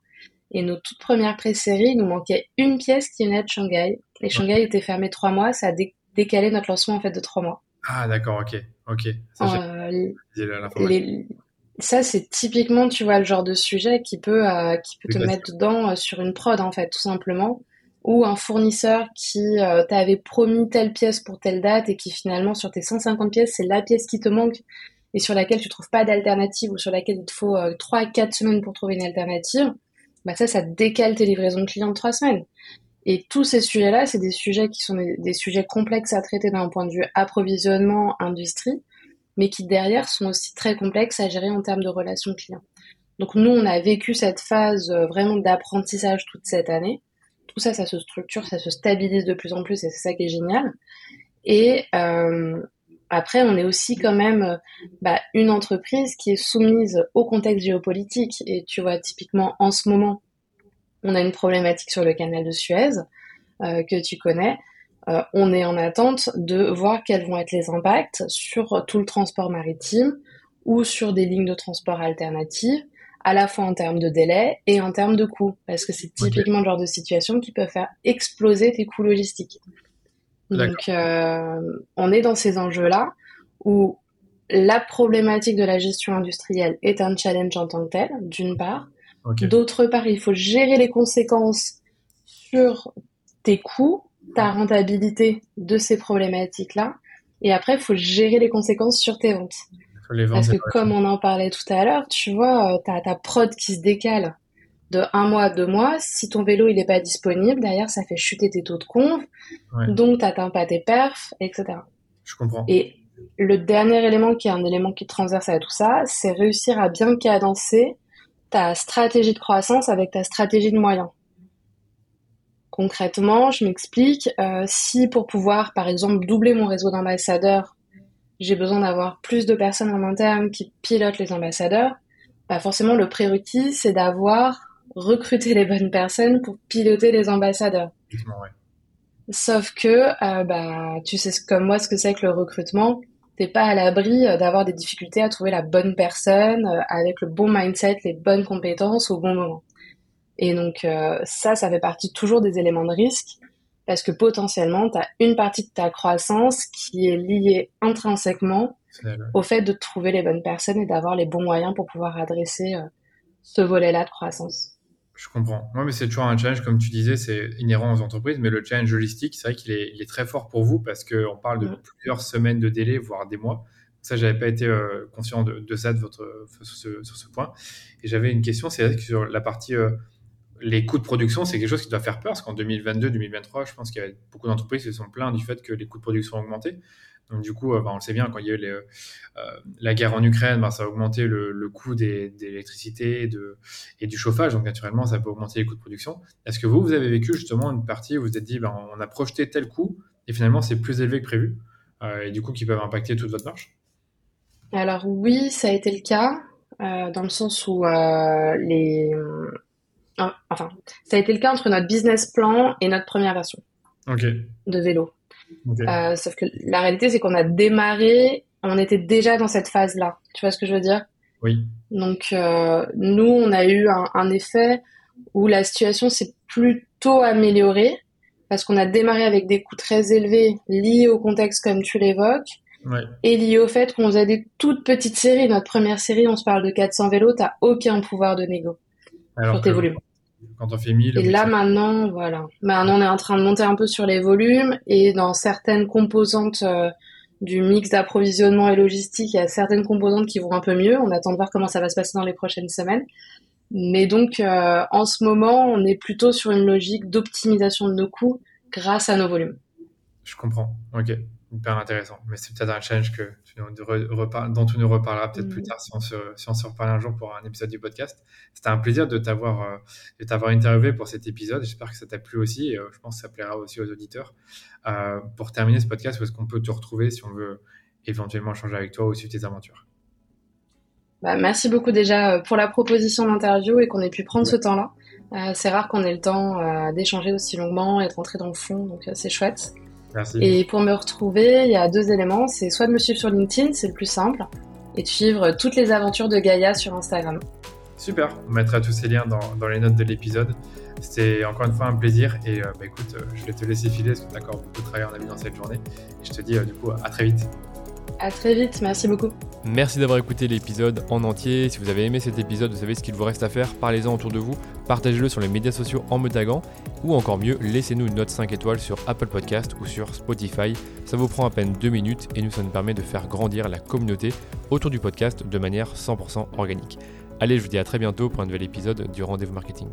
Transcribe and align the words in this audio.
et 0.54 0.62
nos 0.62 0.76
toutes 0.76 1.00
premières 1.00 1.36
pré-séries, 1.36 1.90
il 1.90 1.98
nous 1.98 2.06
manquait 2.06 2.46
une 2.56 2.78
pièce 2.78 3.08
qui 3.08 3.26
venait 3.26 3.42
de 3.42 3.48
Shanghai. 3.48 4.00
Et 4.20 4.30
Shanghai 4.30 4.62
était 4.62 4.80
fermé 4.80 5.10
trois 5.10 5.32
mois, 5.32 5.52
ça 5.52 5.68
a 5.68 5.72
décalé 6.14 6.50
notre 6.52 6.70
lancement 6.70 6.94
en 6.94 7.00
fait 7.00 7.10
de 7.10 7.20
trois 7.20 7.42
mois. 7.42 7.62
Ah 7.88 8.06
d'accord, 8.06 8.40
ok, 8.40 8.62
ok. 8.86 9.08
Ça, 9.34 9.62
euh, 9.62 10.12
ça 11.80 12.02
c'est 12.04 12.30
typiquement, 12.30 12.88
tu 12.88 13.02
vois, 13.02 13.18
le 13.18 13.24
genre 13.24 13.42
de 13.42 13.52
sujet 13.52 14.00
qui 14.02 14.18
peut, 14.18 14.48
euh, 14.48 14.76
qui 14.76 14.96
peut 15.02 15.12
te 15.12 15.18
mettre 15.18 15.52
dedans 15.52 15.90
euh, 15.90 15.96
sur 15.96 16.20
une 16.20 16.32
prod 16.32 16.60
en 16.60 16.70
fait, 16.70 16.88
tout 16.88 17.00
simplement. 17.00 17.60
Ou 18.04 18.24
un 18.24 18.36
fournisseur 18.36 19.06
qui 19.16 19.56
t'avait 19.88 20.18
promis 20.18 20.68
telle 20.68 20.92
pièce 20.92 21.20
pour 21.20 21.40
telle 21.40 21.62
date 21.62 21.88
et 21.88 21.96
qui 21.96 22.10
finalement 22.10 22.52
sur 22.52 22.70
tes 22.70 22.82
150 22.82 23.32
pièces, 23.32 23.54
c'est 23.56 23.66
la 23.66 23.80
pièce 23.80 24.06
qui 24.06 24.20
te 24.20 24.28
manque 24.28 24.58
et 25.14 25.18
sur 25.18 25.32
laquelle 25.32 25.58
tu 25.58 25.70
trouves 25.70 25.88
pas 25.90 26.04
d'alternative 26.04 26.70
ou 26.70 26.76
sur 26.76 26.90
laquelle 26.90 27.16
il 27.20 27.24
te 27.24 27.32
faut 27.32 27.56
trois 27.78 28.00
à 28.00 28.06
quatre 28.06 28.34
semaines 28.34 28.60
pour 28.60 28.74
trouver 28.74 28.96
une 28.96 29.06
alternative 29.06 29.72
bah 30.24 30.34
ça, 30.34 30.46
ça 30.46 30.62
décale 30.62 31.14
tes 31.14 31.26
livraisons 31.26 31.60
de 31.60 31.66
clients 31.66 31.88
de 31.88 31.94
trois 31.94 32.12
semaines. 32.12 32.44
Et 33.06 33.26
tous 33.28 33.44
ces 33.44 33.60
sujets-là, 33.60 34.06
c'est 34.06 34.18
des 34.18 34.30
sujets 34.30 34.68
qui 34.68 34.82
sont 34.82 34.94
des, 34.94 35.32
sujets 35.34 35.64
complexes 35.64 36.14
à 36.14 36.22
traiter 36.22 36.50
d'un 36.50 36.68
point 36.68 36.86
de 36.86 36.92
vue 36.92 37.04
approvisionnement, 37.14 38.16
industrie, 38.20 38.82
mais 39.36 39.50
qui 39.50 39.66
derrière 39.66 40.08
sont 40.08 40.26
aussi 40.26 40.54
très 40.54 40.76
complexes 40.76 41.20
à 41.20 41.28
gérer 41.28 41.50
en 41.50 41.60
termes 41.60 41.82
de 41.82 41.88
relations 41.88 42.34
clients. 42.34 42.62
Donc 43.18 43.34
nous, 43.34 43.50
on 43.50 43.66
a 43.66 43.80
vécu 43.80 44.14
cette 44.14 44.40
phase 44.40 44.90
euh, 44.90 45.06
vraiment 45.06 45.36
d'apprentissage 45.36 46.24
toute 46.26 46.44
cette 46.44 46.70
année. 46.70 47.02
Tout 47.46 47.60
ça, 47.60 47.74
ça 47.74 47.86
se 47.86 47.98
structure, 48.00 48.46
ça 48.46 48.58
se 48.58 48.70
stabilise 48.70 49.24
de 49.24 49.34
plus 49.34 49.52
en 49.52 49.62
plus 49.62 49.84
et 49.84 49.90
c'est 49.90 50.08
ça 50.08 50.14
qui 50.14 50.24
est 50.24 50.28
génial. 50.28 50.72
Et 51.44 51.84
euh, 51.94 52.60
après, 53.10 53.42
on 53.42 53.56
est 53.56 53.64
aussi 53.64 53.96
quand 53.96 54.14
même 54.14 54.42
euh, 54.42 54.56
bah, 55.02 55.20
une 55.34 55.50
entreprise 55.50 56.16
qui 56.16 56.32
est 56.32 56.36
soumise 56.36 57.04
au 57.14 57.24
contexte 57.24 57.64
géopolitique. 57.64 58.42
Et 58.46 58.64
tu 58.64 58.80
vois, 58.80 58.98
typiquement, 58.98 59.54
en 59.58 59.70
ce 59.70 59.88
moment, 59.88 60.22
on 61.02 61.14
a 61.14 61.20
une 61.20 61.32
problématique 61.32 61.90
sur 61.90 62.04
le 62.04 62.14
canal 62.14 62.44
de 62.44 62.50
Suez 62.50 62.90
euh, 63.62 63.82
que 63.82 64.02
tu 64.02 64.16
connais. 64.16 64.58
Euh, 65.08 65.22
on 65.34 65.52
est 65.52 65.64
en 65.64 65.76
attente 65.76 66.30
de 66.34 66.70
voir 66.70 67.04
quels 67.04 67.26
vont 67.26 67.36
être 67.36 67.52
les 67.52 67.68
impacts 67.68 68.24
sur 68.28 68.84
tout 68.86 68.98
le 68.98 69.04
transport 69.04 69.50
maritime 69.50 70.18
ou 70.64 70.82
sur 70.82 71.12
des 71.12 71.26
lignes 71.26 71.44
de 71.44 71.54
transport 71.54 72.00
alternatives, 72.00 72.82
à 73.22 73.34
la 73.34 73.48
fois 73.48 73.64
en 73.64 73.74
termes 73.74 73.98
de 73.98 74.08
délai 74.08 74.60
et 74.66 74.80
en 74.80 74.92
termes 74.92 75.16
de 75.16 75.26
coûts, 75.26 75.56
parce 75.66 75.84
que 75.84 75.92
c'est 75.92 76.14
typiquement 76.14 76.60
le 76.60 76.64
genre 76.64 76.78
de 76.78 76.86
situation 76.86 77.38
qui 77.38 77.52
peut 77.52 77.66
faire 77.66 77.88
exploser 78.02 78.72
tes 78.72 78.86
coûts 78.86 79.02
logistiques. 79.02 79.58
Donc, 80.50 80.88
euh, 80.88 81.60
on 81.96 82.12
est 82.12 82.20
dans 82.20 82.34
ces 82.34 82.58
enjeux-là 82.58 83.12
où 83.64 83.98
la 84.50 84.80
problématique 84.80 85.56
de 85.56 85.64
la 85.64 85.78
gestion 85.78 86.14
industrielle 86.14 86.78
est 86.82 87.00
un 87.00 87.16
challenge 87.16 87.56
en 87.56 87.66
tant 87.66 87.84
que 87.84 87.90
tel, 87.90 88.10
d'une 88.20 88.56
part. 88.56 88.88
D'autre 89.42 89.86
part, 89.86 90.06
il 90.06 90.20
faut 90.20 90.34
gérer 90.34 90.76
les 90.76 90.90
conséquences 90.90 91.80
sur 92.26 92.92
tes 93.42 93.58
coûts, 93.58 94.04
ta 94.34 94.50
rentabilité 94.50 95.42
de 95.56 95.78
ces 95.78 95.96
problématiques-là. 95.96 96.96
Et 97.40 97.52
après, 97.52 97.74
il 97.74 97.80
faut 97.80 97.94
gérer 97.94 98.38
les 98.38 98.50
conséquences 98.50 99.00
sur 99.00 99.18
tes 99.18 99.32
ventes. 99.32 99.56
Parce 100.30 100.48
que 100.48 100.56
comme 100.70 100.92
on 100.92 101.04
en 101.06 101.16
parlait 101.16 101.50
tout 101.50 101.72
à 101.72 101.84
l'heure, 101.84 102.06
tu 102.08 102.34
vois, 102.34 102.78
tu 102.84 102.90
as 102.90 103.00
ta 103.00 103.14
prod 103.14 103.50
qui 103.54 103.74
se 103.76 103.80
décale 103.80 104.36
de 104.94 105.02
un 105.12 105.28
mois 105.28 105.44
à 105.44 105.50
deux 105.50 105.66
mois. 105.66 105.96
Si 105.98 106.28
ton 106.28 106.44
vélo 106.44 106.68
il 106.68 106.76
n'est 106.76 106.86
pas 106.86 107.00
disponible, 107.00 107.60
derrière 107.60 107.90
ça 107.90 108.02
fait 108.04 108.16
chuter 108.16 108.50
tes 108.50 108.62
taux 108.62 108.78
de 108.78 108.84
conv, 108.84 109.22
donc 109.88 110.18
tu 110.18 110.24
n'atteins 110.24 110.50
pas 110.50 110.66
tes 110.66 110.80
perfs, 110.80 111.34
etc. 111.40 111.64
Je 112.24 112.36
comprends. 112.36 112.64
Et 112.68 112.96
le 113.38 113.58
dernier 113.58 114.04
élément 114.04 114.34
qui 114.34 114.48
est 114.48 114.52
un 114.52 114.64
élément 114.64 114.92
qui 114.92 115.06
transverse 115.06 115.48
à 115.48 115.58
tout 115.58 115.70
ça, 115.70 116.02
c'est 116.06 116.32
réussir 116.32 116.80
à 116.80 116.88
bien 116.88 117.16
cadencer 117.16 117.96
ta 118.50 118.74
stratégie 118.74 119.34
de 119.34 119.38
croissance 119.38 119.88
avec 119.88 120.12
ta 120.12 120.24
stratégie 120.24 120.72
de 120.72 120.78
moyens. 120.78 121.08
Concrètement, 122.70 123.50
je 123.50 123.64
m'explique, 123.64 124.28
euh, 124.40 124.64
si 124.66 125.06
pour 125.08 125.26
pouvoir 125.26 125.72
par 125.74 125.88
exemple 125.88 126.26
doubler 126.26 126.54
mon 126.54 126.66
réseau 126.66 126.90
d'ambassadeurs, 126.90 127.76
j'ai 128.40 128.56
besoin 128.56 128.80
d'avoir 128.80 129.20
plus 129.20 129.46
de 129.46 129.54
personnes 129.54 129.90
en 129.90 130.02
interne 130.02 130.50
qui 130.50 130.72
pilotent 130.82 131.18
les 131.18 131.32
ambassadeurs, 131.32 131.94
bah, 132.48 132.58
forcément 132.58 132.94
le 132.94 133.08
prérequis 133.08 133.72
c'est 133.72 133.92
d'avoir 133.92 134.73
recruté 134.94 135.54
les 135.54 135.64
bonnes 135.64 135.90
personnes 135.90 136.40
pour 136.42 136.58
piloter 136.68 137.12
les 137.12 137.28
ambassadeurs. 137.28 137.90
Sauf 139.30 139.72
que, 139.74 139.88
euh, 140.22 140.44
bah, 140.44 141.00
tu 141.04 141.16
sais 141.16 141.30
comme 141.48 141.64
moi 141.64 141.78
ce 141.78 141.88
que 141.88 141.96
c'est 141.96 142.14
que 142.14 142.26
le 142.26 142.32
recrutement. 142.32 143.00
T'es 143.36 143.48
pas 143.48 143.64
à 143.64 143.74
l'abri 143.74 144.28
euh, 144.28 144.36
d'avoir 144.36 144.64
des 144.64 144.72
difficultés 144.72 145.22
à 145.22 145.28
trouver 145.28 145.50
la 145.50 145.62
bonne 145.62 145.96
personne 145.96 146.66
euh, 146.66 146.80
avec 146.88 147.20
le 147.20 147.28
bon 147.28 147.48
mindset, 147.48 147.98
les 148.04 148.12
bonnes 148.12 148.44
compétences 148.44 149.10
au 149.10 149.18
bon 149.18 149.34
moment. 149.34 149.62
Et 150.36 150.52
donc 150.52 150.84
ça, 151.22 151.54
ça 151.54 151.70
fait 151.70 151.78
partie 151.78 152.12
toujours 152.12 152.40
des 152.40 152.58
éléments 152.58 152.84
de 152.84 152.92
risque 152.92 153.38
parce 153.86 154.02
que 154.02 154.10
potentiellement, 154.10 154.90
tu 154.90 154.98
as 154.98 155.06
une 155.20 155.36
partie 155.36 155.62
de 155.62 155.70
ta 155.72 155.90
croissance 155.90 156.66
qui 156.66 157.08
est 157.08 157.16
liée 157.16 157.70
intrinsèquement 157.80 158.76
au 159.32 159.42
fait 159.42 159.62
de 159.62 159.72
trouver 159.72 160.10
les 160.10 160.24
bonnes 160.24 160.42
personnes 160.42 160.78
et 160.78 160.86
d'avoir 160.86 161.14
les 161.14 161.26
bons 161.26 161.44
moyens 161.44 161.72
pour 161.76 161.86
pouvoir 161.86 162.18
adresser 162.18 162.74
ce 163.44 163.62
volet-là 163.62 164.02
de 164.02 164.10
croissance. 164.10 164.73
Je 165.14 165.28
comprends. 165.28 165.70
Moi, 165.74 165.84
mais 165.84 165.92
c'est 165.92 166.08
toujours 166.08 166.24
un 166.24 166.36
challenge, 166.36 166.62
comme 166.62 166.78
tu 166.78 166.90
disais, 166.90 167.16
c'est 167.16 167.50
inhérent 167.58 167.94
aux 167.94 168.00
entreprises, 168.00 168.38
mais 168.38 168.50
le 168.50 168.64
challenge 168.64 168.92
logistique, 168.92 169.34
c'est 169.34 169.48
vrai 169.48 169.54
qu'il 169.54 169.72
est, 169.72 170.08
très 170.08 170.26
fort 170.26 170.48
pour 170.48 170.64
vous 170.64 170.80
parce 170.80 171.04
qu'on 171.04 171.36
parle 171.36 171.60
de 171.60 171.68
plusieurs 171.98 172.20
semaines 172.20 172.58
de 172.58 172.68
délai, 172.68 172.98
voire 172.98 173.28
des 173.28 173.36
mois. 173.36 173.64
Ça, 174.02 174.16
j'avais 174.16 174.38
pas 174.38 174.48
été 174.48 174.66
euh, 174.66 175.06
conscient 175.12 175.44
de, 175.44 175.76
ça 175.76 175.92
de 175.92 175.98
votre, 175.98 176.46
sur, 176.62 177.16
ce, 177.16 177.28
point. 177.28 177.52
Et 178.02 178.08
j'avais 178.08 178.32
une 178.32 178.42
question, 178.42 178.68
c'est 178.68 178.86
vrai 178.86 178.96
que 178.96 179.02
sur 179.02 179.24
la 179.24 179.40
partie 179.40 179.74
euh, 179.74 179.90
les 180.60 180.84
coûts 180.84 180.98
de 180.98 181.04
production, 181.04 181.44
c'est 181.44 181.58
quelque 181.58 181.68
chose 181.68 181.82
qui 181.82 181.88
doit 181.88 182.00
faire 182.00 182.20
peur 182.20 182.32
parce 182.32 182.42
qu'en 182.42 182.54
2022-2023, 182.54 183.68
je 183.68 183.74
pense 183.74 183.90
qu'il 183.90 184.02
y 184.02 184.04
a 184.04 184.08
beaucoup 184.32 184.46
d'entreprises 184.46 184.82
qui 184.82 184.88
se 184.88 184.92
sont 184.92 185.10
plaintes 185.10 185.36
du 185.36 185.44
fait 185.44 185.62
que 185.62 185.72
les 185.72 185.86
coûts 185.86 185.98
de 185.98 186.02
production 186.02 186.38
ont 186.38 186.40
augmenté. 186.40 186.78
Donc 187.30 187.42
du 187.42 187.52
coup, 187.52 187.74
euh, 187.74 187.82
on 187.84 187.94
le 187.94 188.00
sait 188.00 188.12
bien, 188.12 188.28
quand 188.30 188.38
il 188.38 188.46
y 188.46 188.50
a 188.50 188.54
eu 188.54 188.64
euh, 188.64 188.80
la 189.80 189.94
guerre 189.94 190.14
en 190.14 190.22
Ukraine, 190.22 190.60
bah, 190.60 190.70
ça 190.70 190.84
a 190.84 190.86
augmenté 190.86 191.26
le, 191.26 191.68
coût 191.72 191.94
des, 191.94 192.30
d'électricité 192.30 193.28
et 194.00 194.06
du 194.06 194.16
chauffage. 194.16 194.52
Donc 194.52 194.64
naturellement, 194.64 195.06
ça 195.06 195.18
peut 195.18 195.30
augmenter 195.30 195.60
les 195.60 195.66
coûts 195.66 195.74
de 195.74 195.80
production. 195.80 196.20
Est-ce 196.46 196.58
que 196.58 196.66
vous, 196.66 196.80
vous 196.80 196.92
avez 196.92 197.08
vécu 197.08 197.32
justement 197.34 197.70
une 197.70 197.84
partie 197.84 198.18
où 198.18 198.22
vous 198.22 198.28
vous 198.28 198.38
êtes 198.38 198.44
dit, 198.44 198.58
bah, 198.58 198.74
on 198.94 199.00
a 199.00 199.06
projeté 199.06 199.48
tel 199.48 199.68
coût 199.68 199.98
et 200.26 200.32
finalement 200.32 200.62
c'est 200.62 200.80
plus 200.80 201.02
élevé 201.02 201.20
que 201.20 201.26
prévu 201.26 201.58
euh, 202.02 202.22
et 202.22 202.30
du 202.30 202.40
coup 202.40 202.52
qui 202.52 202.64
peuvent 202.64 202.80
impacter 202.80 203.14
toute 203.14 203.30
votre 203.30 203.44
marge 203.44 203.76
Alors 204.72 205.06
oui, 205.06 205.50
ça 205.50 205.68
a 205.68 205.72
été 205.72 205.90
le 205.90 206.00
cas 206.00 206.40
dans 206.78 207.22
le 207.22 207.28
sens 207.28 207.66
où 207.68 207.84
les... 207.84 209.10
Enfin, 210.16 210.70
ça 211.04 211.16
a 211.16 211.20
été 211.20 211.32
le 211.32 211.38
cas 211.38 211.52
entre 211.52 211.68
notre 211.68 211.86
business 211.86 212.30
plan 212.32 212.76
et 212.80 212.88
notre 212.88 213.04
première 213.04 213.34
version 213.34 213.62
de 214.06 214.78
vélo. 214.80 215.12
Euh, 215.80 216.16
sauf 216.16 216.34
que 216.34 216.46
la 216.66 216.80
réalité, 216.80 217.08
c'est 217.08 217.18
qu'on 217.18 217.34
a 217.34 217.44
démarré, 217.44 218.44
on 218.62 218.78
était 218.78 218.98
déjà 218.98 219.36
dans 219.36 219.48
cette 219.48 219.68
phase-là. 219.68 220.18
Tu 220.34 220.40
vois 220.40 220.50
ce 220.50 220.58
que 220.58 220.66
je 220.66 220.74
veux 220.74 220.80
dire? 220.80 221.04
Oui. 221.42 221.64
Donc, 221.90 222.26
euh, 222.32 222.86
nous, 222.96 223.26
on 223.26 223.52
a 223.52 223.64
eu 223.64 223.86
un, 223.88 224.30
effet 224.30 224.82
où 225.34 225.46
la 225.46 225.64
situation 225.64 226.08
s'est 226.08 226.34
plutôt 226.48 227.20
améliorée 227.22 227.98
parce 228.48 228.64
qu'on 228.64 228.76
a 228.76 228.86
démarré 228.86 229.24
avec 229.24 229.46
des 229.46 229.62
coûts 229.62 229.76
très 229.76 230.12
élevés 230.12 230.56
liés 230.68 231.08
au 231.08 231.18
contexte 231.18 231.62
comme 231.62 231.82
tu 231.82 231.98
l'évoques. 231.98 232.48
Et 233.22 233.38
liés 233.38 233.56
au 233.56 233.66
fait 233.66 233.94
qu'on 233.94 234.08
faisait 234.08 234.26
des 234.26 234.46
toutes 234.58 234.84
petites 234.84 235.16
séries. 235.16 235.48
Notre 235.48 235.64
première 235.64 235.98
série, 235.98 236.28
on 236.28 236.36
se 236.36 236.44
parle 236.44 236.62
de 236.62 236.70
400 236.70 237.08
vélos, 237.08 237.32
t'as 237.32 237.52
aucun 237.62 238.02
pouvoir 238.02 238.36
de 238.36 238.42
négo 238.42 238.76
sur 239.42 239.60
tes 239.62 239.72
volumes 239.72 239.96
quand 240.58 240.72
on 240.72 240.78
fait 240.78 240.92
1000. 240.92 241.18
Et 241.18 241.30
là 241.30 241.46
maintenant, 241.46 242.10
voilà. 242.10 242.46
Maintenant, 242.62 242.98
on 242.98 243.02
est 243.02 243.06
en 243.06 243.16
train 243.16 243.36
de 243.38 243.42
monter 243.42 243.62
un 243.62 243.74
peu 243.74 243.86
sur 243.86 244.06
les 244.06 244.20
volumes 244.20 244.78
et 244.86 245.12
dans 245.12 245.34
certaines 245.34 245.86
composantes 245.86 246.62
euh, 246.62 246.90
du 247.40 247.60
mix 247.60 247.90
d'approvisionnement 247.90 248.68
et 248.68 248.76
logistique, 248.76 249.34
il 249.34 249.36
y 249.36 249.40
a 249.40 249.48
certaines 249.48 249.84
composantes 249.84 250.26
qui 250.26 250.38
vont 250.38 250.52
un 250.52 250.60
peu 250.60 250.74
mieux. 250.74 250.98
On 250.98 251.10
attend 251.10 251.32
de 251.32 251.36
voir 251.36 251.50
comment 251.50 251.68
ça 251.68 251.80
va 251.80 251.88
se 251.88 251.94
passer 251.94 252.12
dans 252.14 252.24
les 252.24 252.32
prochaines 252.32 252.68
semaines. 252.68 253.04
Mais 253.70 254.06
donc, 254.06 254.40
euh, 254.40 254.84
en 254.90 255.04
ce 255.04 255.24
moment, 255.24 255.66
on 255.66 255.84
est 255.84 255.96
plutôt 255.96 256.32
sur 256.32 256.52
une 256.52 256.64
logique 256.64 257.10
d'optimisation 257.10 257.88
de 257.88 257.94
nos 257.94 258.08
coûts 258.08 258.40
grâce 258.70 259.08
à 259.08 259.16
nos 259.16 259.28
volumes. 259.28 259.56
Je 260.24 260.36
comprends. 260.36 260.74
Ok 260.94 261.12
hyper 261.54 261.78
intéressant. 261.78 262.18
Mais 262.28 262.36
c'est 262.36 262.54
peut-être 262.54 262.70
un 262.70 262.80
challenge 262.80 263.12
que 263.12 263.30
dont 264.48 264.66
tu 264.66 264.78
nous 264.78 264.88
reparleras 264.88 265.28
peut-être 265.28 265.48
plus 265.48 265.62
mm. 265.62 265.66
tard 265.66 265.80
si 265.80 265.90
on, 265.94 266.00
se, 266.00 266.16
si 266.36 266.48
on 266.48 266.54
se 266.54 266.66
reparle 266.66 266.90
un 266.90 266.98
jour 266.98 267.14
pour 267.16 267.34
un 267.34 267.46
épisode 267.46 267.70
du 267.70 267.78
podcast. 267.78 268.24
C'était 268.52 268.68
un 268.68 268.78
plaisir 268.78 269.06
de 269.06 269.18
t'avoir 269.18 269.62
euh, 269.62 269.76
de 270.20 270.24
t'avoir 270.24 270.50
interviewé 270.50 270.92
pour 270.92 271.08
cet 271.08 271.26
épisode. 271.26 271.62
J'espère 271.62 271.90
que 271.90 271.96
ça 271.96 272.06
t'a 272.06 272.18
plu 272.18 272.38
aussi. 272.38 272.72
Et, 272.72 272.78
euh, 272.78 272.88
je 272.92 272.98
pense 272.98 273.16
que 273.16 273.22
ça 273.22 273.28
plaira 273.28 273.56
aussi 273.56 273.80
aux 273.80 273.90
auditeurs. 273.90 274.34
Euh, 274.86 275.20
pour 275.36 275.52
terminer 275.52 275.80
ce 275.80 275.86
podcast, 275.86 276.20
où 276.20 276.24
est-ce 276.24 276.32
qu'on 276.32 276.46
peut 276.46 276.60
te 276.60 276.70
retrouver 276.70 277.10
si 277.10 277.24
on 277.24 277.32
veut 277.32 277.60
éventuellement 278.06 278.54
changer 278.54 278.76
avec 278.76 278.92
toi 278.92 279.06
ou 279.06 279.14
suivre 279.14 279.32
tes 279.32 279.44
aventures? 279.44 279.86
Bah, 281.22 281.36
Merci 281.36 281.68
beaucoup 281.68 281.92
déjà 281.92 282.40
pour 282.40 282.56
la 282.56 282.68
proposition 282.68 283.26
d'interview 283.26 283.78
et 283.78 283.88
qu'on 283.88 284.00
ait 284.00 284.10
pu 284.10 284.24
prendre 284.24 284.46
ce 284.46 284.56
temps-là. 284.56 285.54
c'est 285.54 285.70
rare 285.70 285.88
qu'on 285.88 286.02
ait 286.02 286.12
le 286.12 286.20
temps 286.20 286.92
d'échanger 286.92 287.32
aussi 287.32 287.56
longuement 287.56 288.02
et 288.02 288.08
de 288.08 288.12
rentrer 288.12 288.36
dans 288.36 288.48
le 288.48 288.54
fond, 288.54 288.84
donc 288.84 289.08
c'est 289.14 289.30
chouette. 289.30 289.72
Et 290.40 290.64
pour 290.64 290.80
me 290.80 290.92
retrouver, 290.92 291.64
il 291.64 291.72
y 291.72 291.76
a 291.76 291.88
deux 291.88 292.12
éléments. 292.12 292.46
C'est 292.46 292.70
soit 292.70 292.86
de 292.86 292.92
me 292.92 292.98
suivre 292.98 293.18
sur 293.18 293.30
LinkedIn, 293.30 293.72
c'est 293.72 293.88
le 293.88 293.94
plus 293.94 294.10
simple, 294.10 294.44
et 294.96 295.02
de 295.02 295.08
suivre 295.08 295.52
toutes 295.52 295.76
les 295.76 295.90
aventures 295.92 296.28
de 296.28 296.38
Gaïa 296.38 296.74
sur 296.74 296.94
Instagram. 296.94 297.40
Super, 297.96 298.28
on 298.48 298.52
mettra 298.52 298.80
tous 298.80 298.92
ces 298.92 299.08
liens 299.08 299.24
dans, 299.26 299.68
les 299.68 299.80
notes 299.80 299.94
de 299.94 300.04
l'épisode. 300.04 300.54
C'était 301.00 301.44
encore 301.44 301.66
une 301.66 301.72
fois 301.72 301.86
un 301.86 301.96
plaisir 301.96 302.38
et 302.46 302.60
euh, 302.60 302.66
bah, 302.78 302.86
écoute, 302.86 303.14
euh, 303.14 303.24
je 303.34 303.44
vais 303.44 303.52
te 303.52 303.64
laisser 303.64 303.88
filer 303.88 304.12
parce 304.12 304.20
qu'on 304.20 304.34
a 304.34 304.40
encore 304.40 304.56
beaucoup 304.56 304.80
de 304.80 304.86
travail 304.86 305.04
en 305.04 305.14
ami 305.14 305.26
dans 305.26 305.36
cette 305.36 305.54
journée. 305.54 305.76
Et 305.76 306.24
je 306.24 306.30
te 306.30 306.40
dis 306.40 306.56
euh, 306.56 306.64
du 306.64 306.72
coup 306.72 306.90
à 306.90 307.10
très 307.10 307.24
vite. 307.24 307.48
À 308.24 308.30
très 308.30 308.54
vite, 308.54 308.80
merci 308.80 309.06
beaucoup. 309.06 309.28
Merci 309.66 309.98
d'avoir 309.98 310.18
écouté 310.18 310.48
l'épisode 310.48 311.04
en 311.10 311.24
entier. 311.24 311.68
Si 311.68 311.78
vous 311.78 311.90
avez 311.90 312.06
aimé 312.06 312.20
cet 312.20 312.38
épisode, 312.38 312.72
vous 312.72 312.80
savez 312.80 312.94
ce 312.94 313.02
qu'il 313.02 313.14
vous 313.14 313.24
reste 313.24 313.42
à 313.42 313.50
faire. 313.50 313.74
Parlez-en 313.74 314.14
autour 314.14 314.32
de 314.32 314.38
vous, 314.38 314.54
partagez-le 314.88 315.28
sur 315.28 315.42
les 315.42 315.48
médias 315.48 315.72
sociaux 315.72 316.02
en 316.08 316.18
me 316.18 316.30
taguant, 316.30 316.62
ou 317.02 317.14
encore 317.14 317.36
mieux, 317.36 317.58
laissez-nous 317.60 318.06
une 318.06 318.14
note 318.14 318.30
5 318.30 318.50
étoiles 318.50 318.80
sur 318.80 318.96
Apple 319.06 319.26
Podcast 319.26 319.74
ou 319.78 319.84
sur 319.84 320.14
Spotify. 320.14 320.72
Ça 321.04 321.18
vous 321.18 321.28
prend 321.28 321.44
à 321.44 321.50
peine 321.50 321.74
2 321.74 321.90
minutes 321.90 322.28
et 322.34 322.40
nous, 322.40 322.50
ça 322.50 322.62
nous 322.62 322.70
permet 322.70 322.94
de 322.94 323.02
faire 323.02 323.28
grandir 323.28 323.68
la 323.68 323.78
communauté 323.78 324.32
autour 324.70 324.90
du 324.90 325.00
podcast 325.00 325.46
de 325.46 325.58
manière 325.58 325.92
100% 325.92 326.46
organique. 326.56 326.98
Allez, 327.40 327.58
je 327.58 327.62
vous 327.62 327.68
dis 327.68 327.76
à 327.76 327.84
très 327.84 327.98
bientôt 327.98 328.30
pour 328.30 328.40
un 328.40 328.46
nouvel 328.46 328.62
épisode 328.62 329.12
du 329.12 329.22
Rendez-vous 329.22 329.52
Marketing. 329.52 329.90